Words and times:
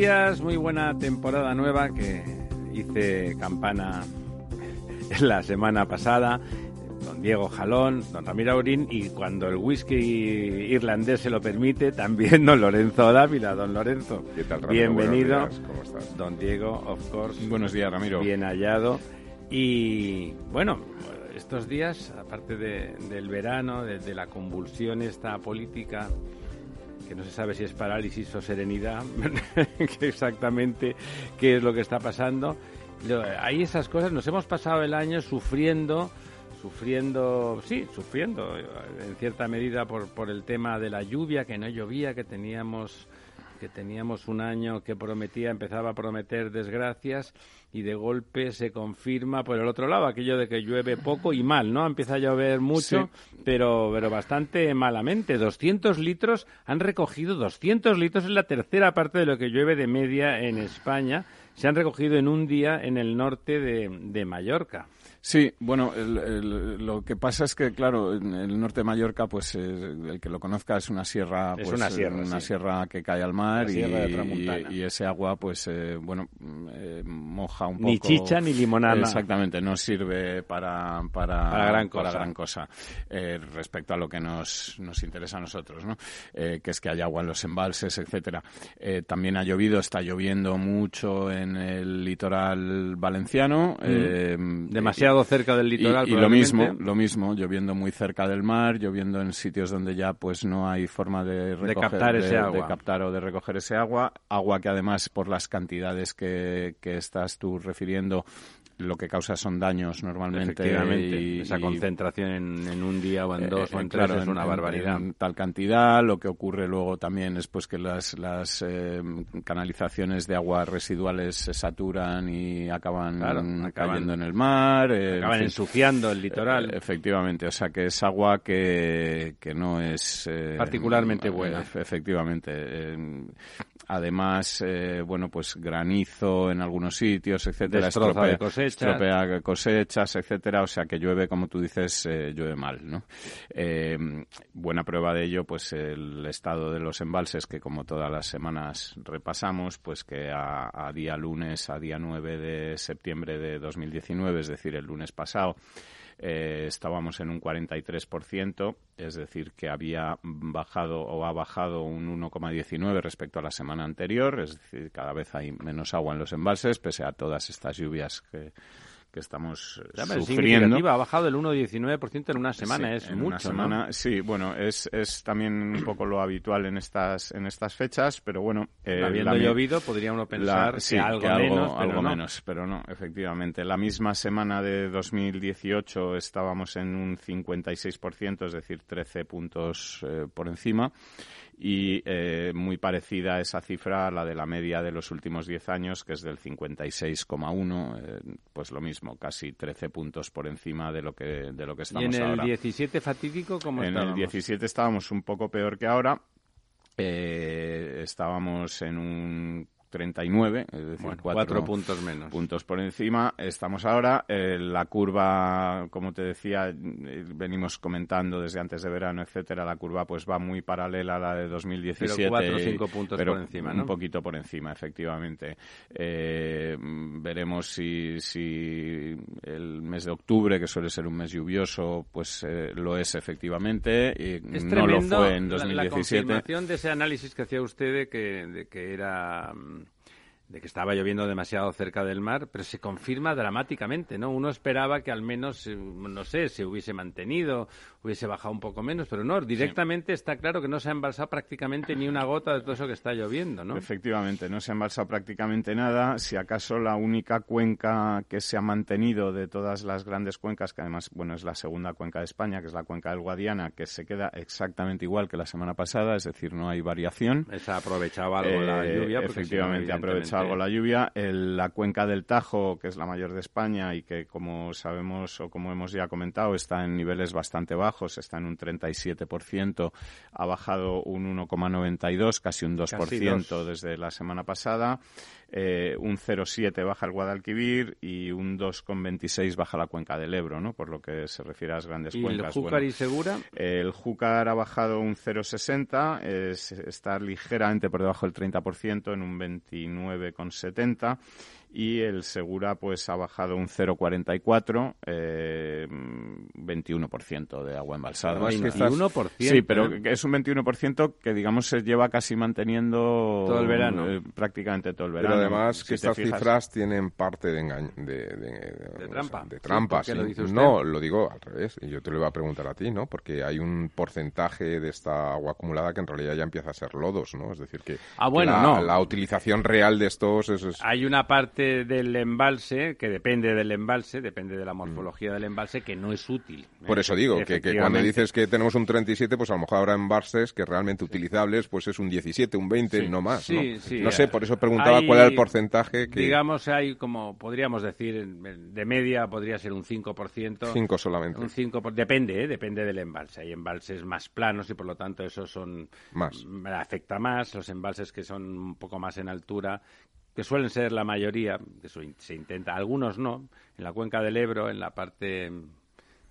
Días, 0.00 0.40
muy 0.40 0.56
buena 0.56 0.96
temporada 0.98 1.54
nueva 1.54 1.90
que 1.90 2.22
hice 2.72 3.36
campana 3.38 4.02
la 5.20 5.42
semana 5.42 5.86
pasada. 5.86 6.40
Don 7.04 7.20
Diego 7.20 7.48
Jalón, 7.50 8.02
don 8.10 8.24
Ramiro 8.24 8.52
Aurín 8.52 8.86
y 8.90 9.10
cuando 9.10 9.48
el 9.48 9.56
whisky 9.56 9.94
irlandés 9.94 11.20
se 11.20 11.28
lo 11.28 11.38
permite, 11.40 11.92
también 11.92 12.46
don 12.46 12.62
Lorenzo 12.62 13.12
Dávila. 13.12 13.54
Don 13.54 13.74
Lorenzo, 13.74 14.24
¿Qué 14.34 14.44
tal, 14.44 14.62
Ramiro? 14.62 14.94
bienvenido. 14.94 15.40
Días, 15.48 15.60
¿Cómo 15.66 15.82
estás? 15.82 16.16
Don 16.16 16.38
Diego, 16.38 16.82
of 16.86 17.10
course. 17.10 17.46
Buenos 17.46 17.72
días, 17.72 17.90
Ramiro. 17.92 18.20
Bien 18.20 18.42
hallado. 18.42 18.98
Y 19.50 20.32
bueno, 20.50 20.78
estos 21.36 21.68
días, 21.68 22.10
aparte 22.18 22.56
de- 22.56 22.94
del 23.10 23.28
verano, 23.28 23.84
de, 23.84 23.98
de 23.98 24.14
la 24.14 24.28
convulsión 24.28 25.02
esta 25.02 25.36
política, 25.38 26.08
que 27.10 27.16
no 27.16 27.24
se 27.24 27.32
sabe 27.32 27.54
si 27.54 27.64
es 27.64 27.72
parálisis 27.72 28.32
o 28.36 28.40
serenidad, 28.40 29.02
exactamente 30.00 30.94
qué 31.40 31.56
es 31.56 31.62
lo 31.64 31.74
que 31.74 31.80
está 31.80 31.98
pasando. 31.98 32.56
Hay 33.40 33.62
esas 33.62 33.88
cosas, 33.88 34.12
nos 34.12 34.24
hemos 34.28 34.46
pasado 34.46 34.84
el 34.84 34.94
año 34.94 35.20
sufriendo, 35.20 36.08
sufriendo, 36.62 37.60
sí, 37.64 37.84
sufriendo 37.92 38.56
eh, 38.56 38.64
en 39.08 39.16
cierta 39.16 39.48
medida 39.48 39.86
por, 39.86 40.06
por 40.10 40.30
el 40.30 40.44
tema 40.44 40.78
de 40.78 40.88
la 40.88 41.02
lluvia, 41.02 41.46
que 41.46 41.58
no 41.58 41.68
llovía, 41.68 42.14
que 42.14 42.22
teníamos 42.22 43.08
que 43.58 43.68
teníamos 43.68 44.28
un 44.28 44.40
año 44.40 44.84
que 44.84 44.94
prometía, 44.94 45.50
empezaba 45.50 45.90
a 45.90 45.94
prometer 45.94 46.52
desgracias 46.52 47.34
y 47.72 47.82
de 47.82 47.94
golpe 47.94 48.52
se 48.52 48.72
confirma 48.72 49.44
por 49.44 49.58
el 49.58 49.68
otro 49.68 49.86
lado 49.86 50.06
aquello 50.06 50.36
de 50.36 50.48
que 50.48 50.62
llueve 50.62 50.96
poco 50.96 51.32
y 51.32 51.42
mal, 51.42 51.72
¿no? 51.72 51.86
Empieza 51.86 52.14
a 52.14 52.18
llover 52.18 52.60
mucho, 52.60 53.10
pero, 53.44 53.90
pero 53.92 54.10
bastante 54.10 54.72
malamente. 54.74 55.38
200 55.38 55.98
litros, 55.98 56.46
han 56.66 56.80
recogido 56.80 57.36
200 57.36 57.98
litros, 57.98 58.24
es 58.24 58.30
la 58.30 58.44
tercera 58.44 58.92
parte 58.92 59.18
de 59.18 59.26
lo 59.26 59.38
que 59.38 59.50
llueve 59.50 59.76
de 59.76 59.86
media 59.86 60.40
en 60.40 60.58
España. 60.58 61.24
Se 61.54 61.68
han 61.68 61.76
recogido 61.76 62.16
en 62.16 62.26
un 62.26 62.46
día 62.46 62.80
en 62.82 62.96
el 62.96 63.16
norte 63.16 63.60
de, 63.60 63.88
de 63.88 64.24
Mallorca. 64.24 64.86
Sí, 65.22 65.52
bueno, 65.60 65.92
el- 65.94 66.16
el- 66.16 66.86
lo 66.86 67.02
que 67.02 67.14
pasa 67.14 67.44
es 67.44 67.54
que, 67.54 67.72
claro, 67.72 68.14
en 68.14 68.32
el 68.34 68.58
norte 68.58 68.80
de 68.80 68.84
Mallorca, 68.84 69.26
pues 69.26 69.54
eh, 69.54 69.60
el 69.60 70.18
que 70.18 70.30
lo 70.30 70.40
conozca 70.40 70.78
es 70.78 70.88
una 70.88 71.04
sierra, 71.04 71.54
Es 71.58 71.68
pues, 71.68 71.76
una 71.78 71.88
eh, 71.88 71.90
sierra, 71.90 72.16
una 72.16 72.40
sí. 72.40 72.46
sierra 72.46 72.86
que 72.86 73.02
cae 73.02 73.22
al 73.22 73.34
mar 73.34 73.68
y, 73.70 73.80
y- 73.84 74.66
y 74.78 74.82
ese 74.82 75.04
agua, 75.04 75.36
pues, 75.36 75.66
eh, 75.68 75.96
bueno, 76.00 76.26
eh, 76.72 77.02
moja 77.04 77.66
un 77.66 77.78
Ni 77.82 77.98
poco. 77.98 78.08
chicha 78.08 78.40
ni 78.40 78.54
limonada. 78.54 78.98
Exactamente, 79.00 79.60
no 79.60 79.76
sirve 79.76 80.42
para, 80.42 81.02
para, 81.12 81.50
Para 81.50 81.66
gran 81.66 81.88
para 81.90 82.04
cosa. 82.08 82.18
gran 82.18 82.34
cosa. 82.34 82.68
Eh, 83.10 83.38
respecto 83.52 83.92
a 83.92 83.98
lo 83.98 84.08
que 84.08 84.20
nos, 84.20 84.76
nos 84.80 85.02
interesa 85.02 85.36
a 85.36 85.40
nosotros, 85.40 85.84
¿no? 85.84 85.96
Eh, 86.32 86.60
que 86.64 86.70
es 86.70 86.80
que 86.80 86.88
haya 86.88 87.04
agua 87.04 87.20
en 87.20 87.26
los 87.28 87.44
embalses, 87.44 87.98
etcétera. 87.98 88.42
Eh, 88.78 89.02
también 89.06 89.36
ha 89.36 89.42
llovido, 89.44 89.80
está 89.80 90.00
lloviendo 90.00 90.56
mucho 90.56 91.30
en 91.30 91.56
el 91.56 92.04
litoral 92.06 92.96
valenciano. 92.96 93.76
eh, 93.82 94.36
Mm. 94.38 94.68
Demasiado 94.70 95.09
cerca 95.24 95.56
del 95.56 95.72
y- 95.72 95.76
litoral. 95.78 96.08
y, 96.08 96.12
lo 96.16 96.28
mismo, 96.28 96.74
lo 96.78 96.94
mismo, 96.94 97.34
lloviendo 97.34 97.74
muy 97.74 97.90
cerca 97.90 98.26
del 98.28 98.42
mar, 98.42 98.78
lloviendo 98.78 99.20
en 99.20 99.32
sitios 99.32 99.70
donde 99.70 99.94
ya 99.94 100.12
pues 100.14 100.44
no 100.44 100.68
hay 100.70 100.86
forma 100.86 101.24
de 101.24 101.54
recoger, 101.56 101.90
captar 101.90 102.16
ese 102.16 102.30
de- 102.34 102.38
agua. 102.38 102.60
de 102.62 102.66
captar 102.66 103.02
o 103.02 103.12
de 103.12 103.20
recoger 103.20 103.56
ese 103.58 103.76
agua, 103.76 104.12
agua 104.28 104.60
que 104.60 104.68
además 104.68 105.08
por 105.08 105.28
las 105.28 105.48
cantidades 105.48 106.14
que, 106.14 106.76
que 106.80 106.96
estás 106.96 107.38
tú 107.38 107.58
refiriendo 107.58 108.24
lo 108.80 108.96
que 108.96 109.06
causa 109.08 109.36
son 109.36 109.58
daños 109.60 110.02
normalmente 110.02 110.52
Efectivamente, 110.52 111.20
y- 111.20 111.40
esa 111.40 111.60
concentración 111.60 112.30
en, 112.30 112.68
en 112.68 112.82
un 112.82 113.00
día 113.00 113.26
o 113.26 113.36
en 113.36 113.48
dos 113.48 113.72
eh, 113.72 113.76
o 113.76 113.80
en 113.80 113.86
eh, 113.86 113.88
tres 113.90 114.06
claro, 114.06 114.22
es 114.22 114.28
una 114.28 114.42
en- 114.42 114.48
barbaridad. 114.48 114.96
en 114.96 115.14
tal 115.14 115.34
cantidad. 115.34 116.02
Lo 116.02 116.18
que 116.18 116.28
ocurre 116.28 116.66
luego 116.68 116.96
también 116.96 117.36
es 117.36 117.46
pues 117.46 117.66
que 117.66 117.78
las, 117.78 118.18
las 118.18 118.62
eh, 118.66 119.02
canalizaciones 119.44 120.26
de 120.26 120.34
agua 120.36 120.64
residuales 120.64 121.36
se 121.36 121.54
saturan 121.54 122.28
y 122.28 122.70
acaban, 122.70 123.18
Claro, 123.18 123.40
acaban- 123.40 123.72
cayendo 123.72 124.14
en 124.14 124.22
el 124.22 124.32
mar. 124.32 124.92
eh, 124.92 125.18
Acaban 125.18 125.36
fin. 125.38 125.44
ensuciando 125.44 126.10
el 126.10 126.22
litoral. 126.22 126.70
Eh, 126.72 126.76
efectivamente, 126.78 127.46
o 127.46 127.50
sea 127.50 127.68
que 127.70 127.86
es 127.86 128.02
agua 128.02 128.38
que, 128.42 129.34
que 129.38 129.54
no 129.54 129.80
es... 129.80 130.28
Particularmente 130.56 131.28
buena. 131.30 131.62
efe- 131.62 131.80
efectivamente. 131.80 132.50
Además, 133.88 134.62
eh, 134.66 135.02
bueno, 135.02 135.28
pues 135.28 135.56
granizo 135.56 136.50
en 136.50 136.60
algunos 136.62 136.96
sitios, 136.96 137.46
etcétera. 137.46 137.88
Estropea- 137.88 138.38
cosechas. 138.38 138.66
estropea 138.82 139.40
cosechas, 139.40 140.16
etcétera. 140.16 140.62
O 140.62 140.66
sea 140.66 140.84
que 140.84 140.98
llueve, 140.98 141.28
como 141.28 141.48
tú 141.48 141.60
dices, 141.60 142.06
eh, 142.06 142.32
llueve 142.34 142.56
mal, 142.56 142.78
¿no? 142.82 143.04
Eh, 143.50 143.98
buena 144.52 144.84
prueba 144.84 145.12
de 145.14 145.24
ello, 145.24 145.44
pues 145.44 145.72
el 145.72 146.24
estado 146.26 146.72
de 146.72 146.80
los 146.80 147.00
embalses, 147.00 147.46
que 147.46 147.60
como 147.60 147.84
todas 147.84 148.10
las 148.10 148.26
semanas 148.26 148.94
repasamos, 149.02 149.78
pues 149.78 150.04
que 150.04 150.30
a, 150.30 150.70
a 150.72 150.92
día 150.92 151.16
lunes, 151.16 151.68
a 151.70 151.78
día 151.78 151.98
9 151.98 152.38
de 152.38 152.76
septiembre 152.78 153.38
de 153.38 153.58
2019, 153.58 154.40
es 154.40 154.48
decir, 154.48 154.74
el 154.76 154.84
lunes 154.84 155.12
pasado, 155.12 155.56
eh, 156.22 156.66
estábamos 156.66 157.18
en 157.20 157.30
un 157.30 157.40
43%, 157.40 158.76
es 158.98 159.14
decir, 159.14 159.52
que 159.52 159.70
había 159.70 160.18
bajado 160.22 161.00
o 161.00 161.24
ha 161.24 161.32
bajado 161.32 161.82
un 161.82 162.20
1,19 162.20 163.00
respecto 163.00 163.38
a 163.38 163.42
la 163.42 163.50
semana 163.50 163.84
anterior, 163.84 164.38
es 164.40 164.60
decir, 164.60 164.90
cada 164.90 165.14
vez 165.14 165.34
hay 165.34 165.52
menos 165.52 165.94
agua 165.94 166.12
en 166.12 166.18
los 166.18 166.34
embalses, 166.34 166.78
pese 166.78 167.04
a 167.04 167.12
todas 167.12 167.48
estas 167.48 167.78
lluvias 167.78 168.20
que, 168.20 168.52
que 169.12 169.20
estamos 169.20 169.82
es 169.94 170.00
sufriendo. 170.08 170.24
significativa, 170.26 170.94
ha 170.94 170.96
bajado 170.96 171.28
el 171.28 171.34
1,19% 171.34 172.30
en 172.30 172.36
una 172.38 172.52
semana, 172.52 172.88
Sí, 172.90 172.94
es 172.96 173.10
en 173.10 173.18
mucho, 173.18 173.26
una 173.26 173.36
¿no? 173.36 173.40
semana, 173.40 173.92
Sí, 173.92 174.20
bueno, 174.20 174.54
es, 174.54 174.88
es 174.92 175.22
también 175.24 175.52
un 175.76 175.84
poco 175.84 176.04
lo 176.06 176.20
habitual 176.20 176.66
en 176.66 176.76
estas 176.76 177.32
en 177.32 177.46
estas 177.46 177.74
fechas, 177.74 178.20
pero 178.20 178.40
bueno, 178.42 178.68
eh, 178.84 179.02
Habiendo 179.04 179.36
llovido, 179.36 179.80
podría 179.80 180.12
uno 180.12 180.26
pensar 180.26 180.74
la- 180.74 180.80
sí, 180.80 180.94
que 180.94 181.00
algo 181.00 181.20
que 181.20 181.26
algo, 181.28 181.42
menos, 181.56 181.68
pero 181.72 181.80
algo 181.90 182.02
no. 182.02 182.08
menos, 182.10 182.42
pero 182.44 182.66
no, 182.66 182.82
efectivamente. 182.88 183.64
La 183.64 183.76
misma 183.76 184.14
semana 184.14 184.62
de 184.62 184.88
2018 184.90 186.16
estábamos 186.16 186.76
en 186.76 186.94
un 186.94 187.16
56%, 187.16 188.46
es 188.46 188.52
decir, 188.52 188.82
13 188.86 189.24
puntos 189.24 190.04
eh, 190.06 190.26
por 190.32 190.48
encima. 190.48 190.92
Y 191.62 192.02
eh, 192.06 192.52
muy 192.54 192.78
parecida 192.78 193.38
esa 193.38 193.60
cifra 193.60 194.06
a 194.06 194.10
la 194.10 194.24
de 194.24 194.34
la 194.34 194.46
media 194.46 194.80
de 194.80 194.90
los 194.90 195.10
últimos 195.10 195.46
10 195.46 195.68
años, 195.68 196.04
que 196.04 196.14
es 196.14 196.22
del 196.22 196.38
56,1, 196.38 198.00
eh, 198.02 198.20
pues 198.50 198.70
lo 198.72 198.80
mismo, 198.80 199.16
casi 199.18 199.52
13 199.52 199.90
puntos 199.90 200.30
por 200.30 200.46
encima 200.46 200.90
de 200.90 201.02
lo 201.02 201.12
que, 201.12 201.52
de 201.52 201.66
lo 201.66 201.76
que 201.76 201.82
Y 201.82 201.84
estamos 201.84 202.14
en 202.16 202.22
el 202.22 202.30
ahora. 202.30 202.44
17 202.44 203.00
fatídico, 203.02 203.58
¿cómo 203.58 203.82
En 203.82 203.88
estábamos? 203.88 204.12
el 204.14 204.16
17 204.20 204.64
estábamos 204.64 205.10
un 205.10 205.22
poco 205.22 205.50
peor 205.50 205.76
que 205.76 205.86
ahora. 205.86 206.18
Eh, 206.96 208.00
estábamos 208.04 208.80
en 208.80 208.96
un 208.96 209.68
39, 209.90 210.66
es 210.72 210.86
decir, 210.86 211.04
Bueno, 211.06 211.20
cuatro, 211.22 211.54
cuatro 211.56 211.64
puntos 211.64 212.00
menos. 212.02 212.30
puntos 212.30 212.64
por 212.64 212.80
encima. 212.80 213.34
Estamos 213.36 213.84
ahora. 213.84 214.24
eh, 214.28 214.58
la 214.58 214.86
curva, 214.86 215.88
como 215.90 216.12
te 216.12 216.22
decía, 216.22 216.68
eh, 216.70 217.24
venimos 217.34 217.78
comentando 217.78 218.40
desde 218.40 218.60
antes 218.60 218.82
de 218.82 218.90
verano, 218.90 219.22
etcétera. 219.22 219.64
La 219.64 219.76
curva 219.76 220.04
pues 220.06 220.24
va 220.24 220.38
muy 220.38 220.62
paralela 220.62 221.16
a 221.16 221.18
la 221.18 221.34
de 221.34 221.48
2017. 221.48 222.14
Pero 222.16 222.30
cuatro 222.30 222.56
o 222.56 222.58
cinco 222.58 222.88
puntos 222.88 223.18
pero 223.18 223.32
por 223.32 223.42
encima, 223.42 223.72
Un 223.72 223.78
¿no? 223.78 223.86
poquito 223.86 224.22
por 224.22 224.36
encima, 224.36 224.72
efectivamente. 224.72 225.56
Eh, 225.92 226.76
veremos 226.78 227.66
si, 227.66 228.20
si 228.20 229.16
el 229.42 229.82
mes 229.82 230.04
de 230.04 230.12
octubre, 230.12 230.58
que 230.60 230.66
suele 230.66 230.88
ser 230.90 231.06
un 231.06 231.16
mes 231.16 231.30
lluvioso, 231.32 232.06
pues 232.12 232.44
eh, 232.48 232.72
lo 232.74 232.96
es 232.96 233.14
efectivamente. 233.14 234.14
Y 234.16 234.56
Es 234.56 234.64
no 234.64 234.86
lo 234.86 235.00
fue 235.02 235.36
en 235.36 235.48
la- 235.50 235.56
La, 235.58 235.84
2017. 235.84 236.22
confirmación 236.24 236.66
de 236.66 236.74
ese 236.74 236.90
análisis 236.90 237.34
que 237.34 237.42
hacía 237.42 237.60
usted 237.62 237.92
de 237.92 238.08
que, 238.08 238.46
de 238.46 238.66
que 238.68 238.92
era 238.94 239.52
mm, 239.52 239.79
de 240.50 240.60
que 240.60 240.66
estaba 240.66 240.94
lloviendo 240.94 241.28
demasiado 241.28 241.72
cerca 241.72 242.04
del 242.04 242.20
mar, 242.20 242.48
pero 242.48 242.64
se 242.64 242.80
confirma 242.80 243.36
dramáticamente, 243.36 244.18
¿no? 244.18 244.30
Uno 244.30 244.48
esperaba 244.48 245.00
que 245.02 245.12
al 245.12 245.22
menos, 245.22 245.64
eh, 245.68 245.76
no 245.76 246.24
sé, 246.24 246.48
se 246.48 246.66
hubiese 246.66 246.92
mantenido, 246.92 247.68
hubiese 248.02 248.26
bajado 248.26 248.52
un 248.52 248.58
poco 248.58 248.82
menos, 248.82 249.06
pero 249.08 249.22
no, 249.22 249.40
directamente 249.40 250.12
está 250.12 250.36
claro 250.36 250.60
que 250.60 250.66
no 250.66 250.80
se 250.80 250.88
ha 250.88 250.92
embalsado 250.92 251.28
prácticamente 251.28 251.94
ni 251.94 252.08
una 252.08 252.24
gota 252.24 252.52
de 252.54 252.62
todo 252.62 252.72
eso 252.72 252.88
que 252.88 252.94
está 252.94 253.12
lloviendo, 253.12 253.64
¿no? 253.64 253.76
Efectivamente, 253.76 254.48
no 254.48 254.60
se 254.60 254.72
ha 254.72 254.74
embalsado 254.74 255.06
prácticamente 255.06 255.72
nada. 255.76 256.18
Si 256.18 256.34
acaso 256.34 256.80
la 256.80 256.96
única 256.96 257.40
cuenca 257.40 258.24
que 258.28 258.40
se 258.40 258.56
ha 258.56 258.60
mantenido 258.60 259.32
de 259.32 259.46
todas 259.46 259.84
las 259.84 260.04
grandes 260.04 260.38
cuencas, 260.38 260.72
que 260.72 260.80
además, 260.80 261.10
bueno, 261.12 261.34
es 261.34 261.44
la 261.44 261.54
segunda 261.54 261.92
cuenca 261.92 262.18
de 262.18 262.24
España, 262.24 262.60
que 262.60 262.66
es 262.66 262.74
la 262.74 262.82
cuenca 262.82 263.10
del 263.10 263.20
Guadiana, 263.20 263.70
que 263.70 263.86
se 263.86 264.04
queda 264.04 264.32
exactamente 264.34 265.04
igual 265.04 265.28
que 265.28 265.36
la 265.36 265.46
semana 265.46 265.74
pasada, 265.74 266.16
es 266.16 266.24
decir, 266.24 266.52
no 266.54 266.68
hay 266.68 266.80
variación. 266.80 267.46
Se 267.56 267.70
ha 267.70 267.76
aprovechado 267.76 268.34
algo 268.34 268.60
la 268.62 268.84
eh, 268.84 268.96
lluvia. 268.96 269.20
Efectivamente, 269.20 269.92
aprovechado 269.92 270.39
la 270.44 270.68
lluvia. 270.68 271.12
la 271.14 271.68
cuenca 271.70 272.06
del 272.06 272.24
Tajo, 272.24 272.78
que 272.78 272.88
es 272.88 272.96
la 272.96 273.06
mayor 273.06 273.32
de 273.32 273.40
España 273.40 273.94
y 273.94 274.02
que, 274.02 274.26
como 274.26 274.72
sabemos 274.74 275.40
o 275.40 275.50
como 275.50 275.72
hemos 275.72 275.92
ya 275.92 276.08
comentado, 276.08 276.54
está 276.54 276.84
en 276.84 276.96
niveles 276.96 277.32
bastante 277.32 277.74
bajos, 277.74 278.18
está 278.18 278.38
en 278.38 278.46
un 278.46 278.56
37%, 278.56 279.92
ha 280.32 280.46
bajado 280.46 281.02
un 281.02 281.36
1,92, 281.36 282.40
casi 282.40 282.66
un 282.66 282.76
2% 282.76 283.64
desde 283.64 283.96
la 283.96 284.10
semana 284.10 284.44
pasada. 284.44 285.00
Eh, 285.52 285.96
un 285.98 286.16
0,7 286.16 286.84
baja 286.84 287.06
el 287.06 287.12
Guadalquivir 287.12 287.96
y 288.00 288.30
un 288.30 288.58
2,26 288.58 289.56
baja 289.56 289.76
la 289.76 289.88
cuenca 289.88 290.16
del 290.16 290.32
Ebro, 290.34 290.60
¿no? 290.60 290.74
Por 290.74 290.88
lo 290.88 291.00
que 291.00 291.26
se 291.26 291.42
refiere 291.42 291.72
a 291.72 291.76
las 291.76 291.86
grandes 291.86 292.14
cuencas. 292.14 292.56
¿El 292.56 292.62
Júcar 292.62 292.82
y 292.84 292.92
Segura? 292.92 293.38
el 293.54 293.90
Júcar 293.90 294.48
ha 294.48 294.54
bajado 294.54 295.00
un 295.00 295.16
0,60, 295.16 296.20
está 296.86 297.18
ligeramente 297.18 297.90
por 297.90 298.00
debajo 298.00 298.26
del 298.26 298.34
30% 298.34 299.12
en 299.12 299.22
un 299.22 299.38
29,70 299.38 301.18
y 301.72 302.00
el 302.00 302.24
Segura 302.24 302.74
pues 302.74 303.08
ha 303.08 303.16
bajado 303.16 303.56
un 303.56 303.68
0,44, 303.68 304.94
eh, 305.06 305.86
21% 305.88 307.64
de 307.64 307.76
agua 307.76 307.96
embalsada. 307.96 308.40
21%. 308.40 309.30
Sí, 309.38 309.62
pero 309.62 309.92
¿eh? 309.92 310.02
es 310.04 310.24
un 310.24 310.32
21% 310.32 311.14
que 311.22 311.32
digamos 311.32 311.66
se 311.66 311.82
lleva 311.82 312.08
casi 312.08 312.34
manteniendo 312.34 313.44
todo 313.46 313.60
el 313.60 313.68
verano, 313.68 314.10
eh, 314.10 314.20
prácticamente 314.34 314.92
todo 314.92 315.06
el 315.06 315.12
verano. 315.12 315.36
Pero 315.36 315.46
además 315.46 315.84
que 315.84 315.94
estas 315.94 316.16
cifras 316.16 316.70
tienen 316.70 317.10
parte 317.10 317.48
de 317.48 317.60
de, 317.96 318.26
de, 318.26 319.08
trampa. 319.08 319.44
De 319.44 319.60
trampa, 319.60 320.02
No, 320.52 320.82
lo 320.82 320.98
digo 320.98 321.30
al 321.30 321.40
revés. 321.40 321.78
Y 321.80 321.88
yo 321.88 322.02
te 322.02 322.10
lo 322.10 322.18
iba 322.18 322.28
a 322.28 322.32
preguntar 322.32 322.66
a 322.66 322.74
ti, 322.74 322.90
¿no? 322.90 323.06
Porque 323.06 323.44
hay 323.44 323.58
un 323.58 323.90
porcentaje 323.94 324.80
de 324.80 324.88
esta 324.88 325.34
agua 325.34 325.52
acumulada 325.52 325.92
que 325.92 326.00
en 326.00 326.06
realidad 326.06 326.34
ya 326.34 326.42
empieza 326.42 326.70
a 326.70 326.74
ser 326.74 326.94
lodos, 326.94 327.34
¿no? 327.34 327.52
Es 327.52 327.58
decir 327.58 327.80
que, 327.80 327.98
ah, 328.16 328.28
bueno, 328.28 328.52
la, 328.52 328.62
no. 328.62 328.82
la 328.82 328.98
utilización 328.98 329.62
real 329.62 329.98
de 329.98 330.06
estos 330.06 330.48
es... 330.48 330.78
Hay 330.82 331.04
una 331.04 331.26
parte 331.26 331.59
del 331.60 332.16
embalse, 332.16 332.96
que 332.96 333.08
depende 333.08 333.54
del 333.54 333.72
embalse, 333.72 334.20
depende 334.20 334.56
de 334.56 334.64
la 334.64 334.74
morfología 334.74 335.32
del 335.32 335.44
embalse, 335.44 335.82
que 335.82 335.96
no 335.96 336.12
es 336.12 336.28
útil. 336.28 336.60
¿eh? 336.60 336.86
Por 336.86 336.98
eso 336.98 337.14
digo, 337.14 337.44
que, 337.44 337.60
cuando 337.60 338.00
dices 338.00 338.32
que 338.32 338.46
tenemos 338.46 338.74
un 338.74 338.86
37, 338.86 339.36
pues 339.36 339.50
a 339.50 339.54
lo 339.54 339.60
mejor 339.60 339.78
habrá 339.78 339.94
embalses 339.94 340.52
que 340.52 340.64
realmente 340.64 341.04
utilizables, 341.04 341.68
pues 341.68 341.88
es 341.88 341.98
un 341.98 342.08
17, 342.08 342.56
un 342.56 342.68
20, 342.68 343.08
no 343.08 343.22
más. 343.22 343.50
¿no? 343.50 343.62
no 343.62 344.10
sé, 344.10 344.28
por 344.28 344.42
eso 344.42 344.56
preguntaba 344.56 345.00
cuál 345.06 345.18
era 345.18 345.28
el 345.28 345.34
porcentaje 345.34 346.08
que... 346.08 346.20
Digamos, 346.20 346.68
hay 346.68 346.96
como, 346.96 347.36
podríamos 347.36 347.82
decir, 347.82 348.26
de 348.26 348.84
media 348.84 349.26
podría 349.26 349.58
ser 349.58 349.72
un 349.72 349.84
5%. 349.84 350.72
5 350.72 350.98
solamente. 350.98 351.40
Un 351.40 351.50
5, 351.50 351.80
depende, 351.92 352.44
¿eh? 352.44 352.48
depende 352.48 352.84
del 352.84 352.98
embalse. 352.98 353.42
Hay 353.42 353.52
embalses 353.52 354.04
más 354.04 354.28
planos 354.28 354.68
y 354.70 354.74
por 354.74 354.86
lo 354.86 354.96
tanto 354.96 355.24
esos 355.24 355.50
son... 355.50 355.88
Más. 356.12 356.46
Afecta 356.66 357.18
más. 357.18 357.54
Los 357.54 357.68
embalses 357.68 358.12
que 358.12 358.22
son 358.22 358.58
un 358.58 358.74
poco 358.76 358.98
más 358.98 359.18
en 359.18 359.28
altura 359.28 359.80
que 360.40 360.44
suelen 360.44 360.70
ser 360.70 360.90
la 360.90 361.04
mayoría, 361.04 361.60
eso 361.82 362.00
se 362.16 362.34
intenta, 362.34 362.74
algunos 362.74 363.18
no, 363.18 363.46
en 363.76 363.84
la 363.84 363.92
cuenca 363.92 364.22
del 364.22 364.38
Ebro, 364.38 364.70
en 364.70 364.80
la 364.80 364.94
parte 364.94 365.52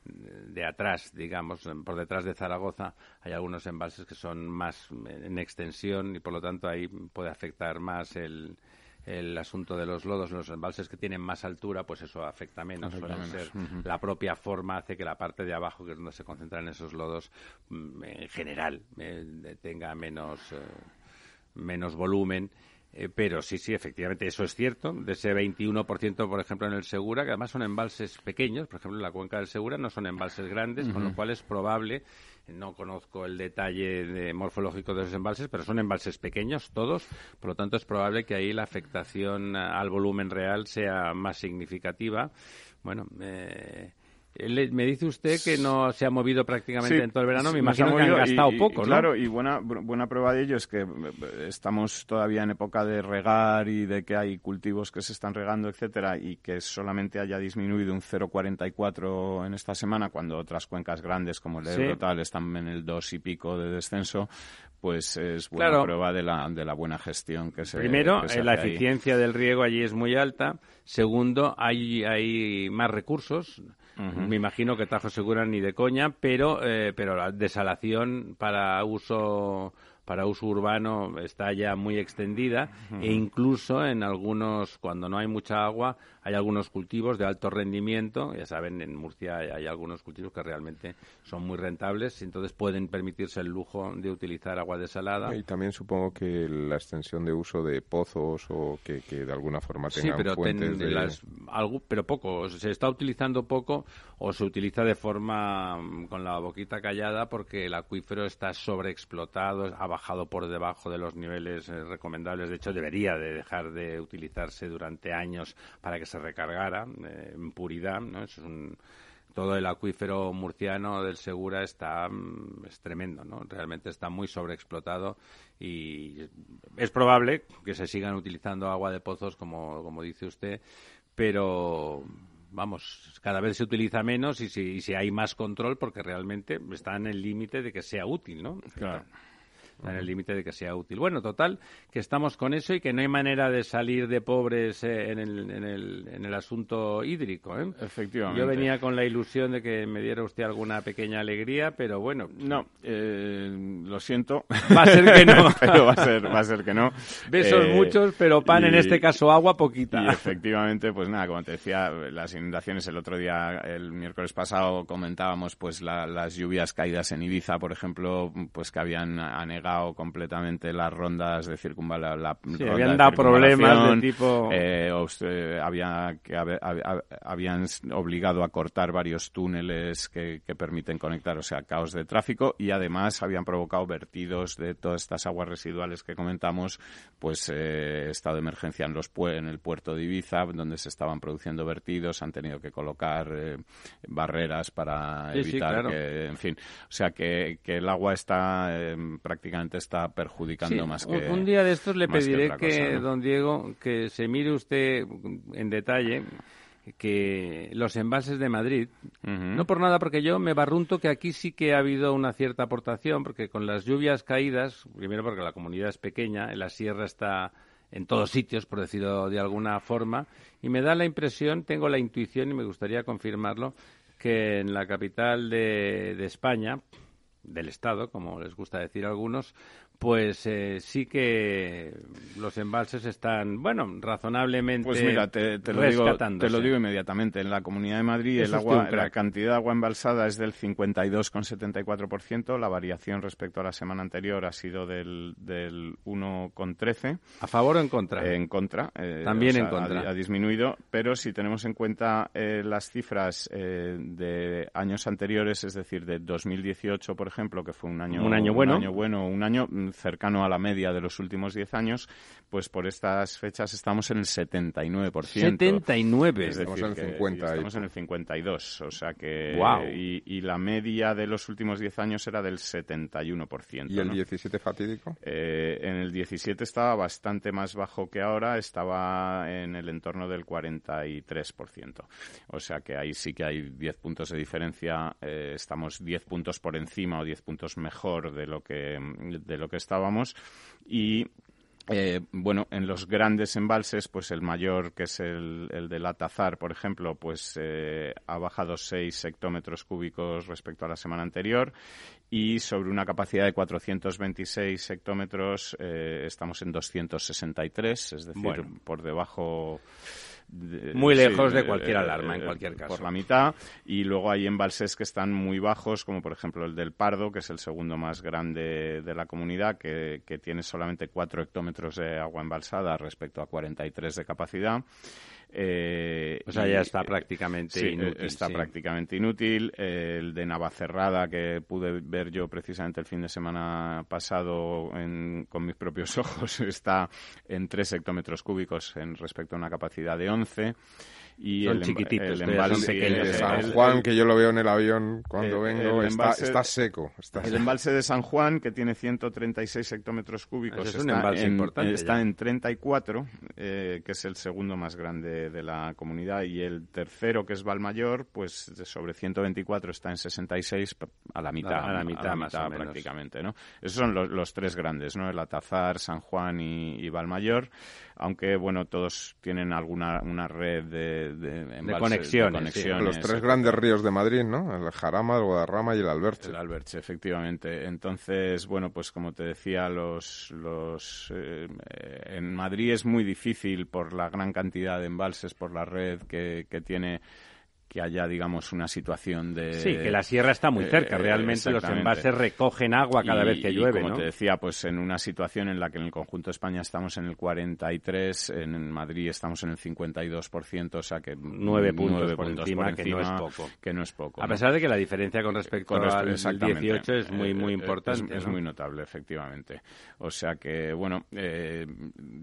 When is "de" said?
0.03-0.65, 2.25-2.33, 9.77-9.85, 15.45-15.53, 24.94-25.13, 34.95-35.03, 50.33-50.44, 52.86-53.01, 53.86-54.03, 63.57-63.69, 66.13-66.24, 66.50-66.63, 75.60-75.74, 87.18-87.25, 93.95-94.12, 97.25-97.33, 97.63-97.81, 99.10-99.31, 100.77-101.10, 104.83-104.95, 110.89-110.98, 112.50-112.56, 113.15-113.34, 113.72-114.00, 128.92-129.00, 137.62-137.72, 140.33-140.43, 143.50-143.63, 144.07-144.21, 149.51-149.62, 171.47-171.57, 173.95-174.01, 181.91-182.05, 184.57-184.75, 188.35-188.41, 189.95-190.03, 201.63-201.72, 208.39-208.50, 219.30-219.39, 225.51-226.16, 226.18-226.25, 237.98-238.03, 239.50-239.56, 253.51-254.70, 256.06-256.20, 260.91-261.01, 271.13-271.27, 284.29-284.38, 288.34-288.48, 289.46-289.58, 303.45-303.53, 311.53-311.65, 319.01-319.15, 321.96-322.20, 324.15-324.25, 330.34-330.46, 333.22-333.29, 340.18-340.29, 342.93-343.34, 347.93-348.03, 355.50-355.63, 370.84-371.28, 371.36-371.95, 374.03-374.12, 385.00-385.05, 389.55-389.74, 396.50-396.51, 404.72-404.79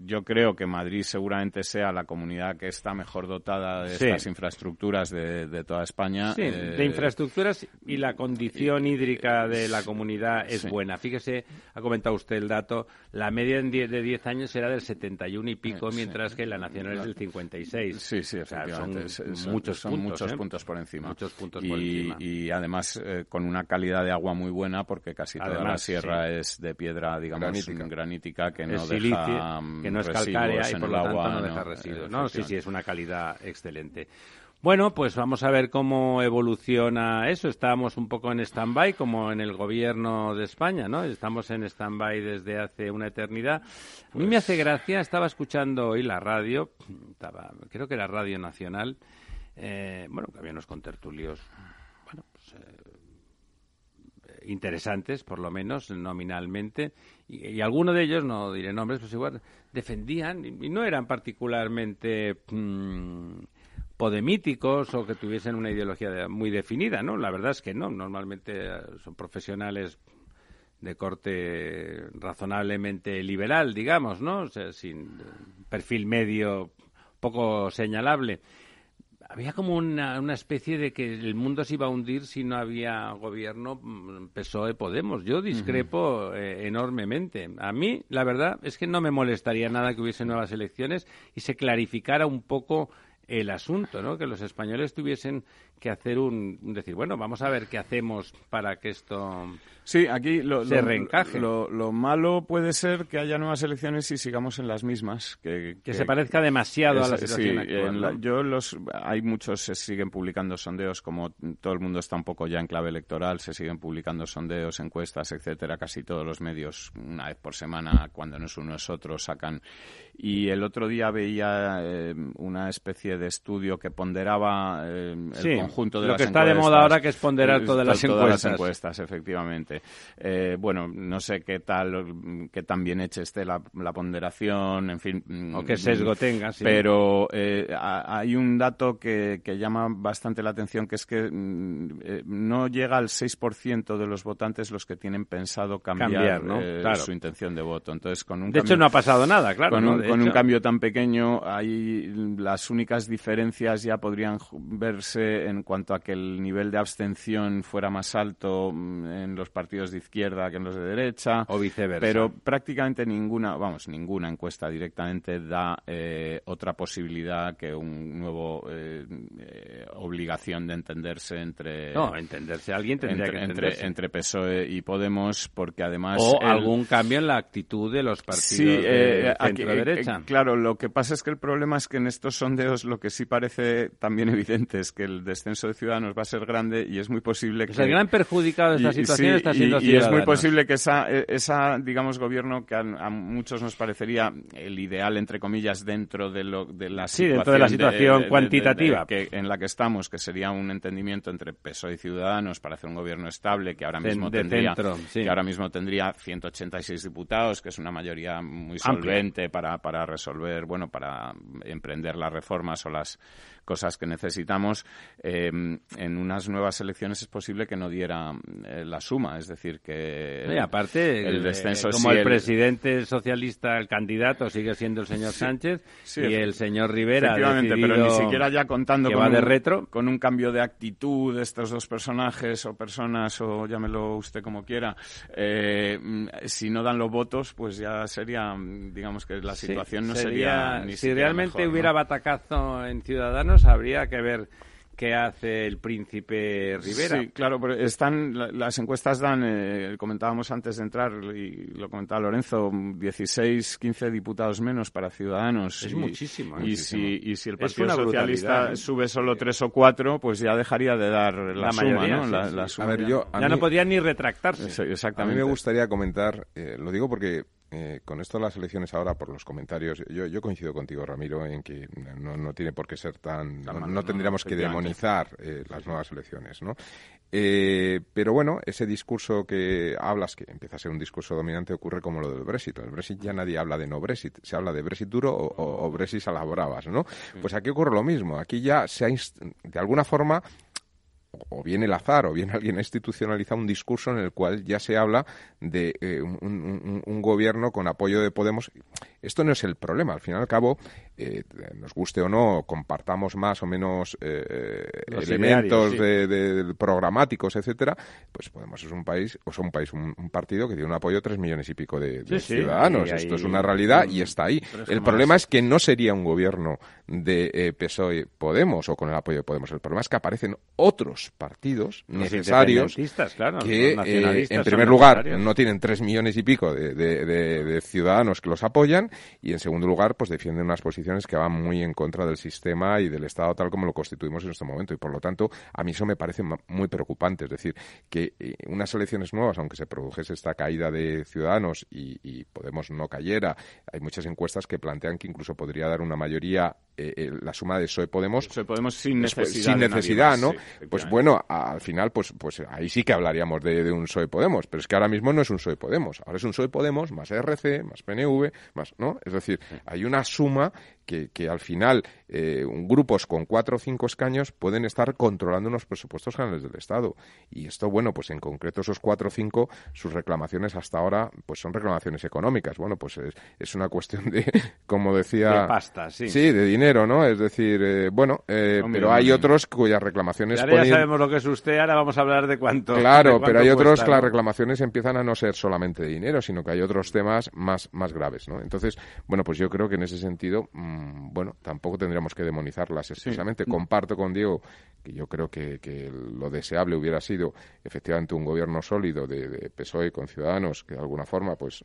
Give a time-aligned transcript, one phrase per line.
[0.03, 5.09] yo creo que Madrid seguramente sea la comunidad que está mejor dotada de estas infraestructuras
[5.09, 6.33] de de, toda España.
[6.33, 10.97] Sí, de eh, infraestructuras y la condición hídrica de la comunidad es buena.
[10.97, 15.55] Fíjese, ha comentado usted el dato, la media de 10 años era del 71 y
[15.55, 18.01] pico, mientras que la nacional es del 56.
[18.01, 19.09] Sí, sí, efectivamente.
[19.09, 20.37] son, muchos, puntos, muchos ¿eh?
[20.37, 21.09] puntos por encima.
[21.09, 22.15] Muchos puntos y, por encima.
[22.19, 26.29] Y además eh, con una calidad de agua muy buena, porque casi toda la sierra
[26.29, 31.03] es de piedra, digamos, granítica, que no deja que no es calcárea y por lo
[31.03, 32.09] tanto no deja residuos.
[32.09, 34.07] No, sí, sí, es una calidad excelente.
[34.59, 37.47] Bueno, pues vamos a ver cómo evoluciona eso.
[37.47, 41.03] Estamos un poco en stand-by, como en el gobierno de España, ¿no?
[41.03, 43.61] Estamos en stand-by desde hace una eternidad.
[44.11, 46.71] A mí me hace gracia, estaba escuchando hoy la radio,
[47.11, 48.97] estaba, creo que era Radio Nacional,
[49.55, 51.39] eh, bueno, que había unos contertulios,
[52.05, 52.87] bueno, pues, eh,
[54.47, 56.93] interesantes, por lo menos nominalmente,
[57.27, 59.39] y, algunos de ellos, no diré nombres, pues igual
[59.71, 63.39] defendían, y, no eran particularmente mm,
[63.97, 67.17] podemíticos o que tuviesen una ideología muy definida, ¿no?
[67.17, 69.99] La verdad es que no, normalmente eh, son profesionales
[70.79, 74.47] de corte razonablemente liberal, digamos, ¿no?
[74.47, 75.17] sin
[75.69, 76.71] perfil medio
[77.19, 78.41] poco señalable
[79.29, 82.55] había como una, una, especie de que el mundo se iba a hundir si no
[82.55, 85.25] había gobierno mm, PSOE Podemos.
[85.25, 87.49] Yo discrepo eh, enormemente.
[87.57, 91.41] A mí, la verdad, es que no me molestaría nada que hubiese nuevas elecciones y
[91.41, 92.89] se clarificara un poco
[93.27, 94.17] el asunto, ¿no?
[94.17, 95.43] Que los españoles tuviesen
[95.79, 99.45] que hacer un, decir, bueno, vamos a ver qué hacemos para que esto
[99.87, 101.39] sí, aquí lo, se reencaje.
[101.39, 105.37] Lo, malo puede ser que haya nuevas elecciones y sigamos en las mismas.
[105.37, 108.19] Que, que, se parezca demasiado a la situación actual.
[108.19, 112.47] yo los, hay muchos, se siguen publicando sondeos, como todo el mundo está un poco
[112.47, 117.27] ya en clave electoral, se siguen publicando sondeos, encuestas, etcétera, casi todos los medios, una
[117.27, 119.61] vez por semana, cuando no es uno es otro, sacan.
[120.17, 126.01] Y el otro día veía eh, una especie de estudio que ponderaba eh, el conjunto
[126.01, 128.99] de lo que está de moda ahora que es ponderar todas las todas las encuestas,
[128.99, 129.76] efectivamente.
[130.17, 133.59] Eh, bueno, no sé qué tal, qué tan bien hecha esté la,
[133.93, 135.23] ponderación, en fin.
[135.55, 136.63] O qué sesgo tenga, sí.
[136.63, 141.99] Pero eh, hay un dato que, que, llama bastante la atención, que es que mm,
[142.03, 146.41] eh, no llega al 6% de los votantes los que tienen pensado cambiar,
[146.95, 147.91] su intención de voto.
[147.91, 149.77] Entonces, con un de hecho, no ha pasado nada, claro.
[149.77, 152.07] Con, un, con un cambio tan pequeño, hay
[152.37, 157.89] las únicas diferencias ya podrían verse en cuanto a que el nivel de abstención fuera
[157.89, 161.43] más alto mm, en los partidos de izquierda que en los de derecha.
[161.47, 162.01] O viceversa.
[162.01, 169.05] Pero prácticamente ninguna, vamos, ninguna encuesta directamente da eh, otra posibilidad que un nuevo eh,
[169.39, 171.93] eh, obligación de entenderse entre.
[171.93, 172.73] No, entenderse.
[172.73, 173.85] Alguien tendría entre, que entenderse.
[173.85, 176.17] Entre, PSOE y Podemos, porque además.
[176.21, 180.21] O algún cambio en la actitud de los partidos sí, de centro-derecha.
[180.25, 183.09] claro, lo que pasa es que el problema es que en estos sondeos lo que
[183.09, 186.99] sí parece también evidente es que el descenso de Ciudadanos va a ser grande y
[186.99, 187.81] es muy posible que...
[187.81, 191.09] el gran perjudicado de esta situación está siendo y, y es muy posible que esa,
[191.09, 196.43] e, esa digamos, gobierno que a, muchos nos parecería el ideal, entre comillas, dentro de,
[196.43, 199.05] lo, de la sí, situación, dentro de la situación cuantitativa.
[199.05, 202.89] que, en la que estamos, que sería un entendimiento entre PSOE y Ciudadanos para hacer
[202.89, 204.75] un gobierno estable que ahora mismo tendría
[205.13, 210.65] que ahora mismo tendría 186 diputados, que es una mayoría muy solvente para, para resolver,
[210.65, 211.33] bueno, para
[211.63, 213.19] emprender las reformas o las
[213.67, 214.85] cosas que necesitamos,
[215.21, 215.51] eh,
[215.97, 218.31] en unas nuevas elecciones es posible que no diera
[218.63, 219.37] eh, la suma.
[219.37, 220.57] Es decir, que.
[220.59, 221.89] aparte, el descenso.
[221.91, 225.81] como el, presidente socialista, el candidato, sigue siendo el señor Sánchez
[226.15, 227.31] y el señor Rivera.
[227.31, 229.87] Efectivamente, pero ni siquiera ya contando con, de retro.
[229.87, 234.63] con un cambio de actitud de estos dos personajes o personas, o llámelo usted como
[234.63, 234.95] quiera,
[235.35, 235.99] eh,
[236.45, 240.79] si no dan los votos, pues ya sería, digamos que la situación no sería.
[240.85, 244.49] ni si realmente hubiera batacazo en Ciudadanos, habría que ver
[244.97, 247.21] qué hace el príncipe Rivera.
[247.21, 252.21] Sí, claro, pero están las encuestas dan, eh, comentábamos antes de entrar y lo comentaba
[252.21, 255.83] Lorenzo, 16, 15 diputados menos para Ciudadanos.
[255.83, 256.59] Es muchísimo.
[256.59, 258.75] Y, Si, y si el Partido Socialista ¿eh?
[258.75, 262.25] sube solo tres o cuatro, pues ya dejaría de dar la, suma, ¿no?
[262.25, 264.65] la, suma a ver, yo, ya no podría ni retractarse.
[264.91, 265.21] exactamente.
[265.21, 268.93] A mí me gustaría comentar, eh, lo digo porque eh, con esto de las elecciones
[268.93, 272.87] ahora, por los comentarios, yo, yo coincido contigo, Ramiro, en que no, no tiene por
[272.87, 273.61] qué ser tan...
[273.61, 276.75] no, tendríamos que demonizar eh, las nuevas elecciones, ¿no?
[277.29, 281.99] Eh, pero bueno, ese discurso que hablas, que empieza a ser un discurso dominante, ocurre
[281.99, 282.79] como lo del Brexit.
[282.79, 286.25] El Brexit ya nadie habla de no Brexit, se habla de Brexit duro o, Brexit
[286.27, 287.05] a las bravas, ¿no?
[287.41, 288.39] Pues aquí ocurre lo mismo.
[288.39, 290.41] Aquí ya se ha, de alguna forma,
[291.49, 294.79] o bien el azar o bien alguien ha institucionalizado un discurso en el cual ya
[294.79, 295.25] se habla
[295.59, 298.71] de eh, un, gobierno con apoyo de Podemos.
[299.21, 300.13] Esto no es el problema.
[300.13, 300.77] Al fin y al cabo,
[301.17, 301.43] eh,
[301.75, 307.95] nos guste o no, compartamos más o menos eh, elementos de, programáticos, etcétera,
[308.31, 311.17] pues Podemos es un país, o es un país, un, partido que tiene un apoyo
[311.17, 313.11] de tres millones y pico de, ciudadanos.
[313.11, 314.61] Esto es una realidad y está ahí.
[314.87, 319.39] El problema es que no sería un gobierno de PSOE Podemos o con el apoyo
[319.39, 319.71] de Podemos.
[319.71, 322.95] El problema es que aparecen otros partidos necesarios
[323.63, 328.63] que, eh, en primer lugar, no tienen tres millones y pico de, ciudadanos que los
[328.63, 329.09] apoyan
[329.41, 332.99] y, en segundo lugar, pues defienden unas posiciones que van muy en contra del sistema
[332.99, 334.93] y del Estado tal como lo constituimos en este momento.
[334.93, 337.45] Y, por lo tanto, a mí eso me parece muy preocupante.
[337.45, 337.75] Es decir,
[338.09, 342.17] que eh, unas elecciones nuevas, aunque se produjese esta caída de ciudadanos y,
[342.57, 343.55] Podemos no cayera,
[343.91, 348.07] hay muchas encuestas que plantean que incluso podría dar una mayoría la suma de PSOE
[348.07, 348.47] Podemos.
[348.47, 349.73] PSOE Podemos sin necesidad.
[349.73, 350.53] sin necesidad, ¿no?
[350.89, 354.81] pues bueno, al final, pues, pues ahí sí que hablaríamos de, un PSOE Podemos, pero
[354.81, 357.29] es que ahora mismo no es un PSOE Podemos, ahora es un PSOE Podemos más
[357.31, 359.19] RC, más PNV, más, ¿no?
[359.23, 360.71] Es decir, hay una suma
[361.07, 365.85] que, que al final eh, grupos con cuatro o cinco escaños pueden estar controlando unos
[365.85, 367.15] presupuestos generales del Estado.
[367.49, 371.59] Y esto, bueno, pues en concreto esos cuatro o cinco, sus reclamaciones hasta ahora, pues
[371.59, 372.77] son reclamaciones económicas.
[372.77, 374.45] Bueno, pues es, es una cuestión de,
[374.85, 375.61] como decía...
[375.61, 376.29] De pasta, sí.
[376.29, 377.25] Sí, de dinero, ¿no?
[377.25, 380.59] Es decir, eh, bueno, eh, pero hay otros cuyas reclamaciones...
[380.59, 382.95] Ahora ya sabemos lo que es usted, ahora vamos a hablar de cuánto...
[382.95, 386.63] Claro, pero hay otros que las reclamaciones empiezan a no ser solamente de dinero, sino
[386.63, 388.59] que hay otros temas más, más graves, ¿no?
[388.61, 393.11] Entonces, bueno, pues yo creo que en ese sentido, mm, bueno, tampoco tendríamos que demonizarlas
[393.11, 393.65] expresamente.
[393.65, 394.61] Comparto con Diego
[395.03, 400.11] que yo creo que, lo deseable hubiera sido efectivamente un gobierno sólido de, de PSOE
[400.11, 401.83] con Ciudadanos que de alguna forma pues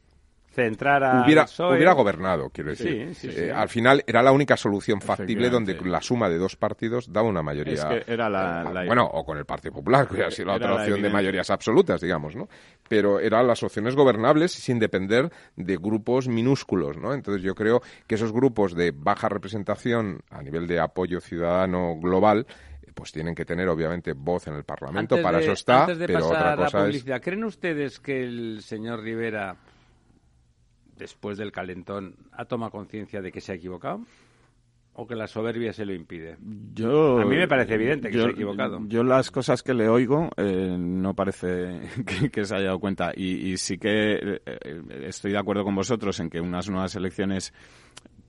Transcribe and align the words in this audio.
centrar 0.53 1.03
a 1.03 1.25
hubiera, 1.25 1.47
hubiera 1.71 1.93
gobernado, 1.93 2.51
quiero 2.51 2.71
decir. 2.71 3.13
Eh, 3.25 3.53
al 3.53 3.69
final 3.69 4.05
era 4.07 4.23
la 4.23 4.33
única 4.33 4.57
solución 4.57 5.01
factible 5.01 5.49
donde 5.49 5.75
la 5.85 6.01
suma 6.01 6.29
de 6.29 6.39
dos 6.39 6.57
partidos 6.57 7.13
daba 7.13 7.29
una 7.29 7.43
mayoría. 7.43 8.03
era 8.07 8.29
la, 8.29 8.85
bueno, 8.87 9.05
o 9.05 9.25
con 9.25 9.39
el 9.39 9.47
Partido 9.47 9.75
Popular, 9.75 10.07
que 10.07 10.15
hubiera 10.15 10.31
sido 10.31 10.49
la 10.49 10.57
otra 10.57 10.75
opción 10.75 11.01
de 11.01 11.11
mayorías 11.11 11.51
absolutas, 11.51 12.01
digamos, 12.01 12.37
¿no? 12.37 12.49
Pero 12.89 13.19
eran 13.19 13.47
las 13.47 13.63
opciones 13.63 13.95
gobernables 13.95 14.53
sin 14.53 14.79
depender 14.79 15.31
de 15.57 15.77
grupos 15.77 16.29
minúsculos, 16.29 16.99
¿no? 16.99 17.15
Entonces 17.15 17.43
yo 17.43 17.55
creo 17.55 17.81
que 18.07 18.17
esos 18.17 18.33
grupos 18.33 18.75
de 18.75 18.93
baja 18.95 19.29
representación 19.29 20.21
a 20.31 20.43
nivel 20.43 20.67
de 20.67 20.81
apoyo 20.81 21.21
ciudadano 21.21 21.97
global 22.01 22.47
pues 22.95 23.11
tienen 23.11 23.35
que 23.35 23.47
tener 23.47 23.69
obviamente 23.69 24.13
voz 24.13 24.47
en 24.49 24.55
el 24.55 24.65
Parlamento, 24.65 25.21
para 25.23 25.41
eso 25.41 25.53
está, 25.53 25.87
pero 25.87 26.27
otra 26.27 26.57
cosa 26.57 26.87
es... 26.89 27.05
¿Creen 27.23 27.45
ustedes 27.45 28.01
que 28.01 28.23
el 28.23 28.61
señor 28.61 29.03
Rivera 29.03 29.57
después 31.03 31.37
del 31.37 31.53
calentón, 31.53 32.17
ha 32.33 32.45
tomado 32.45 32.71
conciencia 32.71 33.21
de 33.21 33.31
que 33.31 33.41
se 33.41 33.53
ha 33.53 33.55
equivocado? 33.57 34.01
¿O 34.95 35.07
que 35.07 35.15
la 35.15 35.27
soberbia 35.27 35.73
se 35.73 35.87
lo 35.87 35.95
impide? 35.95 36.37
Yo, 36.75 37.19
a 37.19 37.25
mí 37.25 37.37
me 37.37 37.49
parece 37.49 37.75
evidente 37.75 38.11
que 38.11 38.19
se 38.19 38.25
ha 38.25 38.31
equivocado. 38.31 38.79
Yo 38.89 39.03
las 39.03 39.31
cosas 39.31 39.63
que 39.63 39.73
le 39.73 39.89
oigo 39.89 40.29
eh, 40.37 40.77
no 40.79 41.15
parece 41.15 41.81
que, 42.33 42.45
se 42.45 42.55
haya 42.55 42.67
dado 42.67 42.79
cuenta. 42.79 43.11
Y, 43.17 43.57
sí 43.57 43.79
que 43.79 44.13
eh, 44.13 44.43
eh, 44.45 44.83
estoy 45.07 45.33
de 45.33 45.39
acuerdo 45.39 45.65
con 45.65 45.75
vosotros 45.75 46.21
en 46.21 46.29
que 46.29 46.41
unas 46.41 46.69
nuevas 46.69 46.95
elecciones 46.95 47.55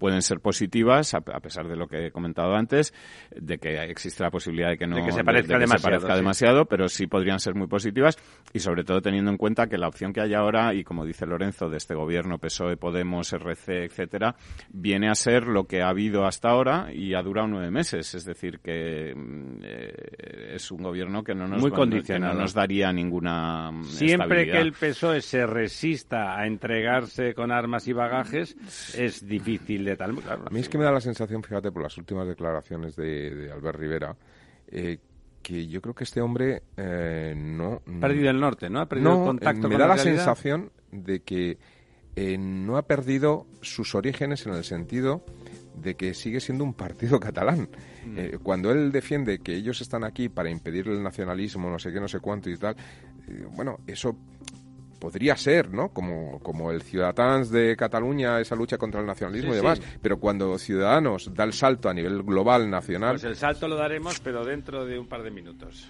pueden 0.04 0.22
ser 0.22 0.42
positivas, 0.42 1.14
a, 1.14 1.22
pesar 1.22 1.70
de 1.70 1.78
lo 1.78 1.88
que 1.88 2.08
he 2.08 2.12
comentado 2.12 2.56
antes, 2.56 2.94
de 3.34 3.58
que 3.58 3.82
existe 3.86 4.22
la 4.22 4.32
posibilidad 4.32 4.68
de 4.68 4.78
que 4.78 4.86
no 4.86 4.98
se 5.10 5.24
parezca, 5.24 6.18
demasiado, 6.18 6.66
pero 6.66 6.90
sí 6.90 7.08
podrían 7.08 7.40
ser 7.40 7.56
muy 7.56 7.68
positivas 7.68 8.18
y 8.52 8.60
sobre 8.60 8.84
todo 8.84 9.02
teniendo 9.02 9.32
en 9.32 9.38
cuenta 9.38 9.68
que 9.68 9.78
la 9.78 9.88
opción 9.88 10.12
que 10.12 10.20
hay 10.20 10.34
ahora, 10.34 10.74
y 10.74 10.84
como 10.84 11.06
dice 11.06 11.26
Lorenzo, 11.26 11.70
de 11.70 11.78
este 11.78 11.96
gobierno, 11.96 12.38
PSOE, 12.38 12.76
Podemos, 12.76 13.32
RC, 13.32 13.86
etcétera, 13.86 14.36
viene 14.74 15.10
a 15.10 15.16
ser 15.16 15.48
lo 15.48 15.68
que 15.68 15.82
ha 15.82 15.88
habido 15.88 16.26
hasta 16.26 16.50
ahora 16.50 16.90
y 16.94 17.14
ha 17.14 17.22
durado 17.22 17.48
nueve 17.48 17.72
meses. 17.72 18.14
Es 18.14 18.26
decir, 18.26 18.60
que 18.60 19.14
mm, 19.16 19.60
eh, 19.64 20.56
es 20.56 20.70
un 20.70 20.84
gobierno 20.84 21.24
que 21.24 21.34
no 21.34 21.48
nos, 21.48 21.62
muy 21.62 21.72
condicionado. 21.72 22.34
no 22.34 22.42
nos 22.42 22.54
daría 22.54 22.92
ninguna 22.92 23.72
Siempre 23.84 24.52
que 24.52 24.60
el 24.60 24.74
PSOE 24.74 25.22
se 25.22 25.46
resista 25.46 26.38
a 26.38 26.46
entregarse 26.46 27.34
con 27.34 27.54
armas 27.54 27.88
y 27.88 27.94
bagajes, 27.94 28.58
es 28.98 29.26
difícil 29.26 29.86
de 29.86 29.93
a 30.00 30.50
mí 30.50 30.60
es 30.60 30.70
que 30.70 30.78
me 30.78 30.84
da 30.84 30.92
la 30.92 31.02
sensación, 31.02 31.44
fíjate, 31.44 31.72
por 31.72 31.84
las 31.84 31.98
últimas 31.98 32.28
declaraciones 32.28 32.96
de, 32.96 33.50
Albert 33.54 33.80
Rivera, 33.80 34.16
eh, 34.68 34.98
que 35.42 35.68
yo 35.68 35.82
creo 35.82 35.94
que 35.94 36.04
este 36.04 36.22
hombre 36.22 36.64
eh, 36.78 37.34
no... 37.36 37.82
Ha 37.86 38.00
perdido 38.00 38.30
el 38.30 38.40
norte, 38.40 38.70
¿no? 38.70 38.80
Ha 38.80 38.86
perdido 38.88 39.12
el 39.12 39.26
contacto 39.26 39.68
me 39.68 39.78
da 39.78 39.88
la, 39.88 39.98
sensación 39.98 40.72
de 40.92 41.22
que 41.22 41.58
eh, 42.16 42.38
no 42.38 42.78
ha 42.78 42.84
perdido 42.84 43.46
sus 43.62 43.96
orígenes 43.96 44.46
en 44.46 44.54
el 44.54 44.64
sentido 44.64 45.24
de 45.76 45.96
que 45.96 46.14
sigue 46.14 46.40
siendo 46.40 46.64
un 46.64 46.74
partido 46.74 47.20
catalán. 47.22 47.70
Mm. 48.06 48.38
cuando 48.44 48.72
él 48.72 48.92
defiende 48.92 49.40
que 49.40 49.56
ellos 49.56 49.80
están 49.80 50.04
aquí 50.04 50.28
para 50.30 50.50
impedir 50.50 50.88
el 50.88 51.02
nacionalismo, 51.02 51.70
no 51.70 51.80
sé 51.80 51.92
qué, 51.92 52.00
no 52.00 52.08
sé 52.08 52.20
cuánto 52.20 52.50
y 52.50 52.58
tal, 52.58 52.76
bueno, 53.56 53.80
eso 53.88 54.18
podría 55.04 55.36
ser, 55.36 55.70
¿no? 55.70 55.90
Como, 55.90 56.40
como 56.40 56.72
el 56.72 56.82
Ciudadanos 56.82 57.50
de 57.50 57.76
Cataluña, 57.76 58.40
esa 58.40 58.56
lucha 58.56 58.78
contra 58.78 59.02
el 59.02 59.06
nacionalismo 59.06 59.52
y 59.52 59.58
demás. 59.58 59.82
Pero 60.02 60.18
cuando 60.18 60.58
Ciudadanos 60.58 61.30
da 61.34 61.44
el 61.44 61.52
salto 61.52 61.90
a 61.90 61.94
nivel 61.94 62.24
global, 62.24 62.70
nacional. 62.70 63.16
Pues 63.16 63.26
el 63.26 63.36
salto 63.36 63.68
lo 63.68 63.76
daremos, 63.76 64.22
pero 64.22 64.46
dentro 64.46 64.86
de 64.86 64.98
un 64.98 65.08
par 65.08 65.22
de 65.24 65.30
minutos. 65.30 65.90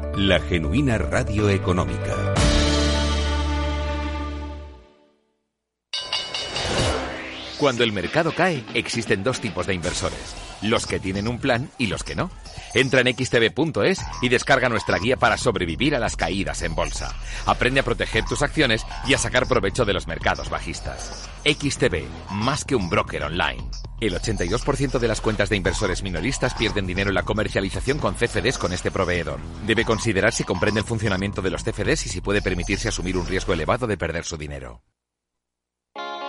la 0.17 0.39
genuina 0.39 0.97
radio 0.97 1.49
económica. 1.49 2.33
Cuando 7.57 7.83
el 7.83 7.91
mercado 7.91 8.33
cae, 8.35 8.63
existen 8.73 9.23
dos 9.23 9.39
tipos 9.39 9.67
de 9.67 9.73
inversores, 9.73 10.35
los 10.63 10.87
que 10.87 10.99
tienen 10.99 11.27
un 11.27 11.39
plan 11.39 11.69
y 11.77 11.87
los 11.87 12.03
que 12.03 12.15
no. 12.15 12.31
Entra 12.73 13.01
en 13.01 13.15
xtb.es 13.15 14.01
y 14.21 14.29
descarga 14.29 14.67
nuestra 14.67 14.97
guía 14.97 15.15
para 15.15 15.37
sobrevivir 15.37 15.95
a 15.95 15.99
las 15.99 16.15
caídas 16.15 16.61
en 16.63 16.75
bolsa. 16.75 17.15
Aprende 17.45 17.79
a 17.79 17.83
proteger 17.83 18.25
tus 18.25 18.41
acciones 18.41 18.85
y 19.07 19.13
a 19.13 19.17
sacar 19.17 19.47
provecho 19.47 19.85
de 19.85 19.93
los 19.93 20.07
mercados 20.07 20.49
bajistas. 20.49 21.29
XTB, 21.43 22.05
más 22.31 22.65
que 22.65 22.75
un 22.75 22.89
broker 22.89 23.23
online. 23.23 23.63
El 23.99 24.13
82% 24.13 24.99
de 24.99 25.07
las 25.07 25.21
cuentas 25.21 25.49
de 25.49 25.57
inversores 25.57 26.03
minoristas 26.03 26.53
pierden 26.53 26.87
dinero 26.87 27.09
en 27.09 27.15
la 27.15 27.23
comercialización 27.23 27.99
con 27.99 28.15
CFDs 28.15 28.57
con 28.57 28.73
este 28.73 28.91
proveedor. 28.91 29.39
Debe 29.65 29.85
considerar 29.85 30.33
si 30.33 30.43
comprende 30.43 30.79
el 30.81 30.85
funcionamiento 30.85 31.41
de 31.41 31.51
los 31.51 31.63
CFDs 31.63 32.05
y 32.05 32.09
si 32.09 32.21
puede 32.21 32.41
permitirse 32.41 32.89
asumir 32.89 33.17
un 33.17 33.27
riesgo 33.27 33.53
elevado 33.53 33.87
de 33.87 33.97
perder 33.97 34.23
su 34.23 34.37
dinero. 34.37 34.81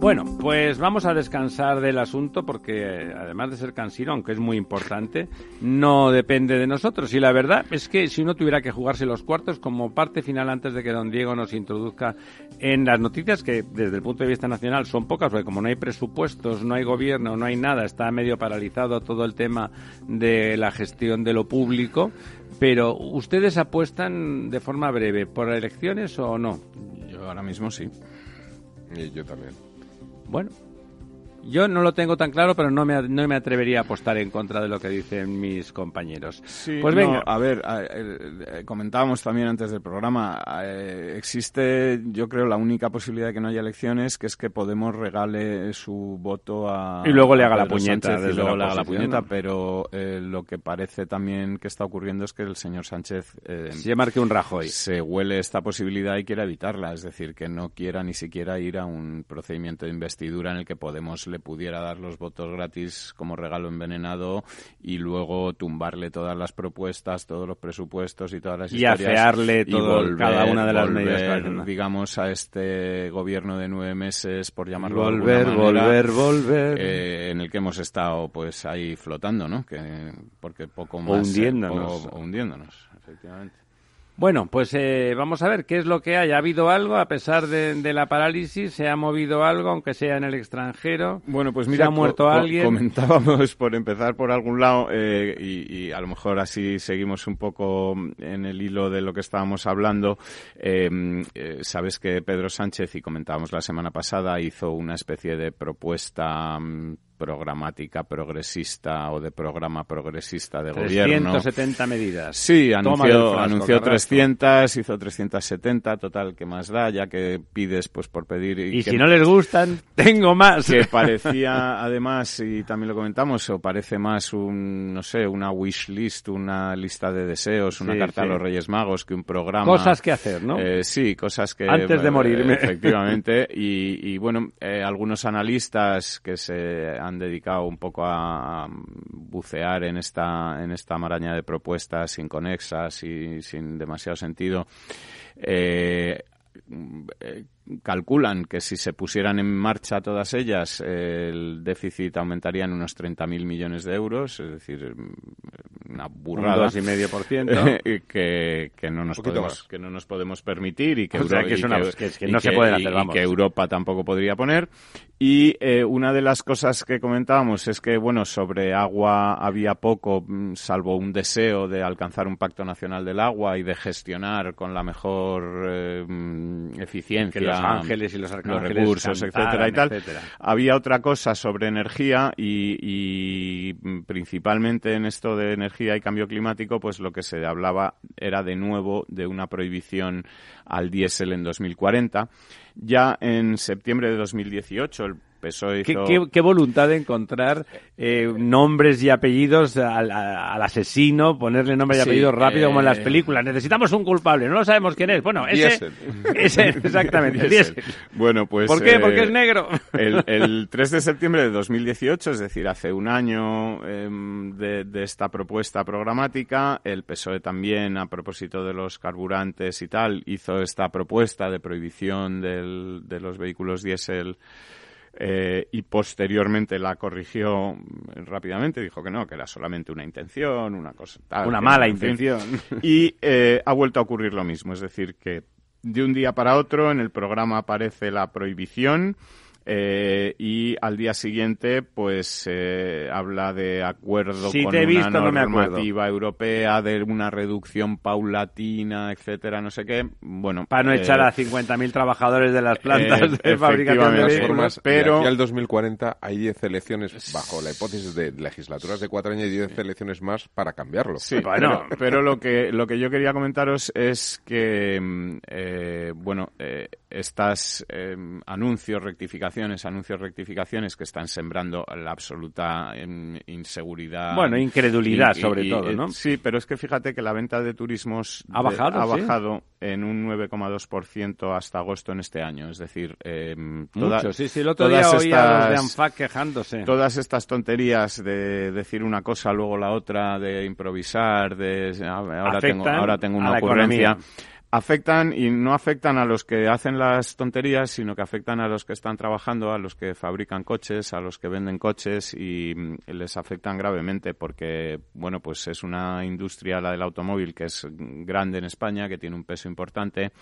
Bueno, 0.00 0.24
pues 0.40 0.78
vamos 0.78 1.04
a 1.04 1.12
descansar 1.12 1.82
del 1.82 1.98
asunto 1.98 2.46
porque 2.46 3.12
además 3.14 3.50
de 3.50 3.58
ser 3.58 3.74
cansino, 3.74 4.12
aunque 4.12 4.32
es 4.32 4.38
muy 4.38 4.56
importante, 4.56 5.28
no 5.60 6.10
depende 6.10 6.58
de 6.58 6.66
nosotros. 6.66 7.12
Y 7.12 7.20
la 7.20 7.32
verdad 7.32 7.66
es 7.70 7.90
que 7.90 8.06
si 8.06 8.22
uno 8.22 8.34
tuviera 8.34 8.62
que 8.62 8.70
jugarse 8.70 9.04
los 9.04 9.22
cuartos 9.22 9.58
como 9.58 9.92
parte 9.92 10.22
final 10.22 10.48
antes 10.48 10.72
de 10.72 10.82
que 10.82 10.92
don 10.92 11.10
Diego 11.10 11.36
nos 11.36 11.52
introduzca 11.52 12.16
en 12.58 12.86
las 12.86 12.98
noticias, 12.98 13.42
que 13.42 13.62
desde 13.62 13.96
el 13.96 14.02
punto 14.02 14.24
de 14.24 14.30
vista 14.30 14.48
nacional 14.48 14.86
son 14.86 15.06
pocas, 15.06 15.30
porque 15.30 15.44
como 15.44 15.60
no 15.60 15.68
hay 15.68 15.76
presupuestos, 15.76 16.64
no 16.64 16.76
hay 16.76 16.82
gobierno, 16.82 17.36
no 17.36 17.44
hay 17.44 17.56
nada, 17.56 17.84
está 17.84 18.10
medio 18.10 18.38
paralizado 18.38 19.02
todo 19.02 19.26
el 19.26 19.34
tema 19.34 19.70
de 20.08 20.56
la 20.56 20.70
gestión 20.70 21.24
de 21.24 21.34
lo 21.34 21.46
público. 21.46 22.10
Pero 22.58 22.96
ustedes 22.96 23.58
apuestan 23.58 24.48
de 24.48 24.60
forma 24.60 24.90
breve 24.90 25.26
por 25.26 25.52
elecciones 25.52 26.18
o 26.18 26.38
no? 26.38 26.58
Yo 27.06 27.28
ahora 27.28 27.42
mismo 27.42 27.70
sí. 27.70 27.86
Y 28.96 29.10
yo 29.10 29.26
también. 29.26 29.69
Bueno, 30.30 30.50
yo 31.44 31.68
no 31.68 31.82
lo 31.82 31.92
tengo 31.92 32.16
tan 32.16 32.30
claro, 32.30 32.54
pero 32.54 32.70
no 32.70 32.84
me, 32.84 33.08
no 33.08 33.26
me 33.26 33.34
atrevería 33.34 33.80
a 33.80 33.82
apostar 33.82 34.18
en 34.18 34.30
contra 34.30 34.60
de 34.60 34.68
lo 34.68 34.78
que 34.78 34.88
dicen 34.88 35.40
mis 35.40 35.72
compañeros. 35.72 36.42
pues 36.80 36.94
venga. 36.94 37.22
a 37.24 37.38
ver, 37.38 37.62
eh, 37.66 38.62
comentábamos 38.64 39.22
también 39.22 39.48
antes 39.48 39.70
del 39.70 39.80
programa, 39.80 40.42
eh, 40.62 41.14
existe, 41.16 42.00
yo 42.06 42.28
creo, 42.28 42.46
la 42.46 42.56
única 42.56 42.90
posibilidad 42.90 43.28
de 43.28 43.34
que 43.34 43.40
no 43.40 43.48
haya 43.48 43.60
elecciones, 43.60 44.18
que 44.18 44.26
es 44.26 44.36
que 44.36 44.50
Podemos 44.50 44.94
regale 44.94 45.72
su 45.72 46.18
voto 46.20 46.68
a... 46.68 47.02
Y 47.06 47.10
luego 47.10 47.34
le 47.34 47.44
haga 47.44 47.56
la 47.56 47.66
puñeta. 47.66 48.18
y 48.18 48.34
luego 48.34 48.56
le 48.56 48.64
haga 48.64 48.74
la 48.74 48.84
puñeta, 48.84 49.22
pero 49.22 49.88
eh, 49.92 50.20
lo 50.20 50.42
que 50.42 50.58
parece 50.58 51.06
también 51.06 51.56
que 51.56 51.68
está 51.68 51.84
ocurriendo 51.84 52.24
es 52.24 52.32
que 52.32 52.42
el 52.42 52.56
señor 52.56 52.84
Sánchez... 52.84 53.36
se 53.70 53.94
marque 53.94 54.20
un 54.20 54.28
Rajoy. 54.28 54.68
Se 54.68 55.00
huele 55.00 55.38
esta 55.38 55.62
posibilidad 55.62 56.16
y 56.16 56.24
quiere 56.24 56.42
evitarla, 56.42 56.92
es 56.92 57.02
decir, 57.02 57.34
que 57.34 57.48
no 57.48 57.70
quiera 57.70 58.02
ni 58.02 58.12
siquiera 58.12 58.58
ir 58.58 58.76
a 58.76 58.84
un 58.84 59.24
procedimiento 59.26 59.86
de 59.86 59.92
investidura 59.92 60.50
en 60.50 60.58
el 60.58 60.64
que 60.66 60.76
Podemos 60.76 61.26
le 61.30 61.38
pudiera 61.38 61.80
dar 61.80 61.98
los 61.98 62.18
votos 62.18 62.50
gratis 62.52 63.14
como 63.16 63.36
regalo 63.36 63.68
envenenado 63.68 64.44
y 64.82 64.98
luego 64.98 65.52
tumbarle 65.52 66.10
todas 66.10 66.36
las 66.36 66.52
propuestas, 66.52 67.26
todos 67.26 67.46
los 67.46 67.56
presupuestos 67.56 68.32
y 68.34 68.40
todas 68.40 68.58
las 68.58 68.72
y 68.72 68.84
afearle 68.84 69.64
todo, 69.64 70.16
cada 70.16 70.44
una 70.44 70.66
de 70.66 70.72
las 70.72 70.90
medidas. 70.90 71.66
digamos, 71.66 72.18
a 72.18 72.30
este 72.30 73.10
gobierno 73.10 73.58
de 73.58 73.68
nueve 73.68 73.94
meses, 73.94 74.50
por 74.50 74.68
llamarlo 74.68 75.02
volver, 75.02 75.44
de 75.44 75.50
alguna 75.50 75.64
manera, 75.64 75.86
volver, 75.86 76.10
volver, 76.10 76.80
eh, 76.80 77.30
en 77.30 77.40
el 77.40 77.50
que 77.50 77.58
hemos 77.58 77.78
estado 77.78 78.28
pues 78.28 78.66
ahí 78.66 78.96
flotando, 78.96 79.48
¿no? 79.48 79.64
Que, 79.64 80.12
porque 80.40 80.68
poco 80.68 81.00
más... 81.00 81.10
O 81.10 81.14
hundiéndonos. 81.14 82.06
o 82.06 82.18
hundiéndonos, 82.18 82.88
efectivamente. 82.98 83.69
Bueno, 84.20 84.48
pues 84.50 84.74
eh, 84.74 85.14
vamos 85.16 85.40
a 85.40 85.48
ver 85.48 85.64
qué 85.64 85.78
es 85.78 85.86
lo 85.86 86.02
que 86.02 86.18
hay. 86.18 86.32
¿Ha 86.32 86.36
habido 86.36 86.68
algo 86.68 86.96
a 86.96 87.08
pesar 87.08 87.46
de, 87.46 87.92
la 87.94 88.04
parálisis? 88.04 88.74
¿Se 88.74 88.86
ha 88.86 88.94
movido 88.94 89.44
algo, 89.44 89.70
aunque 89.70 89.94
sea 89.94 90.18
en 90.18 90.24
el 90.24 90.34
extranjero? 90.34 91.22
Bueno, 91.26 91.54
pues 91.54 91.68
mira, 91.68 91.86
¿Se 91.86 91.88
ha 91.88 91.90
muerto 91.90 92.28
alguien? 92.28 92.64
Comentábamos 92.64 93.56
por 93.56 93.74
empezar 93.74 94.16
por 94.16 94.30
algún 94.30 94.60
lado 94.60 94.88
eh, 94.92 95.34
y, 95.40 95.90
a 95.92 96.02
lo 96.02 96.06
mejor 96.06 96.38
así 96.38 96.78
seguimos 96.78 97.26
un 97.26 97.38
poco 97.38 97.94
en 98.18 98.44
el 98.44 98.60
hilo 98.60 98.90
de 98.90 99.00
lo 99.00 99.14
que 99.14 99.20
estábamos 99.20 99.66
hablando. 99.66 100.18
Em, 100.54 101.24
eh, 101.34 101.60
sabes 101.62 101.98
que 101.98 102.20
Pedro 102.20 102.50
Sánchez, 102.50 102.96
y 102.96 103.00
comentábamos 103.00 103.52
la 103.52 103.62
semana 103.62 103.90
pasada, 103.90 104.38
hizo 104.38 104.70
una 104.72 104.96
especie 104.96 105.38
de 105.38 105.50
propuesta 105.50 106.60
mm, 106.60 106.94
programática 107.20 108.02
progresista 108.04 109.10
o 109.12 109.20
de 109.20 109.30
programa 109.30 109.84
progresista 109.84 110.62
de 110.62 110.72
gobierno. 110.72 111.32
370 111.32 111.86
medidas. 111.86 112.36
Sí, 112.36 112.72
anunció, 112.72 113.38
anunció 113.38 113.78
300, 113.78 114.74
hizo 114.74 114.98
370, 114.98 115.98
total, 115.98 116.34
que 116.34 116.46
más 116.46 116.68
da? 116.68 116.88
Ya 116.88 117.08
que 117.08 117.38
pides 117.52 117.88
pues 117.88 118.08
por 118.08 118.24
pedir... 118.24 118.58
Y, 118.58 118.82
si 118.82 118.96
no 118.96 119.06
les 119.06 119.22
gustan, 119.22 119.78
tengo 119.94 120.34
más. 120.34 120.66
Que 120.66 120.84
parecía, 120.90 121.84
además, 121.84 122.40
y 122.40 122.62
también 122.62 122.88
lo 122.88 122.94
comentamos, 122.94 123.50
o 123.50 123.58
parece 123.58 123.98
más 123.98 124.32
un, 124.32 124.94
no 124.94 125.02
sé, 125.02 125.26
una 125.26 125.50
wish 125.50 125.90
list, 125.90 126.30
una 126.30 126.74
lista 126.74 127.12
de 127.12 127.26
deseos, 127.26 127.82
una 127.82 127.98
carta 127.98 128.22
a 128.22 128.26
los 128.26 128.40
Reyes 128.40 128.70
Magos 128.70 129.04
que 129.04 129.12
un 129.12 129.24
programa... 129.24 129.66
Cosas 129.66 130.00
que 130.00 130.12
hacer, 130.12 130.42
¿no? 130.42 130.58
Eh, 130.58 130.82
sí, 130.82 131.14
cosas 131.14 131.54
que... 131.54 131.68
Antes 131.68 132.02
de 132.02 132.10
morirme. 132.10 132.54
efectivamente. 132.54 133.46
Y, 133.60 134.14
y 134.14 134.18
bueno, 134.18 134.52
eh, 134.60 134.82
algunos 134.82 135.24
analistas 135.24 136.20
que 136.20 136.36
se 136.36 136.98
han 136.98 137.09
dedicado 137.18 137.64
un 137.64 137.78
poco 137.78 138.02
a, 138.04 138.68
bucear 138.70 139.84
en 139.84 139.96
esta, 139.96 140.62
en 140.62 140.72
esta 140.72 140.98
maraña 140.98 141.34
de 141.34 141.42
propuestas 141.42 142.18
inconexas 142.18 143.02
y 143.04 143.42
sin 143.42 143.78
demasiado 143.78 144.16
sentido. 144.16 144.66
Eh, 145.36 146.22
eh, 147.20 147.44
calculan 147.82 148.44
que 148.44 148.60
si 148.60 148.76
se 148.76 148.92
pusieran 148.92 149.38
en 149.38 149.54
marcha 149.54 150.00
todas 150.00 150.34
ellas, 150.34 150.80
el 150.80 151.62
déficit 151.62 152.16
aumentaría 152.16 152.64
en 152.64 152.72
unos 152.72 152.96
30.000 152.96 153.44
millones 153.44 153.84
de 153.84 153.94
euros, 153.94 154.40
es 154.40 154.50
decir, 154.50 154.94
una 155.88 156.06
burrada. 156.08 156.64
Un 156.64 156.70
2,5%. 156.70 157.82
que, 158.06 158.72
que, 158.76 158.90
no 158.90 159.04
nos 159.04 159.18
podemos, 159.20 159.64
que 159.64 159.78
no 159.78 159.90
nos 159.90 160.06
podemos 160.06 160.42
permitir 160.42 160.98
y 160.98 161.08
que, 161.08 161.18
no 161.18 162.40
se 162.40 162.52
pueden 162.52 162.74
hacer, 162.74 162.94
que 163.12 163.22
Europa 163.22 163.68
tampoco 163.68 164.04
podría 164.04 164.36
poner. 164.36 164.68
Y 165.22 165.54
eh, 165.60 165.84
una 165.84 166.14
de 166.14 166.22
las 166.22 166.42
cosas 166.42 166.82
que 166.82 166.98
comentábamos 166.98 167.68
es 167.68 167.82
que, 167.82 167.98
bueno, 167.98 168.24
sobre 168.24 168.72
agua 168.72 169.34
había 169.34 169.74
poco, 169.74 170.24
mm, 170.26 170.54
salvo 170.54 170.96
un 170.96 171.12
deseo 171.12 171.68
de 171.68 171.82
alcanzar 171.82 172.26
un 172.26 172.38
pacto 172.38 172.64
nacional 172.64 173.04
del 173.04 173.20
agua 173.20 173.58
y 173.58 173.62
de 173.62 173.74
gestionar 173.74 174.54
con 174.54 174.72
la 174.72 174.82
mejor 174.82 175.66
eh, 175.68 176.04
mm, 176.08 176.80
eficiencia 176.80 177.59
ángeles 177.64 178.14
y 178.14 178.18
los, 178.18 178.30
recursos, 178.30 179.22
etcétera 179.22 179.68
y 179.68 179.72
tal. 179.72 180.02
Había 180.38 180.76
otra 180.76 181.00
cosa 181.00 181.34
sobre 181.34 181.68
energía 181.68 182.32
y, 182.36 183.74
principalmente 184.06 184.94
en 184.94 185.06
esto 185.06 185.36
de 185.36 185.52
energía 185.52 185.96
y 185.96 186.00
cambio 186.00 186.26
climático, 186.26 186.80
pues 186.80 187.00
lo 187.00 187.12
que 187.12 187.22
se 187.22 187.44
hablaba 187.44 187.94
era 188.16 188.42
de 188.42 188.56
nuevo 188.56 189.04
de 189.08 189.26
una 189.26 189.46
prohibición 189.46 190.24
al 190.64 190.90
diésel 190.90 191.32
en 191.32 191.44
2040. 191.44 192.28
Ya 192.74 193.16
en 193.20 193.56
septiembre 193.56 194.10
de 194.10 194.16
2018 194.16 195.04
el 195.04 195.14
¿Qué, 195.42 196.40
voluntad 196.40 196.88
de 196.88 196.96
encontrar 196.96 197.66
eh, 197.96 198.30
nombres 198.36 199.02
y 199.02 199.10
apellidos 199.10 199.76
al, 199.76 200.10
asesino, 200.62 201.38
ponerle 201.38 201.76
nombre 201.76 201.98
y 201.98 202.00
apellidos 202.00 202.34
rápido 202.34 202.68
como 202.68 202.80
en 202.80 202.86
las 202.86 202.98
eh, 202.98 203.02
películas. 203.02 203.44
Necesitamos 203.44 203.92
un 203.92 204.04
culpable, 204.04 204.48
no 204.48 204.54
lo 204.54 204.64
sabemos 204.64 204.94
quién 204.94 205.10
es. 205.10 205.22
Bueno, 205.22 205.46
ese, 205.46 205.90
ese 206.34 206.68
exactamente, 206.68 207.48
Bueno, 208.12 208.46
pues... 208.46 208.66
¿Por 208.66 208.82
qué? 208.82 208.98
Porque 208.98 209.22
es 209.22 209.30
eh, 209.30 209.32
negro. 209.32 209.68
El, 209.92 210.68
3 210.70 210.90
de 210.90 211.00
septiembre 211.00 211.42
de 211.42 211.50
2018, 211.50 212.32
es 212.32 212.38
decir, 212.38 212.68
hace 212.68 212.92
un 212.92 213.08
año 213.08 213.84
em, 213.86 214.56
de, 214.56 214.86
esta 215.02 215.28
propuesta 215.28 215.84
programática, 215.84 216.80
el 216.84 217.02
PSOE 217.04 217.40
también, 217.40 217.96
a 217.96 218.06
propósito 218.06 218.64
de 218.64 218.74
los 218.74 218.98
carburantes 218.98 219.80
y 219.82 219.88
tal, 219.88 220.22
hizo 220.26 220.60
esta 220.60 220.90
propuesta 220.90 221.50
de 221.50 221.60
prohibición 221.60 222.40
de 222.40 223.20
los 223.20 223.38
vehículos 223.38 223.82
diésel 223.82 224.36
eh, 225.12 225.68
y 225.72 225.82
posteriormente 225.82 226.78
la 226.78 226.96
corrigió 226.96 227.76
rápidamente, 228.14 228.80
dijo 228.80 229.02
que 229.02 229.10
no, 229.10 229.26
que 229.26 229.34
era 229.34 229.46
solamente 229.46 229.92
una 229.92 230.04
intención, 230.04 230.74
una 230.74 230.92
cosa 230.92 231.20
tal. 231.28 231.48
Una 231.48 231.60
mala 231.60 231.88
intención. 231.88 232.40
Y 232.82 233.16
eh, 233.20 233.60
ha 233.64 233.72
vuelto 233.72 234.00
a 234.00 234.02
ocurrir 234.02 234.32
lo 234.32 234.44
mismo, 234.44 234.72
es 234.72 234.80
decir, 234.80 235.16
que 235.16 235.42
de 235.82 236.04
un 236.04 236.12
día 236.12 236.32
para 236.32 236.56
otro 236.56 236.90
en 236.90 237.00
el 237.00 237.10
programa 237.10 237.58
aparece 237.58 238.10
la 238.10 238.32
prohibición 238.32 239.16
Eh, 239.72 240.34
y 240.36 240.74
al 240.82 240.96
día 240.96 241.14
siguiente, 241.14 241.82
pues 241.82 242.44
eh, 242.50 243.08
habla 243.12 243.52
de 243.52 243.84
acuerdo 243.84 244.50
con 244.50 244.66
una 244.66 245.46
normativa 245.46 246.08
europea, 246.08 246.82
de 246.82 247.00
una 247.04 247.30
reducción 247.30 247.96
paulatina, 247.96 249.12
etcétera, 249.12 249.60
no 249.60 249.70
sé 249.70 249.84
qué. 249.84 250.08
Bueno, 250.22 250.66
para 250.66 250.82
no 250.82 250.92
echar 250.92 251.20
a 251.20 251.32
50.000 251.32 251.92
trabajadores 251.92 252.52
de 252.52 252.62
las 252.62 252.80
plantas 252.80 253.38
de 253.38 253.56
fabricación 253.56 254.16
de 254.16 254.24
vehículos. 254.24 254.80
Pero 254.82 255.24
al 255.24 255.36
2040 255.36 256.18
hay 256.20 256.38
10 256.38 256.64
elecciones 256.64 257.32
bajo 257.32 257.62
la 257.62 257.70
hipótesis 257.70 258.12
de 258.16 258.32
legislaturas 258.32 258.98
de 258.98 259.08
cuatro 259.08 259.30
años 259.30 259.46
y 259.46 259.50
10 259.50 259.78
elecciones 259.78 260.20
más 260.20 260.48
para 260.48 260.72
cambiarlo. 260.72 261.20
Sí, 261.20 261.38
bueno, 261.38 261.84
pero, 261.96 262.22
lo 262.22 262.40
que 262.40 262.72
lo 262.72 262.88
que 262.88 262.98
yo 262.98 263.08
quería 263.08 263.32
comentaros 263.32 263.92
es 263.94 264.42
que 264.44 264.98
mm, 265.00 265.36
eh, 265.46 266.12
bueno, 266.12 266.50
eh, 266.58 266.88
estas 267.10 267.84
em, 267.88 268.40
anuncios, 268.46 269.02
rectificaciones, 269.02 269.84
anuncios, 269.84 270.20
rectificaciones 270.20 270.96
que 270.96 271.04
están 271.04 271.26
sembrando 271.26 271.84
la 271.94 272.12
absoluta 272.12 272.92
em, 272.94 273.38
inseguridad. 273.46 274.34
Bueno, 274.34 274.56
incredulidad 274.56 275.34
sobre 275.34 275.68
todo, 275.68 275.92
¿no? 275.92 276.08
sí, 276.08 276.36
pero 276.36 276.58
es 276.58 276.66
que 276.66 276.76
fíjate 276.76 277.14
que 277.14 277.22
la 277.22 277.32
venta 277.32 277.60
de 277.60 277.74
turismos 277.74 278.44
ha 278.52 278.62
bajado, 278.62 279.00
ha 279.00 279.06
bajado 279.06 279.62
en 279.80 280.04
un 280.04 280.28
9,2% 280.28 281.56
hasta 281.56 281.78
agosto 281.78 282.12
en 282.12 282.20
este 282.20 282.42
año. 282.42 282.70
Es 282.70 282.78
decir, 282.78 283.16
eh, 283.24 283.54
Mucho, 283.56 284.32
sí, 284.32 284.48
sí, 284.48 284.60
el 284.60 284.68
otro 284.68 284.88
día 284.88 285.10
oía 285.10 285.58
los 285.60 285.68
de 285.70 285.76
ANFAC 285.76 286.14
quejándose. 286.14 286.84
Todas 286.84 287.16
estas 287.16 287.46
tonterías 287.46 288.22
de 288.22 288.70
decir 288.72 289.02
una 289.02 289.22
cosa, 289.22 289.52
luego 289.52 289.76
la 289.76 289.90
otra, 289.90 290.38
de 290.38 290.64
improvisar, 290.64 291.56
de 291.56 291.92
ahora, 292.06 292.60
tengo, 292.60 292.88
ahora 292.88 293.18
tengo 293.18 293.38
una 293.38 293.58
ocurrencia 293.58 294.16
afectan 294.72 295.32
y 295.32 295.50
no 295.50 295.74
afectan 295.74 296.16
a 296.18 296.24
los 296.24 296.44
que 296.44 296.68
hacen 296.68 296.98
las 296.98 297.36
tonterías, 297.36 297.90
sino 297.90 298.14
que 298.14 298.22
afectan 298.22 298.60
a 298.60 298.68
los 298.68 298.84
que 298.84 298.92
están 298.92 299.16
trabajando, 299.16 299.72
a 299.72 299.78
los 299.78 299.94
que 299.94 300.14
fabrican 300.14 300.62
coches, 300.62 301.12
a 301.12 301.20
los 301.20 301.38
que 301.38 301.48
venden 301.48 301.78
coches 301.78 302.34
y 302.34 302.74
mm, 302.74 302.98
les 303.06 303.36
afectan 303.36 303.78
gravemente 303.78 304.34
porque, 304.34 305.00
bueno, 305.14 305.40
pues 305.40 305.66
es 305.68 305.82
una 305.82 306.24
industria, 306.24 306.80
la 306.80 306.92
del 306.92 307.02
automóvil, 307.02 307.54
que 307.54 307.64
es 307.64 307.86
grande 307.90 308.58
en 308.58 308.64
España, 308.64 309.08
que 309.08 309.18
tiene 309.18 309.36
un 309.36 309.44
peso 309.44 309.68
importante 309.68 310.32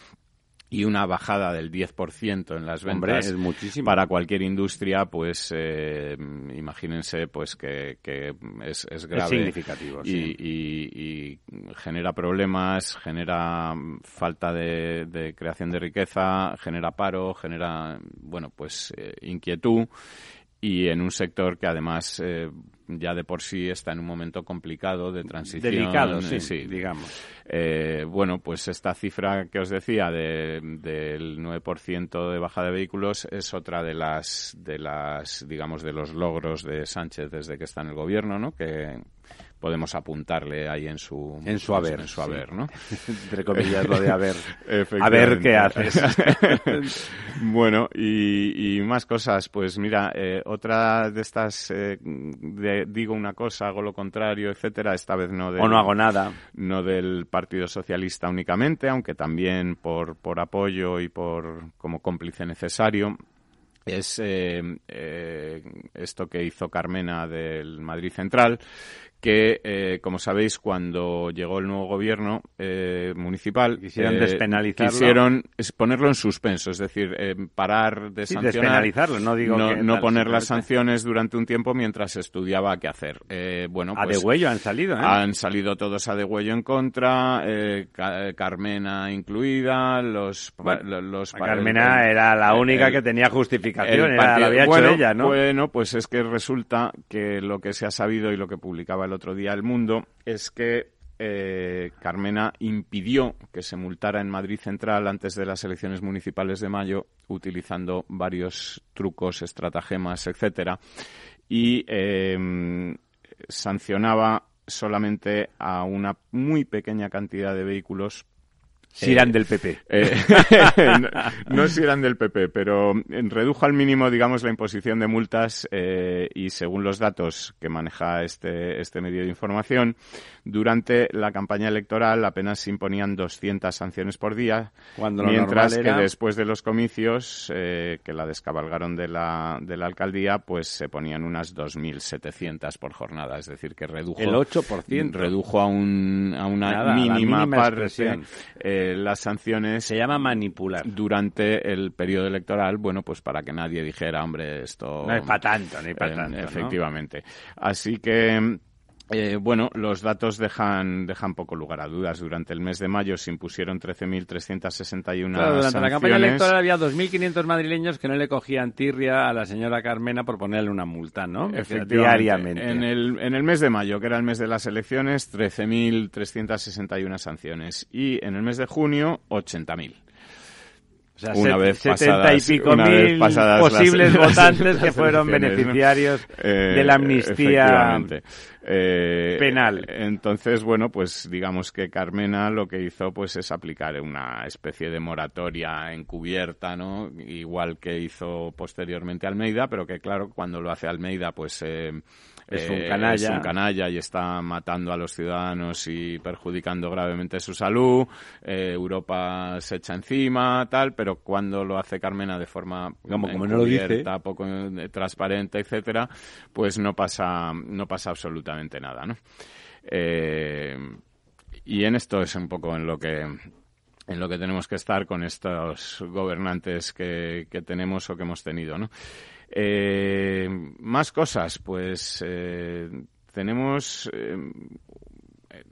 y 0.71 0.85
una 0.85 1.07
bajada 1.07 1.53
del 1.53 1.71
10% 1.71 2.57
en 2.57 2.67
las 2.67 2.85
ventas 2.85 3.27
es 3.27 3.37
muchísimo. 3.37 3.87
para 3.87 4.07
cualquier 4.07 4.43
industria, 4.43 5.07
pues 5.07 5.53
eh, 5.57 6.15
imagínense 6.19 7.27
pues 7.27 7.57
que, 7.57 7.99
es, 8.65 8.87
es, 8.91 9.07
grave. 9.07 9.25
Es 9.25 9.29
significativo, 9.31 10.03
y, 10.05 10.37
y, 10.39 11.41
genera 11.77 12.13
problemas, 12.13 12.97
genera 12.97 13.75
falta 14.03 14.53
de, 14.53 15.35
creación 15.37 15.71
de 15.71 15.79
riqueza, 15.79 16.55
genera 16.59 16.91
paro, 16.91 17.33
genera, 17.33 17.99
bueno, 18.21 18.51
pues 18.55 18.93
eh, 18.97 19.15
inquietud 19.23 19.89
y 20.61 20.89
en 20.89 21.01
un 21.01 21.11
sector 21.11 21.57
que 21.57 21.67
además 21.67 22.21
eh, 22.25 22.51
ya 22.89 23.15
de 23.15 23.23
por 23.23 23.43
sí 23.43 23.69
está 23.69 23.93
en 23.93 24.01
un 24.01 24.07
momento 24.07 24.43
complicado 24.43 25.13
de 25.13 25.23
transición. 25.23 25.73
Delicado, 25.73 26.21
sí, 26.21 26.41
sí 26.41 26.67
digamos. 26.67 27.25
Eh, 27.51 28.05
bueno, 28.07 28.41
pues 28.41 28.69
esta 28.69 28.93
cifra 28.95 29.47
que 29.47 29.59
os 29.59 29.71
decía 29.71 30.11
de, 30.11 30.61
del 30.63 31.39
9% 31.39 32.31
de 32.31 32.39
baja 32.39 32.63
de 32.63 32.71
vehículos 32.71 33.27
es 33.31 33.55
otra 33.55 33.83
de 33.83 33.95
las, 33.95 34.55
de 34.59 34.79
las, 34.79 35.47
digamos, 35.49 35.83
de 35.83 35.95
los 35.95 36.13
logros 36.13 36.63
de 36.63 36.85
Sánchez 36.85 37.31
desde 37.31 37.57
que 37.57 37.65
está 37.65 37.81
en 37.81 37.89
el 37.89 37.95
gobierno, 37.95 38.39
¿no? 38.39 38.53
Que, 38.53 39.01
podemos 39.59 39.95
apuntarle 39.95 40.69
ahí 40.69 40.87
en 40.87 40.99
su 40.99 41.41
en 41.45 41.59
su 41.59 41.75
haber, 41.75 42.01
en 42.01 42.09
su 42.09 42.23
haber, 42.23 42.53
¿no? 42.53 42.67
Entre 43.09 43.45
comillas 43.45 43.87
lo 43.87 44.01
de 44.01 44.11
haber. 44.11 44.37
a 45.01 45.11
ver 45.11 45.39
qué 45.41 45.57
haces. 45.57 46.01
bueno, 47.43 47.89
y, 47.95 48.81
más 48.83 49.07
cosas. 49.07 49.49
Pues 49.49 49.79
mira, 49.79 50.13
eh, 50.15 50.43
otra 50.45 51.11
de 51.11 51.21
estas, 51.21 51.71
eh, 51.71 51.99
digo 52.87 53.15
una 53.15 53.33
cosa, 53.33 53.67
hago 53.69 53.83
lo 53.83 53.93
contrario, 53.93 54.51
etcétera. 54.51 54.95
Esta 54.95 55.17
vez 55.17 55.31
no 55.31 55.49
o 55.49 55.69
no 55.69 55.79
hago 55.79 55.95
nada. 55.95 56.33
No 56.55 56.83
del 56.83 57.27
Partido 57.39 57.69
Socialista 57.69 58.29
únicamente, 58.29 58.89
aunque 58.89 59.15
también 59.15 59.77
por 59.77 60.17
por 60.17 60.41
apoyo 60.41 60.99
y 60.99 61.09
por 61.09 61.71
como 61.79 62.01
cómplice 62.01 62.45
necesario. 62.45 63.17
Es 63.87 64.21
eh, 64.23 64.61
esto 65.95 66.27
que 66.27 66.43
hizo 66.43 66.69
Carmena 66.69 67.29
del 67.29 67.81
Madrid 67.81 68.13
Central, 68.13 68.59
que, 69.21 69.61
eh, 69.65 69.99
como 70.01 70.19
sabéis, 70.19 70.59
cuando 70.59 71.31
llegó 71.31 71.59
el 71.59 71.67
nuevo 71.67 71.87
gobierno 71.87 72.43
eh, 72.57 73.13
municipal, 73.17 73.81
quisieron 73.81 74.15
eh, 74.15 74.21
despenalizarlo. 74.21 74.91
Quisieron 74.93 75.43
ponerlo 75.77 76.09
en 76.09 76.15
suspenso, 76.15 76.71
es 76.71 76.79
decir, 76.79 77.17
parar 77.55 78.13
de 78.13 78.27
sancionar. 78.27 78.53
despenalizarlo, 78.53 79.21
no 79.21 79.35
digo 79.35 79.57
no, 79.57 80.01
poner 80.01 80.29
las 80.29 80.45
sanciones 80.45 81.03
durante 81.03 81.37
un 81.37 81.47
tiempo 81.47 81.75
mientras 81.75 82.17
estudiaba 82.17 82.77
qué 82.77 82.89
hacer. 82.89 83.21
bueno, 83.71 83.95
a 83.97 84.05
pues, 84.05 84.19
degüello 84.19 84.51
han 84.51 84.59
salido, 84.59 84.97
Han 84.97 85.35
salido 85.35 85.77
todos 85.77 86.07
a 86.09 86.15
degüello 86.15 86.53
en 86.53 86.63
contra, 86.63 87.43
Carmena 88.37 89.11
incluida, 89.11 90.01
los... 90.01 90.55
los 90.85 91.33
Carmena 91.33 92.09
era 92.09 92.37
la 92.37 92.55
única 92.55 92.91
que 92.93 93.03
tenía 93.03 93.29
justificación, 93.31 94.13
era, 94.13 94.39
la 94.39 94.47
había 94.47 94.65
hecho 94.65 94.89
ella, 94.89 95.15
¿no? 95.15 95.27
Bueno, 95.29 95.69
pues 95.69 95.95
es 95.95 96.07
que 96.07 96.23
resulta 96.23 96.93
que 97.09 97.41
lo 97.41 97.59
que 97.59 97.73
se 97.73 97.87
ha 97.87 97.91
sabido 97.91 98.33
y 98.33 98.37
lo 98.37 98.47
que 98.47 98.59
publicaba 98.59 99.08
el 99.09 99.15
otro 99.15 99.35
día 99.35 99.53
El 99.53 99.63
Mundo 99.63 100.07
es 100.25 100.51
que 100.51 100.93
eh, 101.19 101.91
Carmena 102.01 102.53
impidió 102.61 103.35
que 103.53 103.63
se 103.63 103.77
multara 103.77 104.21
en 104.21 104.31
Madrid 104.31 104.61
Central 104.61 105.09
antes 105.09 105.35
de 105.35 105.47
las 105.47 105.65
elecciones 105.65 106.01
municipales 106.01 106.61
de 106.61 106.69
mayo, 106.69 107.07
utilizando 107.27 108.05
varios 108.09 108.81
trucos, 108.95 109.43
estratagemas, 109.43 110.29
etcétera, 110.29 110.79
y 111.49 111.85
em, 111.89 112.97
sancionaba 113.49 114.45
solamente 114.65 115.51
a 115.59 115.83
una 115.83 116.17
muy 116.31 116.65
pequeña 116.65 117.09
cantidad 117.09 117.55
de 117.55 117.65
vehículos 117.65 118.27
si 118.93 119.13
eran 119.13 119.29
eh, 119.29 119.33
del 119.33 119.45
PP. 119.47 119.79
Eh, 119.91 120.15
no, 121.51 121.67
si 121.69 121.83
eran 121.83 122.03
del 122.03 122.17
PP, 122.17 122.49
pero 122.49 122.93
redujo 123.09 123.67
al 123.67 123.73
mínimo, 123.73 124.11
digamos, 124.11 124.43
la 124.43 124.51
imposición 124.51 124.99
de 124.99 125.07
multas 125.07 125.67
eh, 125.71 126.29
y 126.35 126.51
según 126.51 126.85
los 126.85 126.99
datos 126.99 127.55
que 127.61 127.69
maneja 127.69 128.23
este, 128.23 128.81
este 128.81 129.01
medio 129.01 129.23
de 129.23 129.29
información, 129.29 129.97
durante 130.45 131.09
la 131.13 131.33
campaña 131.33 131.69
electoral 131.69 132.25
apenas 132.25 132.61
se 132.61 132.71
imponían 132.71 133.17
200 133.17 133.75
sanciones 133.75 134.19
por 134.19 134.35
día, 134.35 134.73
mientras 134.99 135.77
que 135.79 135.93
después 135.93 136.37
de 136.37 136.45
los 136.45 136.63
comicios, 136.63 137.47
que 137.49 138.13
la 138.13 138.27
descabalgaron 138.27 138.97
de 138.97 139.09
la, 139.09 139.59
de 139.61 139.77
la 139.77 139.87
alcaldía, 139.87 140.39
pues 140.39 140.69
se 140.69 140.89
ponían 140.89 141.25
unas 141.25 141.55
2.700 141.55 142.79
por 142.79 142.93
jornada, 142.93 143.39
es 143.39 143.47
decir, 143.47 143.75
que 143.75 143.87
redujo... 143.87 144.21
El 144.21 144.31
8%. 144.31 145.13
Redujo 145.13 145.61
a, 145.61 145.67
un, 145.67 146.35
a 146.37 146.47
una 146.47 146.95
mínima, 146.95 147.47
parte 147.49 147.89
las 148.97 149.21
sanciones. 149.21 149.85
Se 149.85 149.97
llama 149.97 150.19
manipular. 150.19 150.83
Durante 150.85 151.73
el 151.73 151.93
periodo 151.93 152.27
electoral, 152.27 152.77
bueno, 152.77 153.03
pues 153.03 153.21
para 153.21 153.43
que 153.43 153.53
nadie 153.53 153.83
dijera, 153.83 154.23
hombre, 154.23 154.63
esto. 154.63 155.05
No 155.07 155.15
es 155.15 155.23
para 155.23 155.41
tanto, 155.41 155.81
ni 155.83 155.95
para 155.95 156.13
eh, 156.13 156.17
tanto. 156.17 156.39
Efectivamente. 156.39 157.25
Así 157.57 157.99
que 157.99 158.59
eh, 159.11 159.37
bueno, 159.37 159.71
los 159.75 160.03
datos 160.03 160.37
dejan, 160.37 161.07
dejan 161.07 161.35
poco 161.35 161.57
lugar 161.57 161.81
a 161.81 161.87
dudas. 161.87 162.19
Durante 162.21 162.53
el 162.53 162.61
mes 162.61 162.79
de 162.79 162.89
mayo 162.89 163.17
se 163.17 163.31
impusieron 163.31 163.81
13.361 163.81 165.33
claro, 165.33 165.57
durante 165.57 165.81
la 165.81 165.91
campaña 165.91 166.17
electoral 166.17 166.57
había 166.57 166.77
2.500 166.77 167.45
madrileños 167.45 167.99
que 167.99 168.09
no 168.09 168.17
le 168.17 168.29
cogían 168.29 168.73
tirria 168.73 169.29
a 169.29 169.33
la 169.33 169.47
señora 169.47 169.83
Carmena 169.83 170.25
por 170.25 170.37
ponerle 170.37 170.71
una 170.71 170.85
multa, 170.85 171.27
¿no? 171.27 171.51
Diariamente. 171.87 172.71
En 172.71 172.83
el, 172.83 173.19
en 173.21 173.35
el 173.35 173.43
mes 173.43 173.61
de 173.61 173.71
mayo, 173.71 173.99
que 174.01 174.07
era 174.07 174.19
el 174.19 174.25
mes 174.25 174.39
de 174.39 174.47
las 174.47 174.67
elecciones, 174.67 175.33
13.361 175.33 177.19
sanciones. 177.19 177.89
Y 177.91 178.23
en 178.25 178.37
el 178.37 178.43
mes 178.43 178.59
de 178.59 178.67
junio, 178.67 179.21
80.000. 179.31 180.08
O 181.19 181.21
sea, 181.21 181.35
una 181.35 181.57
vez 181.57 181.79
setenta 181.79 182.33
y 182.33 182.41
pico 182.41 182.77
mil 182.77 183.19
posibles 183.19 184.17
votantes 184.17 184.77
que 184.77 184.93
fueron 184.93 185.27
beneficiarios 185.27 186.25
de 186.41 186.85
la 186.85 186.93
eh, 186.93 186.97
amnistía 186.97 187.99
eh, 188.63 189.37
penal. 189.37 189.85
Entonces, 189.89 190.63
bueno, 190.63 190.91
pues 190.91 191.29
digamos 191.29 191.73
que 191.73 191.91
Carmena 191.91 192.51
lo 192.51 192.69
que 192.69 192.81
hizo 192.83 193.11
pues 193.13 193.35
es 193.35 193.51
aplicar 193.51 194.01
una 194.01 194.45
especie 194.47 194.91
de 194.91 195.01
moratoria 195.01 195.93
encubierta, 195.93 196.77
¿no? 196.77 197.11
Igual 197.19 197.79
que 197.79 197.99
hizo 197.99 198.53
posteriormente 198.57 199.27
Almeida, 199.27 199.67
pero 199.67 199.87
que 199.87 199.99
claro, 199.99 200.31
cuando 200.31 200.61
lo 200.61 200.71
hace 200.71 200.87
Almeida, 200.87 201.33
pues 201.33 201.63
eh, 201.67 202.01
es 202.49 202.71
un 202.71 202.89
canalla. 202.89 203.15
Es 203.15 203.31
un 203.31 203.41
canalla 203.41 203.89
y 203.89 203.99
está 203.99 204.41
matando 204.41 204.93
a 204.93 204.97
los 204.97 205.13
ciudadanos 205.13 205.87
y 205.87 206.19
perjudicando 206.19 206.91
gravemente 206.91 207.41
su 207.41 207.55
salud. 207.55 208.07
Eh, 208.43 208.73
Europa 208.73 209.61
se 209.61 209.77
echa 209.77 209.95
encima, 209.95 210.67
tal, 210.71 210.95
pero 210.95 211.17
cuando 211.17 211.65
lo 211.65 211.79
hace 211.79 212.01
Carmena 212.01 212.39
de 212.39 212.47
forma 212.47 212.93
como, 213.03 213.31
como 213.31 213.47
no 213.47 213.59
lo 213.59 213.65
dice. 213.65 214.03
poco 214.23 214.47
eh, 214.47 214.89
transparente, 214.89 215.59
etcétera, 215.59 216.09
pues 216.53 216.79
no 216.79 216.95
pasa, 216.95 217.53
no 217.53 217.87
pasa 217.87 218.11
absolutamente 218.11 218.81
nada, 218.81 219.05
¿no? 219.05 219.17
Eh, 219.85 220.77
y 221.65 221.85
en 221.85 221.97
esto 221.97 222.21
es 222.23 222.35
un 222.35 222.49
poco 222.49 222.75
en 222.75 222.87
lo 222.87 222.99
que 222.99 223.27
en 224.09 224.19
lo 224.19 224.27
que 224.27 224.39
tenemos 224.39 224.67
que 224.67 224.77
estar 224.77 225.05
con 225.05 225.23
estos 225.23 226.03
gobernantes 226.09 226.95
que, 226.95 227.47
que 227.51 227.61
tenemos 227.61 228.09
o 228.09 228.17
que 228.17 228.23
hemos 228.23 228.43
tenido, 228.43 228.79
¿no? 228.79 228.89
Eh, 229.51 230.49
más 230.79 231.11
cosas, 231.11 231.59
pues 231.59 232.23
eh, 232.27 232.89
tenemos 233.33 234.11
eh, 234.13 234.37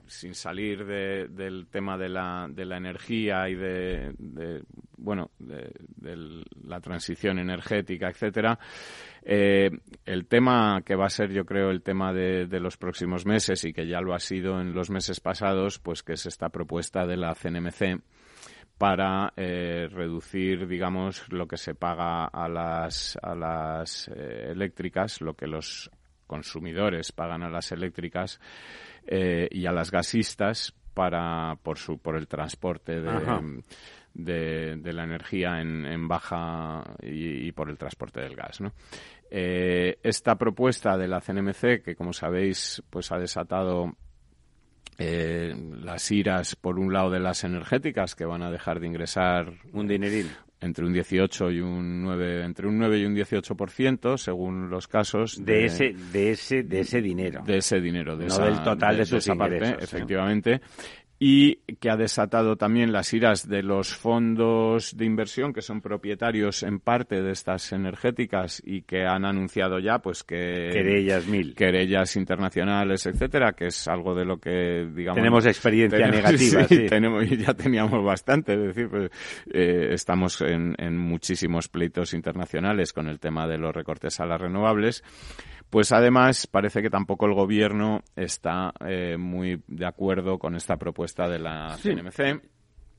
sin 0.07 0.33
salir 0.33 0.83
del 0.85 1.67
tema 1.67 1.97
de 1.97 2.09
la, 2.09 2.47
de 2.49 2.65
la 2.65 2.77
energía 2.77 3.47
y 3.49 3.55
de, 3.55 4.13
bueno 4.97 5.29
de, 5.37 5.71
la 6.63 6.79
transición 6.79 7.39
energética 7.39 8.09
etcétera 8.09 8.57
el 9.23 10.25
tema 10.27 10.81
que 10.83 10.95
va 10.95 11.05
a 11.05 11.09
ser 11.09 11.31
yo 11.31 11.45
creo 11.45 11.69
el 11.69 11.83
tema 11.83 12.13
de, 12.13 12.47
de, 12.47 12.59
los 12.59 12.77
próximos 12.77 13.25
meses 13.25 13.63
y 13.65 13.73
que 13.73 13.87
ya 13.87 14.01
lo 14.01 14.13
ha 14.13 14.19
sido 14.19 14.59
en 14.59 14.73
los 14.73 14.89
meses 14.89 15.19
pasados 15.19 15.79
pues 15.79 16.03
que 16.03 16.13
es 16.13 16.25
esta 16.25 16.49
propuesta 16.49 17.05
de 17.05 17.17
la 17.17 17.35
CNMC 17.35 18.01
para 18.77 19.33
eh, 19.35 19.87
reducir, 19.91 20.67
digamos, 20.67 21.31
lo 21.31 21.47
que 21.47 21.57
se 21.57 21.73
paga 21.73 22.25
a 22.25 22.47
las, 22.47 23.17
a 23.21 23.33
las 23.33 24.07
eh, 24.09 24.51
eléctricas, 24.51 25.21
lo 25.21 25.33
que 25.33 25.47
los 25.47 25.89
consumidores 26.27 27.11
pagan 27.11 27.41
a 27.41 27.49
las 27.49 27.71
eléctricas 27.71 28.39
eh, 29.07 29.47
y 29.49 29.65
a 29.65 29.71
las 29.71 29.91
gasistas 29.91 30.75
para 30.93 31.57
por 31.61 31.77
su 31.77 31.99
por 31.99 32.17
el 32.17 32.27
transporte 32.27 33.01
de, 33.01 34.75
de, 34.75 34.93
la 34.93 35.03
energía 35.03 35.61
en, 35.61 35.85
en 35.85 36.07
baja 36.07 36.83
y, 37.01 37.47
y, 37.47 37.51
por 37.51 37.69
el 37.69 37.77
transporte 37.77 38.19
del 38.19 38.35
gas, 38.35 38.61
¿no? 38.61 38.73
esta 39.29 40.35
propuesta 40.35 40.97
de 40.97 41.07
la 41.07 41.21
CNMC, 41.21 41.83
que 41.83 41.95
como 41.95 42.13
sabéis, 42.13 42.81
pues 42.89 43.11
ha 43.11 43.19
desatado 43.19 43.95
eh, 44.97 45.55
las 45.83 46.11
iras, 46.11 46.55
por 46.55 46.79
un 46.79 46.93
lado, 46.93 47.11
de 47.11 47.19
las 47.19 47.43
energéticas, 47.43 48.15
que 48.15 48.25
van 48.25 48.41
a 48.41 48.51
dejar 48.51 48.79
de 48.79 48.87
ingresar 48.87 49.53
un 49.73 49.87
dinerín 49.87 50.27
entre 50.59 50.85
un 50.85 50.93
18 50.93 51.51
y 51.51 51.61
un 51.61 52.01
9, 52.01 52.43
entre 52.43 52.67
un 52.67 52.79
9 52.79 52.99
y 52.99 53.05
un 53.05 53.15
18%, 53.15 54.17
según 54.17 54.69
los 54.69 54.87
casos. 54.87 55.43
De, 55.43 55.65
ese, 55.65 55.93
de 56.11 56.31
ese, 56.31 56.63
de 56.63 56.79
ese 56.79 57.01
dinero. 57.01 57.43
De 57.45 57.57
ese 57.57 57.79
dinero, 57.79 58.17
de 58.17 58.25
no 58.25 58.39
del 58.39 58.63
total 58.63 58.97
de, 58.97 59.05
sus 59.05 59.27
ingresos. 59.27 59.69
Parte, 59.69 59.83
efectivamente 59.83 60.61
y 61.19 61.55
que 61.79 61.89
ha 61.89 61.97
desatado 61.97 62.57
también 62.57 62.91
las 62.91 63.11
iras 63.11 63.47
de 63.47 63.63
los 63.63 63.95
fondos 63.95 64.95
de 64.95 65.05
inversión 65.05 65.51
que 65.51 65.63
son 65.63 65.81
propietarios 65.81 66.61
en 66.61 66.79
parte 66.79 67.23
de 67.23 67.31
estas 67.31 67.71
energéticas 67.71 68.61
y 68.63 68.83
que 68.83 69.05
han 69.05 69.25
anunciado 69.25 69.79
ya 69.79 69.99
pues 69.99 70.23
que 70.23 70.69
querellas 70.71 71.25
mil. 71.25 71.55
querellas 71.55 72.15
internacionales 72.15 73.07
etcétera 73.07 73.53
que 73.53 73.67
es 73.67 73.87
algo 73.87 74.13
de 74.13 74.25
lo 74.25 74.37
que 74.37 74.87
digamos 74.93 75.17
tenemos 75.17 75.45
experiencia 75.47 76.07
negativa 76.11 76.65
sí, 76.65 76.85
tenemos 76.85 77.27
ya 77.29 77.53
teníamos 77.55 78.03
bastante 78.03 78.53
es 78.53 78.59
decir 78.59 78.87
pues, 78.87 79.11
eh, 79.51 79.89
estamos 79.93 80.41
en, 80.41 80.75
en 80.77 80.97
muchísimos 80.97 81.67
pleitos 81.67 82.13
internacionales 82.13 82.93
con 82.93 83.07
el 83.07 83.19
tema 83.19 83.47
de 83.47 83.57
los 83.57 83.73
recortes 83.73 84.19
a 84.19 84.27
las 84.27 84.39
renovables 84.39 85.03
pues 85.69 85.91
además 85.91 86.47
parece 86.47 86.81
que 86.81 86.89
tampoco 86.89 87.25
el 87.25 87.33
gobierno 87.33 88.01
está 88.15 88.73
eh, 88.85 89.17
muy 89.17 89.61
de 89.67 89.85
acuerdo 89.85 90.39
con 90.39 90.55
esta 90.55 90.77
propuesta 90.77 91.27
de 91.27 91.39
la 91.39 91.77
CNMC. 91.81 92.41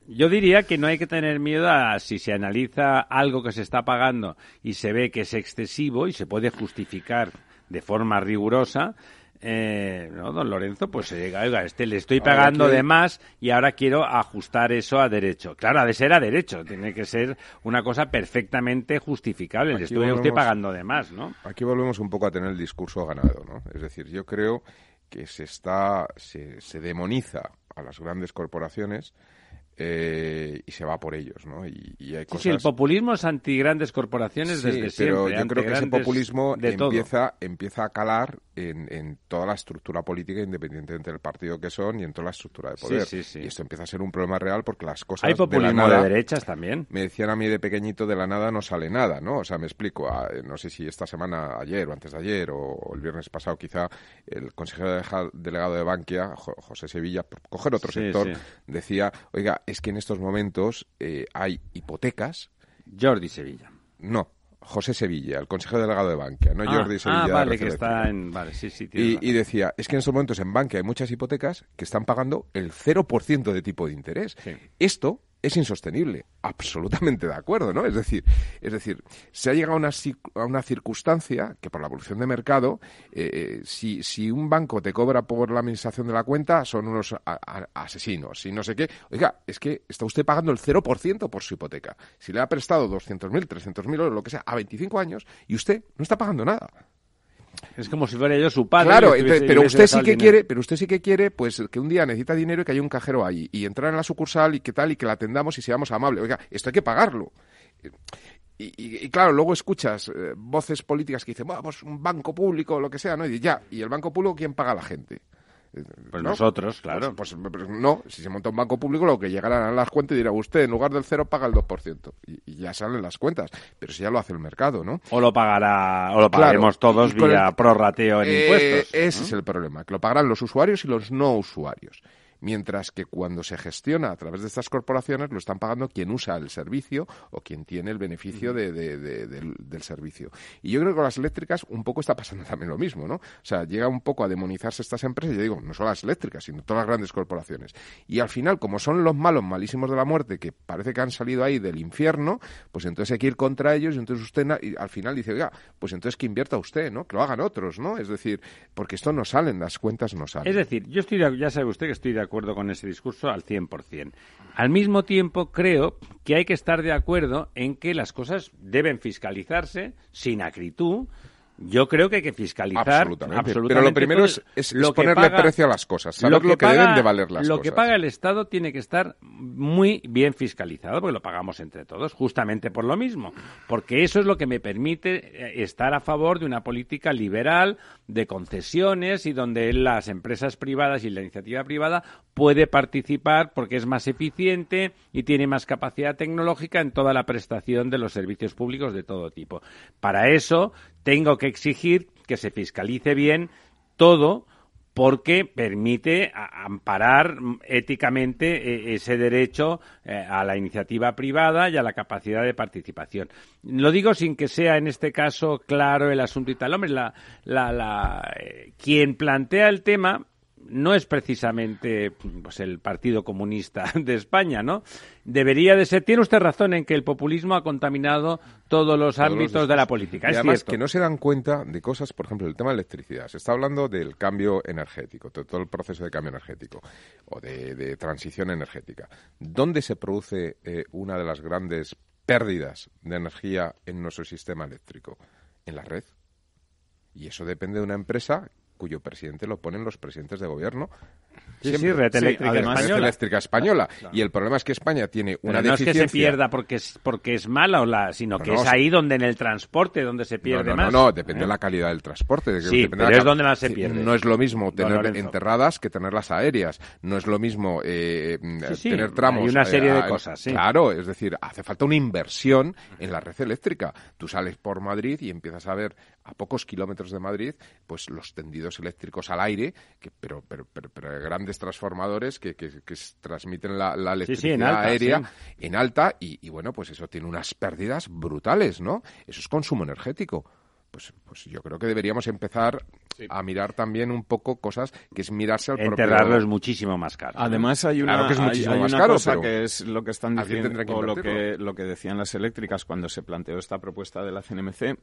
Yo 0.06 0.28
diría 0.28 0.62
que 0.62 0.78
no 0.78 0.86
hay 0.86 0.98
que 0.98 1.06
tener 1.06 1.38
miedo 1.38 1.68
a 1.68 1.98
si 1.98 2.18
se 2.18 2.32
analiza 2.32 3.00
algo 3.00 3.42
que 3.42 3.52
se 3.52 3.62
está 3.62 3.82
pagando 3.82 4.36
y 4.62 4.74
se 4.74 4.92
ve 4.92 5.10
que 5.10 5.20
es 5.20 5.34
excesivo 5.34 6.08
y 6.08 6.12
se 6.12 6.26
puede 6.26 6.50
justificar 6.50 7.30
de 7.68 7.82
forma 7.82 8.18
rigurosa, 8.20 8.94
eh, 9.40 10.10
no, 10.12 10.32
don 10.32 10.50
Lorenzo, 10.50 10.88
pues 10.88 11.10
llega, 11.10 11.42
oiga, 11.42 11.62
este 11.62 11.86
le 11.86 11.96
estoy 11.96 12.20
pagando 12.20 12.68
de 12.68 12.82
más 12.82 13.20
y 13.40 13.50
ahora 13.50 13.72
quiero 13.72 14.04
ajustar 14.04 14.72
eso 14.72 14.98
a 14.98 15.08
derecho. 15.08 15.54
Claro, 15.54 15.80
ha 15.80 15.86
de 15.86 15.94
ser 15.94 16.12
a 16.12 16.20
derecho, 16.20 16.64
tiene 16.64 16.92
que 16.92 17.04
ser 17.04 17.36
una 17.62 17.82
cosa 17.82 18.06
perfectamente 18.06 18.98
justificable. 18.98 19.74
le 19.74 19.84
estoy 19.84 20.10
usted 20.10 20.32
pagando 20.32 20.72
de 20.72 20.82
más, 20.82 21.12
¿no? 21.12 21.34
Aquí 21.44 21.64
volvemos 21.64 21.98
un 21.98 22.10
poco 22.10 22.26
a 22.26 22.30
tener 22.30 22.50
el 22.50 22.58
discurso 22.58 23.06
ganado, 23.06 23.44
¿no? 23.44 23.62
Es 23.72 23.80
decir, 23.80 24.08
yo 24.08 24.24
creo 24.24 24.62
que 25.08 25.26
se 25.26 25.44
está, 25.44 26.08
se, 26.16 26.60
se 26.60 26.80
demoniza 26.80 27.52
a 27.74 27.82
las 27.82 28.00
grandes 28.00 28.32
corporaciones 28.32 29.14
eh, 29.80 30.60
y 30.66 30.72
se 30.72 30.84
va 30.84 30.98
por 30.98 31.14
ellos, 31.14 31.46
¿no? 31.46 31.64
Y, 31.64 32.16
hay 32.16 32.26
cosas... 32.26 32.42
sí, 32.42 32.48
el 32.48 32.58
populismo 32.58 33.12
es 33.12 33.24
anti 33.24 33.56
grandes 33.56 33.92
corporaciones 33.92 34.60
desde 34.60 34.90
siempre. 34.90 35.06
pero 35.06 35.28
yo 35.28 35.46
creo 35.46 35.64
que 35.64 35.72
ese 35.72 35.86
populismo 35.86 36.56
empieza, 36.60 37.36
empieza 37.40 37.84
a 37.84 37.90
calar 37.90 38.40
en, 38.58 38.92
en, 38.92 39.18
toda 39.28 39.46
la 39.46 39.54
estructura 39.54 40.02
política, 40.02 40.40
independientemente 40.40 41.10
del 41.10 41.20
partido 41.20 41.60
que 41.60 41.70
son 41.70 42.00
y 42.00 42.04
en 42.04 42.12
toda 42.12 42.26
la 42.26 42.30
estructura 42.30 42.70
de 42.70 42.76
poder. 42.76 43.06
y 43.12 43.46
esto 43.46 43.62
empieza 43.62 43.84
a 43.84 43.86
ser 43.86 44.02
un 44.02 44.10
problema 44.10 44.38
real 44.38 44.64
porque 44.64 44.86
las 44.86 45.04
cosas 45.04 45.28
Hay 45.28 45.34
populismo 45.34 45.88
de, 45.88 46.02
derechas 46.02 46.44
también. 46.44 46.86
Me 46.90 47.02
decían 47.02 47.30
a 47.30 47.36
mí 47.36 47.46
de 47.46 47.58
pequeñito, 47.58 48.06
de 48.06 48.16
la 48.16 48.26
nada 48.26 48.50
no 48.50 48.62
sale 48.62 48.90
nada, 48.90 49.20
¿no? 49.20 49.38
O 49.38 49.44
sea, 49.44 49.58
me 49.58 49.66
explico, 49.66 50.10
no 50.44 50.56
sé 50.56 50.70
si 50.70 50.86
esta 50.86 51.06
semana, 51.06 51.58
ayer 51.58 51.88
o 51.88 51.92
antes 51.92 52.12
de 52.12 52.18
ayer 52.18 52.50
o, 52.50 52.92
el 52.94 53.00
viernes 53.00 53.28
pasado 53.28 53.56
quizá, 53.56 53.88
el 54.26 54.54
consejero 54.54 55.00
delegado 55.32 55.74
de 55.74 55.82
Bankia, 55.82 56.34
José 56.36 56.88
Sevilla, 56.88 57.22
por 57.22 57.40
coger 57.48 57.74
otro 57.74 57.92
sector, 57.92 58.32
decía, 58.66 59.12
oiga, 59.32 59.62
es 59.66 59.80
que 59.80 59.90
en 59.90 59.96
estos 59.96 60.18
momentos 60.18 60.86
eh, 60.98 61.26
hay 61.34 61.60
hipotecas. 61.72 62.50
Jordi 62.98 63.28
Sevilla. 63.28 63.70
No, 63.98 64.30
José 64.68 64.92
Sevilla, 64.92 65.38
el 65.38 65.48
consejero 65.48 65.80
delegado 65.80 66.10
de 66.10 66.14
Bankia, 66.14 66.52
no 66.52 66.62
Jordi 66.70 66.96
ah, 66.96 66.98
Sevilla. 66.98 67.24
Ah, 67.24 67.28
vale, 67.28 67.58
que 67.58 67.68
está 67.68 68.06
en... 68.06 68.30
Vale, 68.30 68.52
sí, 68.52 68.68
sí. 68.68 68.88
Y, 68.92 69.18
y, 69.26 69.32
decía, 69.32 69.74
es 69.78 69.88
que 69.88 69.96
en 69.96 70.00
estos 70.00 70.12
momentos 70.12 70.38
en 70.40 70.52
Bankia 70.52 70.78
hay 70.78 70.84
muchas 70.84 71.10
hipotecas 71.10 71.64
que 71.74 71.84
están 71.84 72.04
pagando 72.04 72.48
el 72.52 72.70
0% 72.70 73.52
de 73.52 73.62
tipo 73.62 73.86
de 73.86 73.94
interés. 73.94 74.36
Esto 74.78 75.22
es 75.42 75.56
insostenible. 75.56 76.26
Absolutamente 76.42 77.26
de 77.26 77.34
acuerdo, 77.34 77.72
¿no? 77.72 77.84
Es 77.84 77.94
decir, 77.94 78.24
es 78.60 78.72
decir, 78.72 79.02
se 79.32 79.50
ha 79.50 79.54
llegado 79.54 79.74
a 79.74 79.76
una, 79.76 79.90
a 80.34 80.44
una 80.44 80.62
circunstancia 80.62 81.56
que 81.60 81.70
por 81.70 81.80
la 81.80 81.86
evolución 81.86 82.18
de 82.18 82.26
mercado, 82.26 82.80
eh, 83.12 83.30
eh, 83.32 83.60
si, 83.64 84.02
si 84.02 84.30
un 84.30 84.48
banco 84.48 84.80
te 84.80 84.92
cobra 84.92 85.22
por 85.22 85.50
la 85.50 85.60
administración 85.60 86.06
de 86.06 86.12
la 86.12 86.24
cuenta, 86.24 86.64
son 86.64 86.88
unos 86.88 87.14
asesinos 87.74 88.44
y 88.46 88.52
no 88.52 88.62
sé 88.62 88.74
qué. 88.74 88.88
Oiga, 89.10 89.40
es 89.46 89.58
que 89.58 89.82
está 89.88 90.04
usted 90.04 90.24
pagando 90.24 90.52
el 90.52 90.58
0% 90.58 91.30
por 91.30 91.42
su 91.42 91.54
hipoteca. 91.54 91.96
Si 92.18 92.32
le 92.32 92.40
ha 92.40 92.48
prestado 92.48 92.88
200.000, 92.88 93.46
300.000 93.46 94.00
o 94.00 94.10
lo 94.10 94.22
que 94.22 94.30
sea, 94.30 94.42
a 94.44 94.54
25 94.54 94.98
años, 94.98 95.26
y 95.46 95.54
usted 95.54 95.84
no 95.96 96.02
está 96.02 96.16
pagando 96.16 96.44
nada. 96.44 96.68
Es 97.76 97.88
como 97.88 98.06
si 98.06 98.16
fuera 98.16 98.36
yo 98.36 98.50
su 98.50 98.68
padre. 98.68 98.90
Claro, 98.90 99.12
pero 99.46 99.62
usted 99.62 99.86
sí 99.86 100.00
que 100.02 100.16
quiere, 100.16 100.44
pero 100.44 100.60
usted 100.60 100.76
sí 100.76 100.86
que 100.86 101.00
quiere, 101.00 101.30
pues 101.30 101.62
que 101.70 101.80
un 101.80 101.88
día 101.88 102.06
necesita 102.06 102.34
dinero 102.34 102.62
y 102.62 102.64
que 102.64 102.72
haya 102.72 102.82
un 102.82 102.88
cajero 102.88 103.24
ahí 103.24 103.48
y 103.52 103.64
entrar 103.64 103.90
en 103.90 103.96
la 103.96 104.02
sucursal 104.02 104.54
y 104.54 104.60
qué 104.60 104.72
tal 104.72 104.92
y 104.92 104.96
que 104.96 105.06
la 105.06 105.12
atendamos 105.12 105.58
y 105.58 105.62
seamos 105.62 105.90
amables. 105.90 106.22
Oiga, 106.22 106.38
esto 106.50 106.70
hay 106.70 106.72
que 106.72 106.82
pagarlo. 106.82 107.32
Y, 108.60 109.08
claro, 109.10 109.32
luego 109.32 109.52
escuchas 109.52 110.08
eh, 110.08 110.32
voces 110.36 110.82
políticas 110.82 111.24
que 111.24 111.30
dicen, 111.30 111.46
vamos, 111.46 111.84
un 111.84 112.02
banco 112.02 112.34
público 112.34 112.80
lo 112.80 112.90
que 112.90 112.98
sea, 112.98 113.16
¿no? 113.16 113.24
Y 113.24 113.38
ya, 113.38 113.62
¿y 113.70 113.80
el 113.80 113.88
banco 113.88 114.12
público 114.12 114.34
quién 114.34 114.54
paga 114.54 114.72
a 114.72 114.74
la 114.74 114.82
gente? 114.82 115.20
Pues 116.10 116.22
nosotros, 116.22 116.80
claro. 116.80 117.14
Pues, 117.14 117.36
pues, 117.50 117.68
no, 117.68 118.02
si 118.08 118.22
se 118.22 118.28
monta 118.28 118.48
un 118.48 118.56
banco 118.56 118.78
público, 118.78 119.04
lo 119.04 119.18
que 119.18 119.30
llegarán 119.30 119.62
a 119.62 119.72
las 119.72 119.90
cuentas 119.90 120.14
y 120.14 120.18
dirá 120.18 120.32
usted, 120.32 120.64
en 120.64 120.70
lugar 120.70 120.90
del 120.90 121.04
cero 121.04 121.26
paga 121.26 121.46
el 121.46 121.52
2%. 121.52 122.12
Y, 122.26 122.40
y 122.46 122.56
ya 122.56 122.72
salen 122.72 123.02
las 123.02 123.18
cuentas. 123.18 123.50
Pero 123.78 123.92
si 123.92 124.02
ya 124.02 124.10
lo 124.10 124.18
hace 124.18 124.32
el 124.32 124.38
mercado, 124.38 124.82
¿no? 124.82 125.00
O 125.10 125.20
lo 125.20 125.32
pagará, 125.32 126.12
o 126.14 126.20
lo 126.20 126.30
pagaremos 126.30 126.78
todos 126.78 127.14
vía 127.14 127.52
prorrateo 127.52 128.22
en 128.22 128.28
eh, 128.28 128.42
impuestos. 128.42 128.94
Ese 128.94 129.24
es 129.24 129.32
el 129.32 129.44
problema, 129.44 129.84
que 129.84 129.92
lo 129.92 130.00
pagarán 130.00 130.28
los 130.28 130.42
usuarios 130.42 130.84
y 130.84 130.88
los 130.88 131.10
no 131.10 131.36
usuarios 131.36 132.02
mientras 132.40 132.90
que 132.90 133.04
cuando 133.04 133.42
se 133.42 133.56
gestiona 133.56 134.10
a 134.10 134.16
través 134.16 134.40
de 134.42 134.48
estas 134.48 134.68
corporaciones 134.68 135.30
lo 135.30 135.38
están 135.38 135.58
pagando 135.58 135.88
quien 135.88 136.10
usa 136.10 136.36
el 136.36 136.50
servicio 136.50 137.06
o 137.30 137.40
quien 137.40 137.64
tiene 137.64 137.90
el 137.90 137.98
beneficio 137.98 138.52
de, 138.52 138.72
del, 138.72 139.82
servicio. 139.82 140.30
Y 140.62 140.72
yo 140.72 140.80
creo 140.80 140.92
que 140.92 140.96
con 140.96 141.04
las 141.04 141.18
eléctricas 141.18 141.64
un 141.68 141.84
poco 141.84 142.00
está 142.00 142.16
pasando 142.16 142.44
también 142.48 142.70
lo 142.70 142.78
mismo, 142.78 143.06
¿no? 143.06 143.14
O 143.14 143.20
sea, 143.42 143.64
llega 143.64 143.88
un 143.88 144.00
poco 144.00 144.24
a 144.24 144.28
demonizarse 144.28 144.82
estas 144.82 145.04
empresas, 145.04 145.36
yo 145.36 145.42
digo, 145.42 145.60
no 145.60 145.72
solo 145.72 145.90
las 145.90 146.02
eléctricas, 146.02 146.44
sino 146.44 146.62
todas 146.62 146.82
las 146.82 146.86
grandes 146.86 147.12
corporaciones. 147.12 147.74
Y 148.06 148.20
al 148.20 148.28
final, 148.28 148.58
como 148.58 148.78
son 148.78 149.04
los 149.04 149.14
malos 149.14 149.44
malísimos 149.44 149.90
de 149.90 149.96
la 149.96 150.04
muerte, 150.04 150.38
que 150.38 150.52
parece 150.52 150.92
que 150.92 151.00
han 151.00 151.10
salido 151.10 151.44
ahí 151.44 151.58
del 151.58 151.78
infierno, 151.78 152.40
pues 152.72 152.84
entonces 152.84 153.12
hay 153.12 153.18
que 153.18 153.28
ir 153.28 153.36
contra 153.36 153.74
ellos 153.74 153.94
y 153.94 153.98
entonces 153.98 154.24
usted 154.24 154.46
al 154.76 154.88
final 154.88 155.14
dice, 155.14 155.32
oiga, 155.32 155.52
pues 155.78 155.92
entonces 155.92 156.16
que 156.16 156.26
invierta 156.26 156.56
usted, 156.58 156.92
¿no? 156.92 157.06
Que 157.06 157.16
lo 157.16 157.22
hagan 157.22 157.40
otros, 157.40 157.78
¿no? 157.78 157.98
Es 157.98 158.08
decir, 158.08 158.40
porque 158.74 158.96
esto 158.96 159.12
no 159.12 159.24
salen, 159.24 159.60
las 159.60 159.78
cuentas 159.78 160.14
no 160.14 160.26
salen. 160.26 160.48
Es 160.48 160.56
decir, 160.56 160.86
yo 160.88 161.00
estoy, 161.00 161.18
ya 161.38 161.50
sabe 161.50 161.66
usted 161.66 161.86
que 161.86 161.92
estoy 161.92 162.12
de 162.12 162.20
acuerdo 162.28 162.54
con 162.54 162.70
ese 162.70 162.86
discurso 162.86 163.30
al 163.30 163.42
100%. 163.42 164.12
Al 164.54 164.68
mismo 164.68 165.04
tiempo, 165.04 165.50
creo 165.50 165.96
que 166.24 166.34
hay 166.34 166.44
que 166.44 166.52
estar 166.52 166.82
de 166.82 166.92
acuerdo 166.92 167.48
en 167.54 167.74
que 167.74 167.94
las 167.94 168.12
cosas 168.12 168.50
deben 168.60 168.98
fiscalizarse 168.98 169.94
sin 170.12 170.42
acritud, 170.42 171.08
yo 171.58 171.88
creo 171.88 172.08
que 172.08 172.16
hay 172.16 172.22
que 172.22 172.32
fiscalizar 172.32 172.88
absolutamente. 172.88 173.52
Pero 173.52 173.82
lo 173.82 173.92
primero 173.92 174.24
es, 174.24 174.40
ponerle 174.94 175.30
precio 175.30 175.64
a 175.64 175.68
las 175.68 175.86
cosas, 175.86 176.14
saber 176.14 176.44
lo 176.44 176.56
que, 176.56 176.66
deben 176.66 176.94
de 176.94 177.02
valer 177.02 177.30
las 177.30 177.40
cosas. 177.40 177.48
Lo 177.48 177.60
que 177.60 177.72
paga 177.72 177.96
el 177.96 178.04
Estado 178.04 178.46
tiene 178.46 178.72
que 178.72 178.78
estar 178.78 179.16
muy 179.20 180.00
bien 180.08 180.34
fiscalizado, 180.34 181.00
porque 181.00 181.12
lo 181.12 181.22
pagamos 181.22 181.58
entre 181.60 181.84
todos, 181.84 182.12
justamente 182.12 182.70
por 182.70 182.84
lo 182.84 182.96
mismo, 182.96 183.32
porque 183.66 184.04
eso 184.04 184.20
es 184.20 184.26
lo 184.26 184.36
que 184.36 184.46
me 184.46 184.60
permite 184.60 185.16
eh, 185.16 185.62
estar 185.62 185.94
a 185.94 186.00
favor 186.00 186.38
de 186.38 186.46
una 186.46 186.62
política 186.62 187.12
liberal 187.12 187.78
de 188.06 188.26
concesiones 188.26 189.26
y 189.26 189.32
donde 189.32 189.72
las 189.72 190.08
empresas 190.08 190.56
privadas 190.56 191.04
y 191.04 191.10
la 191.10 191.22
iniciativa 191.22 191.64
privada 191.64 192.04
puede 192.34 192.68
participar 192.68 193.52
porque 193.52 193.76
es 193.76 193.86
más 193.86 194.06
eficiente 194.06 194.92
y 195.12 195.24
tiene 195.24 195.48
más 195.48 195.66
capacidad 195.66 196.16
tecnológica 196.16 196.80
en 196.80 196.92
toda 196.92 197.12
la 197.12 197.24
prestación 197.24 197.90
de 197.90 197.98
los 197.98 198.12
servicios 198.12 198.54
públicos 198.54 198.94
de 198.94 199.02
todo 199.02 199.30
tipo. 199.30 199.60
Para 200.00 200.30
eso 200.30 200.72
tengo 201.02 201.36
que 201.38 201.46
exigir 201.46 202.08
que 202.26 202.36
se 202.36 202.50
fiscalice 202.50 203.14
bien 203.14 203.50
todo 203.96 204.46
porque 204.98 205.44
permite 205.44 206.32
amparar 206.34 207.36
éticamente 207.62 208.56
eh, 208.56 208.94
ese 208.94 209.16
derecho 209.16 209.80
eh, 210.04 210.26
a 210.28 210.42
la 210.42 210.56
iniciativa 210.56 211.14
privada 211.14 211.70
y 211.70 211.76
a 211.76 211.84
la 211.84 211.92
capacidad 211.92 212.42
de 212.42 212.52
participación. 212.52 213.28
Lo 213.62 213.92
digo 213.92 214.12
sin 214.12 214.34
que 214.34 214.48
sea 214.48 214.76
en 214.76 214.88
este 214.88 215.12
caso 215.12 215.60
claro 215.64 216.10
el 216.10 216.18
asunto 216.18 216.50
y 216.50 216.56
tal. 216.56 216.74
Hombre, 216.74 216.90
la, 216.90 217.14
la, 217.44 218.34
eh, 218.40 218.72
quien 218.76 219.14
plantea 219.14 219.68
el 219.68 219.82
tema 219.84 220.26
no 220.68 220.94
es 220.94 221.06
precisamente 221.06 222.10
pues, 222.10 222.60
el 222.60 222.78
Partido 222.78 223.24
Comunista 223.24 223.90
de 223.94 224.14
España, 224.14 224.62
¿no? 224.62 224.82
Debería 225.24 225.76
de 225.76 225.84
ser. 225.84 226.04
Tiene 226.04 226.22
usted 226.22 226.38
razón 226.38 226.74
en 226.74 226.84
que 226.84 226.94
el 226.94 227.04
populismo 227.04 227.54
ha 227.54 227.62
contaminado 227.62 228.40
todos 228.68 228.98
los 228.98 229.18
ámbitos 229.18 229.68
de 229.68 229.76
la 229.76 229.86
política. 229.86 230.30
Y 230.30 230.34
además 230.34 230.64
que 230.64 230.78
no 230.78 230.88
se 230.88 230.98
dan 230.98 231.16
cuenta 231.16 231.64
de 231.64 231.80
cosas, 231.80 232.12
por 232.12 232.26
ejemplo, 232.26 232.46
el 232.46 232.56
tema 232.56 232.70
de 232.70 232.74
electricidad. 232.74 233.28
Se 233.28 233.38
está 233.38 233.52
hablando 233.52 233.88
del 233.88 234.16
cambio 234.16 234.62
energético, 234.64 235.30
todo 235.30 235.60
el 235.60 235.68
proceso 235.68 236.04
de 236.04 236.10
cambio 236.10 236.30
energético 236.30 236.80
o 237.26 237.40
de, 237.40 237.96
transición 237.96 238.50
energética. 238.50 239.08
¿Dónde 239.38 239.82
se 239.82 239.96
produce 239.96 240.56
eh, 240.64 240.84
una 240.92 241.18
de 241.18 241.24
las 241.24 241.40
grandes 241.40 241.96
pérdidas 242.24 242.90
de 243.02 243.16
energía 243.16 243.74
en 243.86 244.02
nuestro 244.02 244.24
sistema 244.24 244.64
eléctrico? 244.64 245.18
En 245.66 245.76
la 245.76 245.82
red. 245.82 246.04
Y 247.14 247.26
eso 247.26 247.44
depende 247.44 247.78
de 247.78 247.84
una 247.84 247.94
empresa 247.94 248.50
cuyo 248.78 249.00
presidente 249.00 249.46
lo 249.46 249.58
ponen 249.58 249.84
los 249.84 249.98
presidentes 249.98 250.40
de 250.40 250.46
gobierno. 250.46 250.88
Sí, 251.60 251.76
sí, 251.76 251.92
red 251.92 252.14
eléctrica 252.14 252.58
española. 252.60 252.96
eléctrica 252.96 253.38
española. 253.38 253.88
Y 254.12 254.20
el 254.20 254.30
problema 254.30 254.56
es 254.56 254.64
que 254.64 254.72
España 254.72 255.08
tiene 255.08 255.38
una 255.42 255.60
no 255.60 255.70
deficiencia... 255.70 256.00
no 256.00 256.06
es 256.06 256.12
que 256.12 256.18
se 256.18 256.24
pierda 256.24 256.48
porque 256.48 256.76
es, 256.76 256.98
porque 257.02 257.34
es 257.34 257.48
mala, 257.48 257.82
o 257.82 257.86
la, 257.86 258.12
sino 258.12 258.38
que 258.38 258.54
es 258.54 258.66
ahí 258.66 258.88
donde 258.88 259.16
en 259.16 259.22
el 259.22 259.36
transporte 259.36 260.02
donde 260.02 260.24
se 260.24 260.38
pierde 260.38 260.74
más. 260.74 260.92
No, 260.92 261.06
no, 261.06 261.12
depende 261.12 261.42
de 261.42 261.48
la 261.48 261.58
calidad 261.58 261.88
del 261.88 262.02
transporte. 262.02 262.60
Sí, 262.60 262.88
pero 262.88 263.08
es 263.08 263.24
donde 263.24 263.44
más 263.44 263.58
se 263.58 263.70
pierde. 263.70 264.02
No 264.02 264.14
es 264.14 264.24
lo 264.24 264.38
mismo 264.38 264.72
tener 264.72 265.16
enterradas 265.16 265.78
que 265.78 265.90
tenerlas 265.90 266.30
aéreas. 266.30 266.80
No 267.02 267.16
es 267.16 267.26
lo 267.26 267.38
mismo 267.38 267.82
eh, 267.84 268.38
tener 268.82 269.12
tramos... 269.12 269.42
Hay 269.42 269.48
una 269.50 269.64
serie 269.64 269.92
de 269.92 270.06
cosas, 270.06 270.40
sí. 270.40 270.52
Claro, 270.52 270.92
es 270.92 271.06
decir, 271.06 271.36
hace 271.40 271.62
falta 271.62 271.84
una 271.84 271.96
inversión 271.96 272.76
en 272.98 273.10
la 273.10 273.20
red 273.20 273.34
eléctrica. 273.40 273.92
Tú 274.16 274.28
sales 274.28 274.56
por 274.56 274.80
Madrid 274.80 275.18
y 275.20 275.30
empiezas 275.30 275.66
a 275.66 275.74
ver 275.74 275.96
a 276.28 276.34
pocos 276.34 276.66
kilómetros 276.66 277.10
de 277.10 277.18
Madrid, 277.18 277.54
pues 277.86 278.10
los 278.10 278.34
tendidos 278.34 278.78
eléctricos 278.78 279.30
al 279.30 279.40
aire, 279.40 279.72
que, 279.98 280.10
pero, 280.10 280.42
pero, 280.46 280.66
pero, 280.72 280.90
grandes 281.22 281.58
transformadores 281.58 282.38
que, 282.38 282.54
que, 282.54 282.70
transmiten 283.20 283.78
la, 283.78 283.94
electricidad 283.94 284.84
aérea 284.84 285.22
en 285.58 285.74
alta 285.74 286.16
y, 286.20 286.38
y, 286.46 286.50
bueno, 286.50 286.72
pues 286.72 286.90
eso 286.90 287.08
tiene 287.08 287.26
unas 287.26 287.54
pérdidas 287.54 288.08
brutales, 288.08 288.80
¿no? 288.80 289.02
Eso 289.26 289.40
es 289.40 289.48
consumo 289.48 289.84
energético. 289.84 290.44
Pues, 290.90 291.12
pues 291.24 291.44
yo 291.44 291.62
creo 291.62 291.78
que 291.78 291.86
deberíamos 291.86 292.26
empezar 292.26 292.84
a 293.28 293.42
mirar 293.42 293.72
también 293.72 294.10
un 294.10 294.24
poco 294.24 294.56
cosas 294.56 294.92
que 295.14 295.22
es 295.22 295.30
mirarse 295.30 295.72
al 295.72 295.80
Enterrarlo 295.80 296.36
es 296.36 296.46
muchísimo 296.46 296.96
más 296.96 297.16
caro. 297.16 297.34
Además 297.36 297.84
hay 297.84 298.02
una, 298.02 298.26
que 298.26 298.34
es 298.34 298.40
muchísimo 298.40 298.76
más 298.76 298.92
caro, 298.92 299.14
cosa 299.14 299.40
que 299.40 299.64
es 299.64 299.86
lo 299.86 300.02
que 300.02 300.10
están 300.10 300.36
diciendo 300.36 300.80
o 300.94 301.02
lo 301.02 301.16
que, 301.16 301.56
lo 301.58 301.74
que 301.74 301.84
decían 301.84 302.18
las 302.18 302.34
eléctricas 302.34 302.84
cuando 302.84 303.08
se 303.08 303.22
planteó 303.22 303.58
esta 303.58 303.78
propuesta 303.78 304.22
de 304.22 304.32
la 304.32 304.42
CNMC 304.42 304.98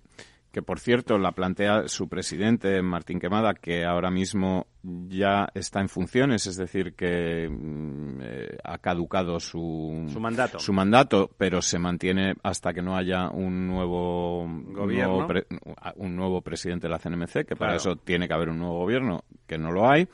que 0.55 0.61
por 0.61 0.79
cierto 0.79 1.17
la 1.17 1.33
plantea 1.33 1.89
su 1.89 2.07
presidente 2.07 2.81
Martín 2.81 3.19
Quemada, 3.19 3.55
que 3.55 3.83
ahora 3.83 4.09
mismo 4.09 4.67
ya 5.09 5.49
está 5.53 5.81
en 5.81 5.89
funciones, 5.89 6.47
es 6.47 6.55
decir, 6.55 6.93
que 6.95 7.49
mm, 7.49 8.19
eh, 8.21 8.57
ha 8.63 8.77
caducado 8.77 9.37
su, 9.41 10.05
su, 10.07 10.17
mandato. 10.21 10.57
su 10.57 10.71
mandato, 10.71 11.29
pero 11.37 11.61
se 11.61 11.77
mantiene 11.77 12.35
hasta 12.41 12.71
que 12.71 12.81
no 12.81 12.95
haya 12.95 13.29
un 13.31 13.67
nuevo 13.67 14.47
gobierno, 14.67 15.27
un 15.97 16.15
nuevo 16.15 16.39
presidente 16.41 16.87
de 16.87 16.91
la 16.91 16.99
CNMC, 16.99 17.45
que 17.45 17.57
para 17.57 17.75
eso 17.75 17.94
tiene 18.03 18.27
que 18.27 18.33
haber 18.33 18.49
un 18.49 18.59
nuevo 18.59 18.79
gobierno, 18.79 19.23
que 19.47 19.57
no 19.57 19.71
lo 19.71 19.89
hay. 19.89 20.07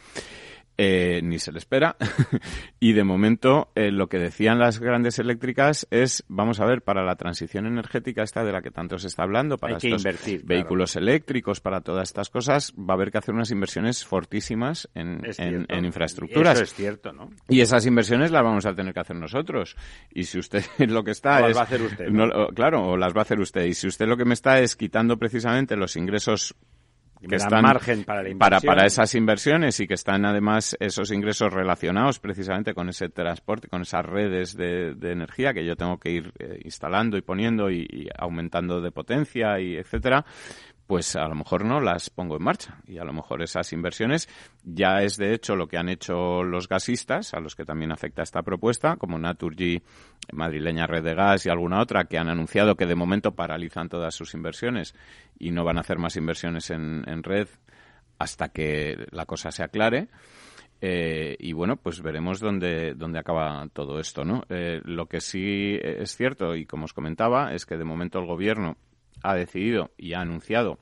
Eh, 0.83 1.21
ni 1.21 1.37
se 1.37 1.51
le 1.51 1.59
espera. 1.59 1.95
y 2.79 2.93
de 2.93 3.03
momento, 3.03 3.71
eh, 3.75 3.91
lo 3.91 4.07
que 4.07 4.17
decían 4.17 4.57
las 4.57 4.79
grandes 4.79 5.19
eléctricas 5.19 5.87
es, 5.91 6.23
vamos 6.27 6.59
a 6.59 6.65
ver, 6.65 6.81
para 6.81 7.03
la 7.03 7.15
transición 7.17 7.67
energética 7.67 8.23
esta 8.23 8.43
de 8.43 8.51
la 8.51 8.63
que 8.63 8.71
tanto 8.71 8.97
se 8.97 9.05
está 9.05 9.21
hablando, 9.21 9.59
para 9.59 9.77
estos 9.77 10.03
vehículos 10.43 10.95
eléctricos, 10.95 11.59
para 11.59 11.81
todas 11.81 12.09
estas 12.09 12.31
cosas, 12.31 12.73
va 12.73 12.93
a 12.93 12.97
haber 12.97 13.11
que 13.11 13.19
hacer 13.19 13.35
unas 13.35 13.51
inversiones 13.51 14.03
fortísimas 14.03 14.89
en, 14.95 15.21
en, 15.37 15.85
infraestructuras. 15.85 16.55
Eso 16.55 16.63
es 16.63 16.73
cierto, 16.73 17.13
¿no? 17.13 17.29
Y 17.47 17.61
esas 17.61 17.85
inversiones 17.85 18.31
las 18.31 18.41
vamos 18.41 18.65
a 18.65 18.73
tener 18.73 18.91
que 18.91 19.01
hacer 19.01 19.17
nosotros. 19.17 19.75
Y 20.09 20.23
si 20.23 20.39
usted 20.39 20.63
lo 20.79 21.03
que 21.03 21.11
está 21.11 21.43
o 21.43 21.47
es... 21.47 21.49
Las 21.49 21.57
va 21.57 21.61
a 21.61 21.65
hacer 21.65 21.81
usted. 21.83 22.07
claro, 22.55 22.87
o 22.87 22.97
las 22.97 23.13
va 23.13 23.19
a 23.19 23.21
hacer 23.21 23.39
usted. 23.39 23.65
Y 23.65 23.75
si 23.75 23.87
usted 23.87 24.07
lo 24.07 24.17
que 24.17 24.25
me 24.25 24.33
está 24.33 24.59
es 24.59 24.75
quitando 24.75 25.17
precisamente 25.17 25.75
los 25.75 25.95
ingresos 25.95 26.55
que 27.27 27.35
están 27.35 27.61
margen 27.61 28.03
para, 28.03 28.23
la 28.23 28.35
para, 28.37 28.59
para 28.61 28.85
esas 28.85 29.13
inversiones 29.15 29.79
y 29.79 29.87
que 29.87 29.93
están 29.93 30.25
además 30.25 30.75
esos 30.79 31.11
ingresos 31.11 31.53
relacionados 31.53 32.19
precisamente 32.19 32.73
con 32.73 32.89
ese 32.89 33.09
transporte, 33.09 33.67
con 33.67 33.83
esas 33.83 34.05
redes 34.05 34.55
de, 34.55 34.95
energía 35.01 35.53
que 35.53 35.65
yo 35.65 35.75
tengo 35.75 35.97
que 35.97 36.11
ir 36.11 36.33
eh, 36.39 36.59
instalando 36.63 37.17
y 37.17 37.21
poniendo 37.21 37.69
y, 37.69 37.81
y, 37.81 38.07
aumentando 38.17 38.81
de 38.81 38.91
potencia 38.91 39.59
y 39.59 39.75
etcétera 39.75 40.25
pues 40.91 41.15
a 41.15 41.25
lo 41.29 41.35
mejor 41.35 41.63
no 41.63 41.79
las 41.79 42.09
pongo 42.09 42.35
en 42.35 42.43
marcha. 42.43 42.81
Y 42.85 42.97
a 42.97 43.05
lo 43.05 43.13
mejor 43.13 43.41
esas 43.41 43.71
inversiones 43.71 44.27
ya 44.61 45.03
es 45.03 45.15
de 45.15 45.33
hecho 45.33 45.55
lo 45.55 45.69
que 45.69 45.77
han 45.77 45.87
hecho 45.87 46.43
los 46.43 46.67
gasistas, 46.67 47.33
a 47.33 47.39
los 47.39 47.55
que 47.55 47.63
también 47.63 47.93
afecta 47.93 48.23
esta 48.23 48.41
propuesta, 48.41 48.97
como 48.97 49.17
Naturgy, 49.17 49.81
Madrileña 50.33 50.87
Red 50.87 51.05
de 51.05 51.15
Gas 51.15 51.45
y 51.45 51.49
alguna 51.49 51.79
otra, 51.79 52.03
que 52.09 52.17
han 52.17 52.27
anunciado 52.27 52.75
que 52.75 52.87
de 52.87 52.95
momento 52.95 53.33
paralizan 53.35 53.87
todas 53.87 54.13
sus 54.13 54.33
inversiones 54.33 54.93
y 55.39 55.51
no 55.51 55.63
van 55.63 55.77
a 55.77 55.79
hacer 55.79 55.97
más 55.97 56.17
inversiones 56.17 56.69
en, 56.71 57.23
red 57.23 57.47
hasta 58.19 58.49
que 58.49 59.07
la 59.11 59.25
cosa 59.25 59.49
se 59.51 59.63
aclare. 59.63 60.09
Eh, 60.81 61.37
y 61.39 61.53
bueno, 61.53 61.77
pues 61.77 62.01
veremos 62.01 62.41
dónde, 62.41 62.95
dónde 62.95 63.19
acaba 63.19 63.65
todo 63.71 63.97
esto, 63.97 64.25
¿no? 64.25 64.43
Eh, 64.49 64.81
lo 64.83 65.05
que 65.05 65.21
sí 65.21 65.79
es 65.81 66.17
cierto, 66.17 66.53
y 66.53 66.65
como 66.65 66.83
os 66.83 66.91
comentaba, 66.91 67.53
es 67.53 67.65
que 67.65 67.77
de 67.77 67.85
momento 67.85 68.19
el 68.19 68.25
gobierno 68.25 68.75
ha 69.23 69.35
decidido 69.35 69.91
y 69.97 70.13
ha 70.13 70.21
anunciado 70.21 70.79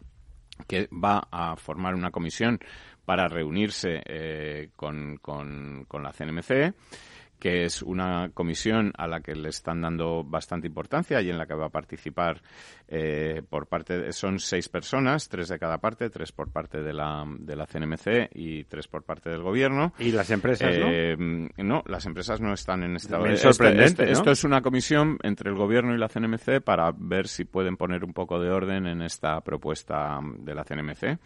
que 0.68 0.88
va 0.92 1.28
a 1.32 1.56
formar 1.56 1.96
una 1.96 2.12
comisión 2.12 2.60
para 3.06 3.28
reunirse 3.28 4.02
eh, 4.06 4.70
con, 4.76 5.18
con, 5.18 5.86
con, 5.88 6.04
la 6.04 6.12
CNMC 6.12 6.76
que 7.40 7.64
es 7.64 7.82
una 7.82 8.30
comisión 8.34 8.92
a 8.98 9.08
la 9.08 9.22
que 9.22 9.34
le 9.34 9.50
están 9.50 9.82
dando 9.82 10.24
bastante 10.24 10.68
importancia 10.68 11.22
y 11.22 11.30
en 11.30 11.38
la 11.38 11.46
que 11.46 11.54
va 11.54 11.68
a 11.68 11.70
participar 11.70 12.42
eh, 12.88 13.42
por 13.50 13.68
parte 13.68 13.98
de, 13.98 14.14
son 14.14 14.40
seis 14.40 14.68
personas, 14.68 15.30
tres 15.30 15.48
de 15.48 15.58
cada 15.58 15.78
parte, 15.78 16.10
tres 16.10 16.32
por 16.32 16.52
parte 16.52 16.82
de 16.82 16.94
la, 16.94 17.26
de 17.40 17.56
la 17.56 17.66
CNMC 17.66 18.30
y 18.34 18.66
tres 18.66 18.88
por 18.88 19.04
parte 19.04 19.30
del 19.30 19.42
gobierno. 19.42 19.94
¿Y 20.00 20.12
las 20.12 20.30
empresas 20.32 20.78
no? 20.78 20.88
Eh, 20.90 21.16
no, 21.18 21.84
las 21.88 22.06
empresas 22.06 22.42
no 22.42 22.54
están 22.54 22.84
en 22.84 22.98
esta... 22.98 23.18
Es 23.30 23.42
sorprendente, 23.42 23.86
este, 23.86 24.04
este, 24.04 24.14
Esto 24.14 24.32
es 24.32 24.44
una 24.44 24.62
comisión 24.62 25.18
entre 25.24 25.50
el 25.50 25.56
gobierno 25.56 25.96
y 25.96 25.98
la 25.98 26.10
CNMC 26.10 26.62
para 26.62 26.92
ver 26.96 27.28
si 27.28 27.46
pueden 27.46 27.78
poner 27.78 28.04
un 28.04 28.14
poco 28.14 28.40
de 28.40 28.50
orden 28.50 28.86
en 28.86 29.02
esta 29.02 29.40
propuesta 29.42 30.20
de 30.40 30.56
la 30.56 30.64
CNMC. 30.64 31.20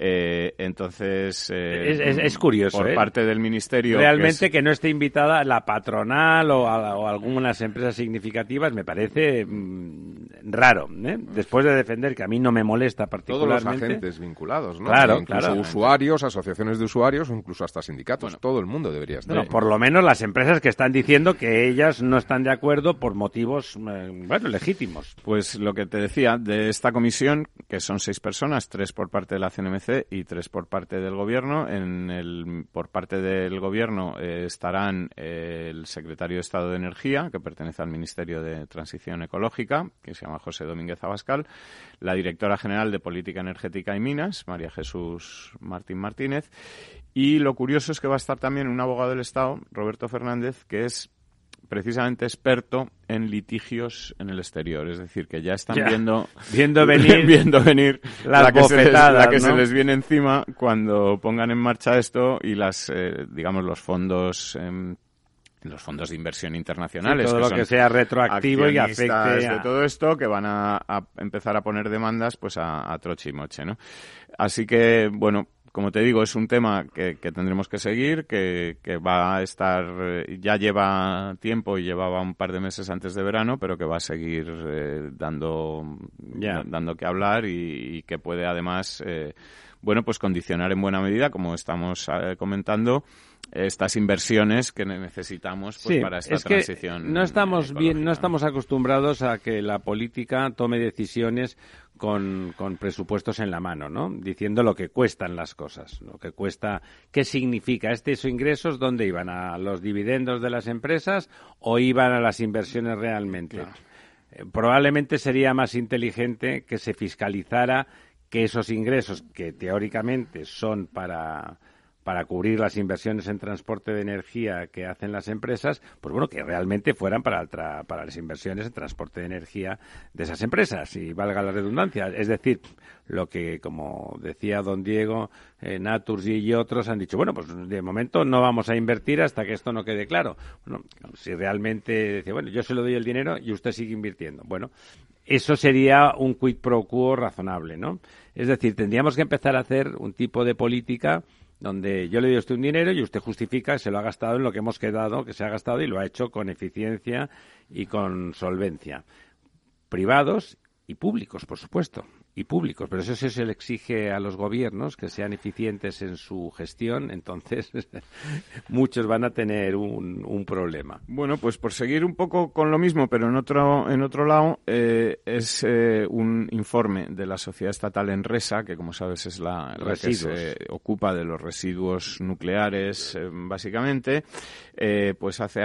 Eh, 0.00 0.54
entonces, 0.58 1.50
eh, 1.52 2.20
es, 2.22 2.38
curioso. 2.38 2.78
Por 2.78 2.88
¿eh? 2.88 2.94
parte 2.94 3.24
del 3.24 3.40
Ministerio. 3.40 3.98
Realmente 3.98 4.48
que, 4.48 4.62
no 4.62 4.70
esté 4.70 4.90
invitada 4.90 5.42
la 5.42 5.64
patronal 5.64 6.52
o, 6.52 6.68
algunas 7.08 7.60
empresas 7.62 7.96
significativas 7.96 8.72
me 8.72 8.84
parece 8.84 9.44
mm, 9.44 10.50
raro. 10.52 10.88
Después 10.88 11.64
de 11.64 11.74
defender 11.74 12.14
que 12.14 12.22
a 12.22 12.28
mí 12.28 12.38
no 12.38 12.52
me 12.52 12.62
molesta 12.62 13.08
particularmente. 13.08 13.64
Todos 13.64 13.74
los 13.74 13.82
agentes 13.82 14.18
vinculados, 14.20 14.80
¿no? 14.80 14.86
Claro, 14.86 15.18
incluso 15.18 15.52
usuarios, 15.54 16.22
asociaciones 16.22 16.78
de 16.78 16.84
usuarios 16.84 17.28
o 17.30 17.34
incluso 17.34 17.64
hasta 17.64 17.82
sindicatos. 17.82 18.38
todo 18.38 18.60
el 18.60 18.66
mundo 18.66 18.92
debería 18.92 19.18
estar. 19.18 19.48
por 19.48 19.66
lo 19.66 19.80
menos 19.80 20.04
las 20.04 20.22
empresas 20.22 20.60
que 20.60 20.68
están 20.68 20.92
diciendo 20.92 21.34
que 21.34 21.68
ellas 21.68 22.02
no 22.02 22.18
están 22.18 22.44
de 22.44 22.52
acuerdo 22.52 23.00
por 23.00 23.14
motivos, 23.14 23.76
bueno, 23.76 24.48
legítimos. 24.48 25.16
Pues 25.24 25.56
lo 25.56 25.74
que 25.74 25.86
te 25.86 25.98
decía 25.98 26.38
de 26.38 26.68
esta 26.68 26.92
comisión, 26.92 27.48
que 27.68 27.80
son 27.80 27.98
seis 27.98 28.20
personas, 28.20 28.68
tres 28.68 28.92
por 28.92 29.08
parte 29.10 29.34
de 29.34 29.40
la 29.40 29.50
CNMC 29.50 29.87
y 30.10 30.24
tres 30.24 30.48
por 30.48 30.66
parte 30.66 31.00
del 31.00 31.14
Gobierno. 31.14 31.68
En 31.68 32.10
el, 32.10 32.66
por 32.70 32.88
parte 32.88 33.20
del 33.20 33.58
Gobierno 33.60 34.18
eh, 34.18 34.44
estarán 34.46 35.10
eh, 35.16 35.68
el 35.70 35.86
secretario 35.86 36.36
de 36.36 36.42
Estado 36.42 36.70
de 36.70 36.76
Energía, 36.76 37.28
que 37.30 37.40
pertenece 37.40 37.82
al 37.82 37.88
Ministerio 37.88 38.42
de 38.42 38.66
Transición 38.66 39.22
Ecológica, 39.22 39.90
que 40.02 40.14
se 40.14 40.26
llama 40.26 40.38
José 40.38 40.64
Domínguez 40.64 41.02
Abascal, 41.02 41.46
la 42.00 42.14
directora 42.14 42.58
general 42.58 42.90
de 42.90 43.00
Política 43.00 43.40
Energética 43.40 43.96
y 43.96 44.00
Minas, 44.00 44.46
María 44.46 44.70
Jesús 44.70 45.52
Martín 45.60 45.98
Martínez, 45.98 46.50
y 47.14 47.38
lo 47.38 47.54
curioso 47.54 47.92
es 47.92 48.00
que 48.00 48.08
va 48.08 48.14
a 48.14 48.18
estar 48.18 48.38
también 48.38 48.68
un 48.68 48.80
abogado 48.80 49.10
del 49.10 49.20
Estado, 49.20 49.58
Roberto 49.70 50.08
Fernández, 50.08 50.64
que 50.64 50.84
es 50.84 51.10
precisamente 51.68 52.24
experto 52.24 52.88
en 53.08 53.30
litigios 53.30 54.14
en 54.18 54.30
el 54.30 54.38
exterior. 54.38 54.88
Es 54.88 54.98
decir, 54.98 55.28
que 55.28 55.42
ya 55.42 55.54
están 55.54 55.76
viendo, 55.76 56.28
viendo 56.52 56.86
venir, 56.86 57.24
viendo 57.26 57.62
venir 57.62 58.00
la 58.24 58.52
que, 58.52 58.64
se 58.64 58.76
les, 58.76 58.92
la 58.92 59.28
que 59.30 59.40
se 59.40 59.52
les 59.52 59.72
viene 59.72 59.92
encima 59.92 60.44
cuando 60.56 61.18
pongan 61.20 61.50
en 61.50 61.58
marcha 61.58 61.98
esto 61.98 62.38
y 62.42 62.54
las, 62.54 62.90
eh, 62.94 63.26
digamos, 63.30 63.64
los 63.64 63.80
fondos. 63.80 64.56
Eh, 64.60 64.94
los 65.62 65.82
fondos 65.82 66.10
de 66.10 66.14
inversión 66.14 66.54
internacionales. 66.54 67.26
todo 67.28 67.40
lo 67.40 67.50
que 67.50 67.64
sea 67.64 67.88
retroactivo 67.88 68.68
y 68.68 68.78
afecte 68.78 69.10
a... 69.10 69.34
de 69.34 69.60
todo 69.60 69.82
esto 69.82 70.16
que 70.16 70.28
van 70.28 70.44
a, 70.46 70.80
empezar 71.16 71.56
a 71.56 71.62
poner 71.62 71.88
demandas 71.88 72.36
pues 72.36 72.56
a, 72.56 72.92
a 72.92 72.98
troche 73.00 73.30
y 73.30 73.32
moche, 73.32 73.64
¿no? 73.64 73.76
Así 74.38 74.66
que, 74.66 75.10
bueno, 75.12 75.48
como 75.78 75.92
te 75.92 76.00
digo, 76.00 76.24
es 76.24 76.34
un 76.34 76.48
tema 76.48 76.88
que, 76.92 77.14
tendremos 77.14 77.68
que 77.68 77.78
seguir, 77.78 78.26
que, 78.26 78.74
va 78.98 79.36
a 79.36 79.42
estar, 79.44 79.84
eh, 80.00 80.38
ya 80.40 80.56
lleva 80.56 81.36
tiempo 81.38 81.78
y 81.78 81.84
llevaba 81.84 82.20
un 82.20 82.34
par 82.34 82.50
de 82.50 82.58
meses 82.58 82.90
antes 82.90 83.14
de 83.14 83.22
verano, 83.22 83.60
pero 83.60 83.78
que 83.78 83.84
va 83.84 83.98
a 83.98 84.00
seguir 84.00 84.48
eh, 84.48 85.08
dando, 85.12 85.84
dando 86.18 86.96
que 86.96 87.06
hablar 87.06 87.44
y, 87.44 88.02
que 88.08 88.18
puede 88.18 88.44
además, 88.44 89.04
eh, 89.06 89.34
bueno, 89.80 90.02
pues 90.02 90.18
condicionar 90.18 90.72
en 90.72 90.82
buena 90.82 91.00
medida, 91.00 91.30
como 91.30 91.54
estamos 91.54 92.10
comentando, 92.40 93.04
estas 93.52 93.96
inversiones 93.96 94.72
que 94.72 94.84
necesitamos 94.84 95.80
pues, 95.82 96.00
para 96.00 96.18
esta 96.18 96.36
transición. 96.36 97.12
no 97.12 97.22
estamos 97.22 97.72
bien, 97.72 98.04
no 98.04 98.12
estamos 98.12 98.42
acostumbrados 98.42 99.22
a 99.22 99.38
que 99.38 99.62
la 99.62 99.78
política 99.78 100.50
tome 100.54 100.78
decisiones 100.78 101.56
con, 101.96 102.54
con, 102.56 102.76
presupuestos 102.76 103.40
en 103.40 103.50
la 103.50 103.58
mano, 103.58 103.88
¿no? 103.88 104.10
Diciendo 104.10 104.62
lo 104.62 104.74
que 104.74 104.90
cuestan 104.90 105.34
las 105.34 105.54
cosas, 105.54 106.00
lo 106.00 106.18
que 106.18 106.30
cuesta, 106.30 106.82
qué 107.10 107.24
significa 107.24 107.90
estos 107.90 108.24
ingresos, 108.24 108.78
dónde 108.78 109.06
iban 109.06 109.28
a 109.28 109.58
los 109.58 109.82
dividendos 109.82 110.40
de 110.40 110.50
las 110.50 110.68
empresas 110.68 111.28
o 111.58 111.78
iban 111.78 112.12
a 112.12 112.20
las 112.20 112.40
inversiones 112.40 112.98
realmente. 112.98 113.62
Eh, 114.30 114.44
probablemente 114.52 115.18
sería 115.18 115.54
más 115.54 115.74
inteligente 115.74 116.64
que 116.64 116.78
se 116.78 116.94
fiscalizara 116.94 117.88
que 118.28 118.44
esos 118.44 118.70
ingresos 118.70 119.22
que 119.32 119.52
teóricamente 119.52 120.44
son 120.44 120.86
para 120.86 121.58
para 122.08 122.24
cubrir 122.24 122.58
las 122.58 122.78
inversiones 122.78 123.28
en 123.28 123.38
transporte 123.38 123.92
de 123.92 124.00
energía 124.00 124.68
que 124.68 124.86
hacen 124.86 125.12
las 125.12 125.28
empresas, 125.28 125.82
pues 126.00 126.10
bueno, 126.10 126.26
que 126.26 126.42
realmente 126.42 126.94
fueran 126.94 127.22
para, 127.22 127.44
para 127.44 128.06
las 128.06 128.16
inversiones 128.16 128.64
en 128.64 128.72
transporte 128.72 129.20
de 129.20 129.26
energía 129.26 129.78
de 130.14 130.22
esas 130.22 130.40
empresas, 130.40 130.96
y 130.96 131.12
valga 131.12 131.42
la 131.42 131.52
redundancia. 131.52 132.06
Es 132.06 132.26
decir, 132.26 132.62
lo 133.08 133.26
que, 133.26 133.60
como 133.60 134.18
decía 134.22 134.62
don 134.62 134.82
Diego, 134.82 135.28
eh, 135.60 135.78
y 135.78 136.54
otros 136.54 136.88
han 136.88 136.98
dicho, 136.98 137.18
bueno, 137.18 137.34
pues 137.34 137.46
de 137.68 137.82
momento 137.82 138.24
no 138.24 138.40
vamos 138.40 138.70
a 138.70 138.76
invertir 138.76 139.20
hasta 139.20 139.44
que 139.44 139.52
esto 139.52 139.70
no 139.74 139.84
quede 139.84 140.06
claro. 140.06 140.38
Bueno, 140.64 140.84
si 141.12 141.34
realmente 141.34 141.92
decía, 141.92 142.32
bueno, 142.32 142.48
yo 142.48 142.62
se 142.62 142.72
lo 142.72 142.80
doy 142.80 142.94
el 142.94 143.04
dinero 143.04 143.36
y 143.36 143.52
usted 143.52 143.72
sigue 143.72 143.92
invirtiendo. 143.92 144.44
Bueno, 144.46 144.70
eso 145.26 145.56
sería 145.56 146.14
un 146.16 146.36
quid 146.36 146.56
pro 146.56 146.84
quo 146.84 147.16
razonable, 147.16 147.76
¿no? 147.76 148.00
Es 148.34 148.48
decir, 148.48 148.74
tendríamos 148.74 149.14
que 149.14 149.20
empezar 149.20 149.56
a 149.56 149.60
hacer 149.60 149.88
un 149.98 150.14
tipo 150.14 150.42
de 150.42 150.54
política 150.54 151.22
donde 151.60 152.08
yo 152.08 152.20
le 152.20 152.28
doy 152.28 152.36
a 152.36 152.40
usted 152.40 152.54
un 152.54 152.62
dinero 152.62 152.92
y 152.92 153.02
usted 153.02 153.20
justifica 153.20 153.72
que 153.72 153.78
se 153.78 153.90
lo 153.90 153.98
ha 153.98 154.02
gastado 154.02 154.36
en 154.36 154.42
lo 154.42 154.52
que 154.52 154.58
hemos 154.58 154.78
quedado, 154.78 155.24
que 155.24 155.32
se 155.32 155.44
ha 155.44 155.48
gastado 155.48 155.80
y 155.80 155.86
lo 155.86 155.98
ha 155.98 156.06
hecho 156.06 156.30
con 156.30 156.48
eficiencia 156.48 157.28
y 157.68 157.86
con 157.86 158.34
solvencia. 158.34 159.04
Privados 159.88 160.58
y 160.86 160.94
públicos, 160.94 161.46
por 161.46 161.58
supuesto 161.58 162.04
y 162.38 162.44
públicos, 162.44 162.88
pero 162.88 163.02
eso 163.02 163.16
se 163.16 163.44
le 163.44 163.50
exige 163.50 164.12
a 164.12 164.20
los 164.20 164.36
gobiernos 164.36 164.96
que 164.96 165.08
sean 165.08 165.32
eficientes 165.32 166.02
en 166.02 166.16
su 166.16 166.50
gestión, 166.52 167.10
entonces 167.10 167.72
muchos 168.68 169.06
van 169.06 169.24
a 169.24 169.30
tener 169.30 169.74
un, 169.74 170.24
un, 170.24 170.44
problema. 170.44 171.00
Bueno, 171.08 171.36
pues 171.36 171.58
por 171.58 171.72
seguir 171.72 172.04
un 172.04 172.14
poco 172.14 172.52
con 172.52 172.70
lo 172.70 172.78
mismo, 172.78 173.08
pero 173.08 173.28
en 173.28 173.36
otro 173.36 173.90
en 173.90 174.02
otro 174.02 174.24
lado 174.24 174.60
es 174.66 175.64
eh, 175.64 176.06
un 176.08 176.48
informe 176.52 177.08
de 177.10 177.26
la 177.26 177.36
sociedad 177.36 177.70
estatal 177.70 178.08
Enresa, 178.10 178.62
que 178.62 178.76
como 178.76 178.92
sabes 178.92 179.26
es 179.26 179.40
la, 179.40 179.76
la 179.76 179.94
que 179.94 180.14
se 180.14 180.56
ocupa 180.68 181.12
de 181.12 181.24
los 181.24 181.40
residuos 181.40 182.20
nucleares, 182.20 183.16
eh, 183.16 183.28
básicamente, 183.32 184.22
eh, 184.76 185.14
pues 185.18 185.40
hace 185.40 185.62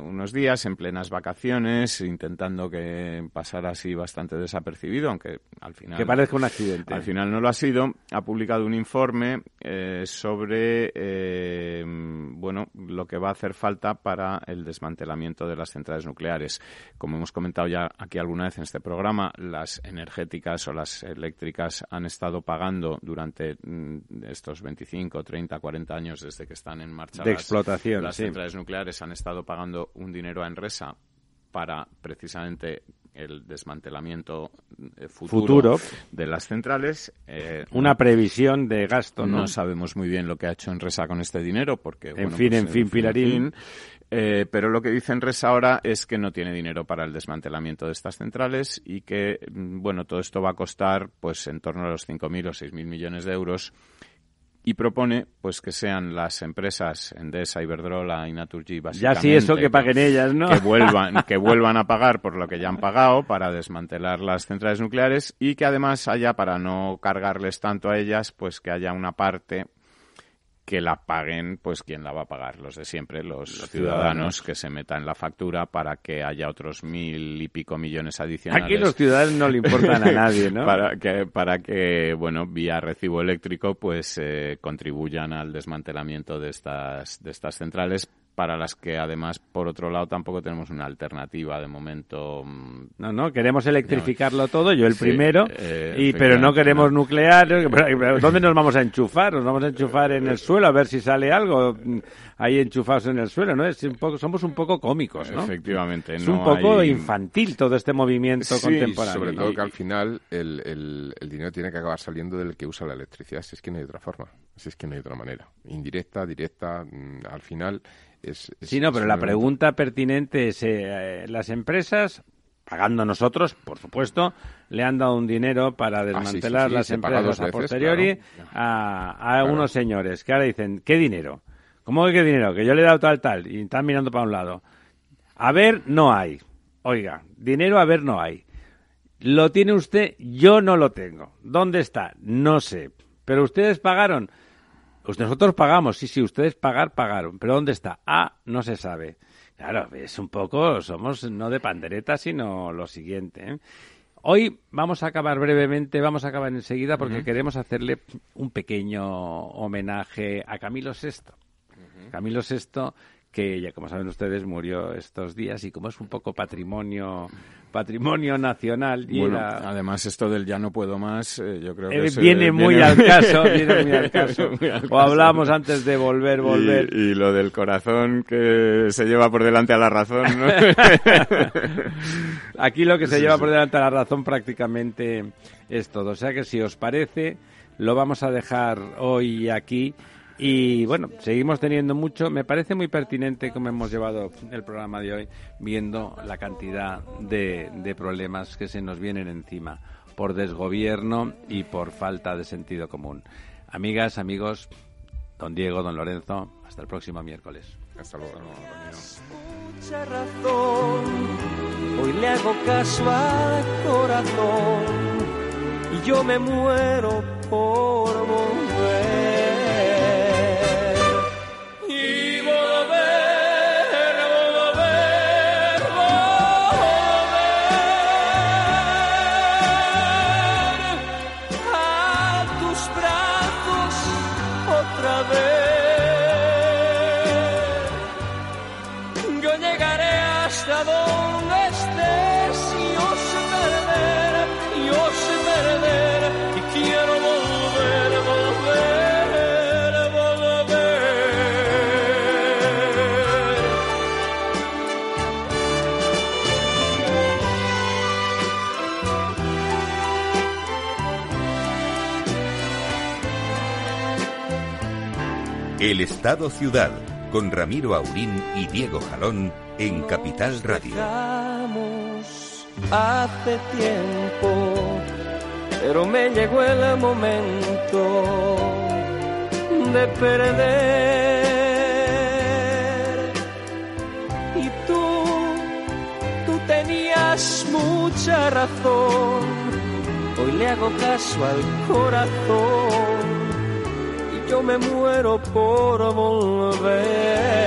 unos 0.00 0.32
días 0.32 0.64
en 0.66 0.76
plenas 0.76 1.10
vacaciones, 1.10 2.00
intentando 2.00 2.70
que 2.70 3.28
pasara 3.32 3.70
así 3.70 3.94
bastante 3.94 4.36
desapercibido, 4.36 5.10
aunque 5.10 5.40
al 5.60 5.74
final 5.74 5.98
parezca 6.16 6.36
un 6.36 6.44
accidente. 6.44 6.94
Al 6.94 7.02
final 7.02 7.30
no 7.30 7.40
lo 7.40 7.48
ha 7.48 7.52
sido. 7.52 7.94
Ha 8.10 8.22
publicado 8.22 8.64
un 8.64 8.74
informe 8.74 9.42
eh, 9.60 10.02
sobre 10.04 10.92
eh, 10.94 11.84
bueno 11.86 12.66
lo 12.74 13.06
que 13.06 13.18
va 13.18 13.28
a 13.28 13.32
hacer 13.32 13.54
falta 13.54 13.94
para 13.94 14.40
el 14.46 14.64
desmantelamiento 14.64 15.46
de 15.46 15.56
las 15.56 15.70
centrales 15.70 16.06
nucleares. 16.06 16.60
Como 16.98 17.16
hemos 17.16 17.32
comentado 17.32 17.68
ya 17.68 17.90
aquí 17.96 18.18
alguna 18.18 18.44
vez 18.44 18.58
en 18.58 18.64
este 18.64 18.80
programa, 18.80 19.32
las 19.36 19.80
energéticas 19.84 20.68
o 20.68 20.72
las 20.72 21.02
eléctricas 21.02 21.84
han 21.90 22.04
estado 22.04 22.42
pagando 22.42 22.98
durante 23.00 23.56
mm, 23.62 24.24
estos 24.24 24.62
25, 24.62 25.22
30, 25.22 25.58
40 25.58 25.94
años 25.94 26.20
desde 26.20 26.46
que 26.46 26.54
están 26.54 26.80
en 26.80 26.92
marcha 26.92 27.22
de 27.22 27.32
explotación. 27.32 28.02
Las 28.02 28.16
centrales 28.16 28.54
nucleares 28.54 29.00
han 29.02 29.12
estado 29.12 29.44
pagando 29.44 29.90
un 29.94 30.12
dinero 30.12 30.42
a 30.42 30.46
Enresa 30.46 30.94
para 31.50 31.86
precisamente 32.00 32.82
el 33.14 33.46
desmantelamiento 33.46 34.50
eh, 34.96 35.08
futuro, 35.08 35.78
de 36.10 36.26
las 36.26 36.46
centrales. 36.48 37.12
Eh, 37.26 37.64
Una 37.72 37.94
previsión 37.96 38.68
de 38.68 38.86
gasto, 38.86 39.26
¿no? 39.26 39.38
No 39.38 39.46
sabemos 39.46 39.96
muy 39.96 40.08
bien 40.08 40.26
lo 40.26 40.36
que 40.36 40.46
ha 40.46 40.52
hecho 40.52 40.70
Enresa 40.70 41.06
con 41.06 41.20
este 41.20 41.40
dinero, 41.40 41.76
porque... 41.76 42.10
En 42.10 42.32
fin, 42.32 42.50
pues, 42.50 42.62
en 42.62 42.68
fin, 42.68 42.88
Pilarín. 42.88 43.54
Eh, 44.14 44.44
pero 44.50 44.68
lo 44.68 44.82
que 44.82 44.90
dice 44.90 45.12
Enresa 45.12 45.48
ahora 45.48 45.80
es 45.82 46.04
que 46.04 46.18
no 46.18 46.32
tiene 46.32 46.52
dinero 46.52 46.84
para 46.84 47.04
el 47.04 47.14
desmantelamiento 47.14 47.86
de 47.86 47.92
estas 47.92 48.18
centrales 48.18 48.82
y 48.84 49.00
que, 49.00 49.38
mm, 49.50 49.80
bueno, 49.80 50.04
todo 50.04 50.20
esto 50.20 50.42
va 50.42 50.50
a 50.50 50.54
costar 50.54 51.08
pues 51.18 51.46
en 51.46 51.60
torno 51.60 51.86
a 51.86 51.90
los 51.90 52.06
5.000 52.06 52.48
o 52.48 52.52
6.000 52.52 52.84
millones 52.84 53.24
de 53.24 53.32
euros 53.32 53.72
y 54.64 54.74
propone 54.74 55.26
pues 55.40 55.60
que 55.60 55.72
sean 55.72 56.14
las 56.14 56.42
empresas 56.42 57.12
Endesa, 57.18 57.62
Iberdrola 57.62 58.28
y 58.28 58.32
Naturgy 58.32 58.80
básicamente 58.80 59.16
ya 59.16 59.20
sí 59.20 59.34
eso 59.34 59.56
que 59.56 59.70
paguen 59.70 59.98
ellas 59.98 60.34
no 60.34 60.48
que 60.48 60.60
vuelvan 60.60 61.22
que 61.26 61.36
vuelvan 61.36 61.76
a 61.76 61.86
pagar 61.86 62.20
por 62.20 62.36
lo 62.36 62.46
que 62.46 62.58
ya 62.58 62.68
han 62.68 62.76
pagado 62.76 63.24
para 63.24 63.50
desmantelar 63.50 64.20
las 64.20 64.46
centrales 64.46 64.80
nucleares 64.80 65.34
y 65.38 65.56
que 65.56 65.64
además 65.64 66.06
haya 66.08 66.34
para 66.34 66.58
no 66.58 66.98
cargarles 67.02 67.60
tanto 67.60 67.90
a 67.90 67.98
ellas 67.98 68.32
pues 68.32 68.60
que 68.60 68.70
haya 68.70 68.92
una 68.92 69.12
parte 69.12 69.66
que 70.72 70.80
la 70.80 70.96
paguen, 70.96 71.58
pues 71.60 71.82
quien 71.82 72.02
la 72.02 72.12
va 72.12 72.22
a 72.22 72.24
pagar, 72.24 72.58
los 72.58 72.76
de 72.76 72.86
siempre, 72.86 73.22
los, 73.22 73.50
ciudadanos, 73.68 74.40
que 74.40 74.54
se 74.54 74.70
metan 74.70 75.04
la 75.04 75.14
factura 75.14 75.66
para 75.66 75.96
que 75.96 76.24
haya 76.24 76.48
otros 76.48 76.82
mil 76.82 77.42
y 77.42 77.48
pico 77.48 77.76
millones 77.76 78.18
adicionales. 78.20 78.64
Aquí 78.64 78.78
los 78.78 78.94
ciudadanos 78.94 79.34
no 79.34 79.50
le 79.50 79.58
importan 79.58 80.08
a 80.08 80.10
nadie, 80.10 80.50
¿no? 80.50 80.64
para 80.64 80.96
que, 80.96 81.26
para 81.26 81.58
que, 81.58 82.14
bueno, 82.14 82.46
vía 82.46 82.80
recibo 82.80 83.20
eléctrico, 83.20 83.74
pues 83.74 84.16
eh, 84.16 84.56
contribuyan 84.62 85.34
al 85.34 85.52
desmantelamiento 85.52 86.40
de 86.40 86.48
estas, 86.48 87.22
de 87.22 87.32
estas 87.32 87.54
centrales 87.54 88.08
para 88.34 88.56
las 88.56 88.74
que 88.74 88.96
además, 88.96 89.38
por 89.38 89.68
otro 89.68 89.90
lado, 89.90 90.06
tampoco 90.06 90.40
tenemos 90.40 90.70
una 90.70 90.86
alternativa 90.86 91.60
de 91.60 91.66
momento. 91.66 92.42
Mm, 92.44 92.86
no, 92.98 93.12
no, 93.12 93.32
queremos 93.32 93.66
electrificarlo 93.66 94.48
todo, 94.48 94.72
yo 94.72 94.86
el 94.86 94.96
primero, 94.96 95.44
eh, 95.50 95.94
y 95.98 96.12
pero 96.12 96.38
no 96.38 96.52
queremos 96.54 96.90
nuclear. 96.92 97.48
¿Dónde 98.20 98.40
nos 98.40 98.54
vamos 98.54 98.76
a 98.76 98.82
enchufar? 98.82 99.34
Nos 99.34 99.44
vamos 99.44 99.64
a 99.64 99.68
enchufar 99.68 100.12
en 100.12 100.28
el 100.28 100.38
suelo 100.38 100.66
a 100.66 100.72
ver 100.72 100.86
si 100.86 101.00
sale 101.00 101.30
algo 101.30 101.76
ahí 102.38 102.58
enchufados 102.58 103.06
en 103.06 103.18
el 103.18 103.28
suelo, 103.28 103.54
¿no? 103.54 103.66
Es 103.66 103.82
un 103.84 103.94
poco, 103.94 104.18
somos 104.18 104.42
un 104.42 104.52
poco 104.52 104.80
cómicos, 104.80 105.30
¿no? 105.30 105.44
Efectivamente. 105.44 106.16
Es 106.16 106.26
un 106.26 106.42
poco 106.42 106.82
infantil 106.82 107.56
todo 107.56 107.76
este 107.76 107.92
movimiento 107.92 108.56
contemporáneo. 108.60 109.20
sobre 109.20 109.32
todo 109.32 109.54
que 109.54 109.60
al 109.60 109.70
final 109.70 110.20
el, 110.30 110.60
el, 110.64 111.14
el 111.20 111.28
dinero 111.28 111.52
tiene 111.52 111.70
que 111.70 111.78
acabar 111.78 112.00
saliendo 112.00 112.36
del 112.36 112.56
que 112.56 112.66
usa 112.66 112.86
la 112.86 112.94
electricidad, 112.94 113.42
si 113.42 113.56
es 113.56 113.62
que 113.62 113.70
no 113.70 113.78
hay 113.78 113.84
otra 113.84 114.00
forma, 114.00 114.26
si 114.56 114.70
es 114.70 114.76
que 114.76 114.86
no 114.86 114.94
hay 114.94 115.00
otra 115.00 115.14
manera. 115.14 115.46
Indirecta, 115.64 116.26
directa, 116.26 116.84
mm, 116.84 117.26
al 117.30 117.42
final 117.42 117.82
sí, 118.60 118.80
no, 118.80 118.92
pero 118.92 119.06
la 119.06 119.18
pregunta 119.18 119.72
pertinente 119.72 120.48
es, 120.48 120.62
eh, 120.62 121.24
las 121.28 121.48
empresas, 121.48 122.22
pagando 122.64 123.04
nosotros, 123.04 123.54
por 123.54 123.78
supuesto, 123.78 124.32
le 124.68 124.84
han 124.84 124.98
dado 124.98 125.16
un 125.16 125.26
dinero 125.26 125.76
para 125.76 126.00
ah, 126.00 126.04
desmantelar 126.04 126.70
las 126.70 126.90
empresas 126.90 127.40
a 127.40 127.48
posteriori 127.48 128.18
a, 128.52 129.44
unos 129.48 129.72
señores 129.72 130.24
que 130.24 130.32
ahora 130.32 130.44
dicen, 130.44 130.82
¿qué 130.84 130.96
dinero? 130.96 131.42
¿Cómo 131.84 132.06
que 132.06 132.12
qué 132.12 132.22
dinero? 132.22 132.54
Que 132.54 132.64
yo 132.64 132.74
le 132.74 132.82
he 132.82 132.84
dado 132.84 133.00
tal, 133.00 133.20
tal, 133.20 133.46
y 133.46 133.60
están 133.60 133.84
mirando 133.84 134.10
para 134.10 134.24
un 134.24 134.32
lado. 134.32 134.62
A 135.34 135.50
ver, 135.50 135.82
no 135.86 136.12
hay. 136.12 136.40
Oiga, 136.82 137.22
dinero 137.36 137.78
a 137.78 137.84
ver 137.84 138.02
no 138.02 138.20
hay. 138.20 138.44
Lo 139.18 139.52
tiene 139.52 139.72
usted, 139.72 140.14
yo 140.18 140.60
no 140.60 140.76
lo 140.76 140.92
tengo. 140.92 141.32
¿Dónde 141.42 141.80
está? 141.80 142.12
No 142.20 142.60
sé. 142.60 142.90
Pero 143.24 143.44
ustedes 143.44 143.78
pagaron. 143.78 144.30
Pues 145.02 145.18
nosotros 145.18 145.54
pagamos, 145.54 145.98
sí, 145.98 146.06
sí, 146.06 146.22
ustedes 146.22 146.54
pagar, 146.54 146.94
pagaron. 146.94 147.38
Pero 147.38 147.54
¿dónde 147.54 147.72
está? 147.72 148.00
Ah, 148.06 148.36
no 148.44 148.62
se 148.62 148.76
sabe. 148.76 149.16
Claro, 149.56 149.88
es 149.94 150.18
un 150.18 150.28
poco, 150.28 150.80
somos 150.80 151.28
no 151.30 151.50
de 151.50 151.60
pandereta, 151.60 152.16
sino 152.16 152.72
lo 152.72 152.86
siguiente. 152.86 153.52
¿eh? 153.52 153.58
Hoy 154.22 154.60
vamos 154.70 155.02
a 155.02 155.08
acabar 155.08 155.38
brevemente, 155.38 156.00
vamos 156.00 156.24
a 156.24 156.28
acabar 156.28 156.52
enseguida 156.52 156.96
porque 156.96 157.24
queremos 157.24 157.56
hacerle 157.56 157.98
un 158.34 158.50
pequeño 158.50 159.04
homenaje 159.04 160.44
a 160.46 160.58
Camilo 160.58 160.92
VI. 160.92 161.32
Camilo 162.10 162.40
VI, 162.40 162.92
que 163.32 163.60
ya 163.60 163.72
como 163.72 163.88
saben 163.88 164.06
ustedes 164.08 164.44
murió 164.44 164.92
estos 164.92 165.34
días 165.34 165.64
y 165.64 165.70
como 165.70 165.88
es 165.88 165.98
un 166.00 166.08
poco 166.08 166.32
patrimonio 166.34 167.28
patrimonio 167.72 168.36
nacional 168.36 169.06
y 169.08 169.20
bueno, 169.20 169.38
además 169.38 170.04
esto 170.04 170.28
del 170.28 170.44
ya 170.44 170.58
no 170.58 170.70
puedo 170.70 170.98
más 170.98 171.38
eh, 171.38 171.60
yo 171.62 171.74
creo 171.74 171.88
que 171.88 172.06
eh, 172.06 172.10
viene, 172.20 172.52
muy 172.52 172.80
al 172.82 173.02
caso 173.02 173.44
viene 173.44 173.82
muy 173.82 173.92
al 173.92 174.10
caso. 174.10 174.50
o 174.90 175.00
hablamos 175.00 175.48
antes 175.48 175.84
de 175.86 175.96
volver 175.96 176.42
volver. 176.42 176.94
y, 176.94 177.14
lo 177.14 177.32
del 177.32 177.50
corazón 177.50 178.24
que 178.28 178.88
se 178.90 179.06
lleva 179.06 179.30
por 179.30 179.42
delante 179.42 179.72
a 179.72 179.78
la 179.78 179.88
razón 179.88 180.26
¿no? 180.38 180.46
aquí 182.58 182.84
lo 182.84 182.98
que 182.98 183.06
se 183.06 183.20
lleva 183.20 183.38
por 183.38 183.48
delante 183.48 183.78
a 183.78 183.80
la 183.80 183.90
razón 183.90 184.24
prácticamente 184.24 185.24
es 185.68 185.88
todo. 185.88 186.10
O 186.10 186.16
sea 186.16 186.32
que 186.32 186.44
si 186.44 186.60
os 186.60 186.76
parece 186.76 187.38
lo 187.78 187.94
vamos 187.94 188.22
a 188.22 188.30
dejar 188.30 188.78
hoy 188.98 189.48
aquí 189.48 189.94
y 190.44 190.86
bueno, 190.86 191.08
seguimos 191.20 191.60
teniendo 191.60 191.94
mucho. 191.94 192.28
Me 192.28 192.42
parece 192.42 192.74
muy 192.74 192.88
pertinente 192.88 193.52
cómo 193.52 193.68
hemos 193.68 193.92
llevado 193.92 194.32
el 194.50 194.64
programa 194.64 195.00
de 195.00 195.12
hoy, 195.12 195.28
viendo 195.60 196.16
la 196.26 196.36
cantidad 196.36 196.98
de, 197.20 197.70
de 197.76 197.94
problemas 197.94 198.56
que 198.56 198.66
se 198.66 198.82
nos 198.82 198.98
vienen 198.98 199.28
encima 199.28 199.78
por 200.16 200.34
desgobierno 200.34 201.32
y 201.48 201.62
por 201.62 201.92
falta 201.92 202.36
de 202.36 202.42
sentido 202.42 202.88
común. 202.88 203.22
Amigas, 203.68 204.18
amigos, 204.18 204.68
don 205.38 205.54
Diego, 205.54 205.84
don 205.84 205.94
Lorenzo, 205.94 206.50
hasta 206.66 206.82
el 206.82 206.88
próximo 206.88 207.22
miércoles. 207.22 207.78
Hasta 207.96 208.18
luego. 208.18 208.40
Mucha 209.76 210.04
razón, 210.04 211.04
hoy 212.02 212.12
le 212.14 212.28
hago 212.28 212.52
caso 212.66 213.08
al 213.08 213.64
corazón 213.86 214.82
y 215.92 216.04
yo 216.04 216.24
me 216.24 216.36
muero 216.40 217.22
por 217.48 218.26
volver. 218.26 219.21
Estado 266.02 266.50
Ciudad, 266.50 266.90
con 267.30 267.52
Ramiro 267.52 267.94
Aurín 267.94 268.42
y 268.56 268.66
Diego 268.66 269.00
Jalón 269.00 269.52
en 269.78 270.02
Capital 270.02 270.60
Radio. 270.62 270.96
Hace 272.90 273.58
tiempo, 273.76 274.74
pero 275.80 276.04
me 276.04 276.28
llegó 276.30 276.60
el 276.62 276.96
momento 276.98 278.56
de 279.94 280.08
perder. 280.08 281.52
Y 284.56 284.68
tú, 284.88 285.24
tú 286.46 286.58
tenías 286.66 287.64
mucha 287.70 288.50
razón. 288.50 289.42
Hoy 290.42 290.50
le 290.58 290.66
hago 290.66 290.90
caso 290.98 291.44
al 291.44 291.62
corazón 291.86 293.32
yo 294.52 294.62
me 294.62 294.76
muero 294.76 295.41
por 295.52 296.14
volver. 296.14 297.61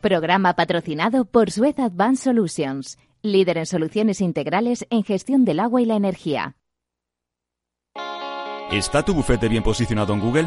Programa 0.00 0.54
patrocinado 0.54 1.26
por 1.26 1.50
Suez 1.50 1.78
Advanced 1.78 2.24
Solutions, 2.24 2.98
líder 3.20 3.58
en 3.58 3.66
soluciones 3.66 4.22
integrales 4.22 4.86
en 4.88 5.04
gestión 5.04 5.44
del 5.44 5.60
agua 5.60 5.82
y 5.82 5.84
la 5.84 5.94
energía. 5.94 6.56
¿Está 8.72 9.04
tu 9.04 9.12
bufete 9.12 9.48
bien 9.48 9.62
posicionado 9.62 10.14
en 10.14 10.20
Google? 10.20 10.46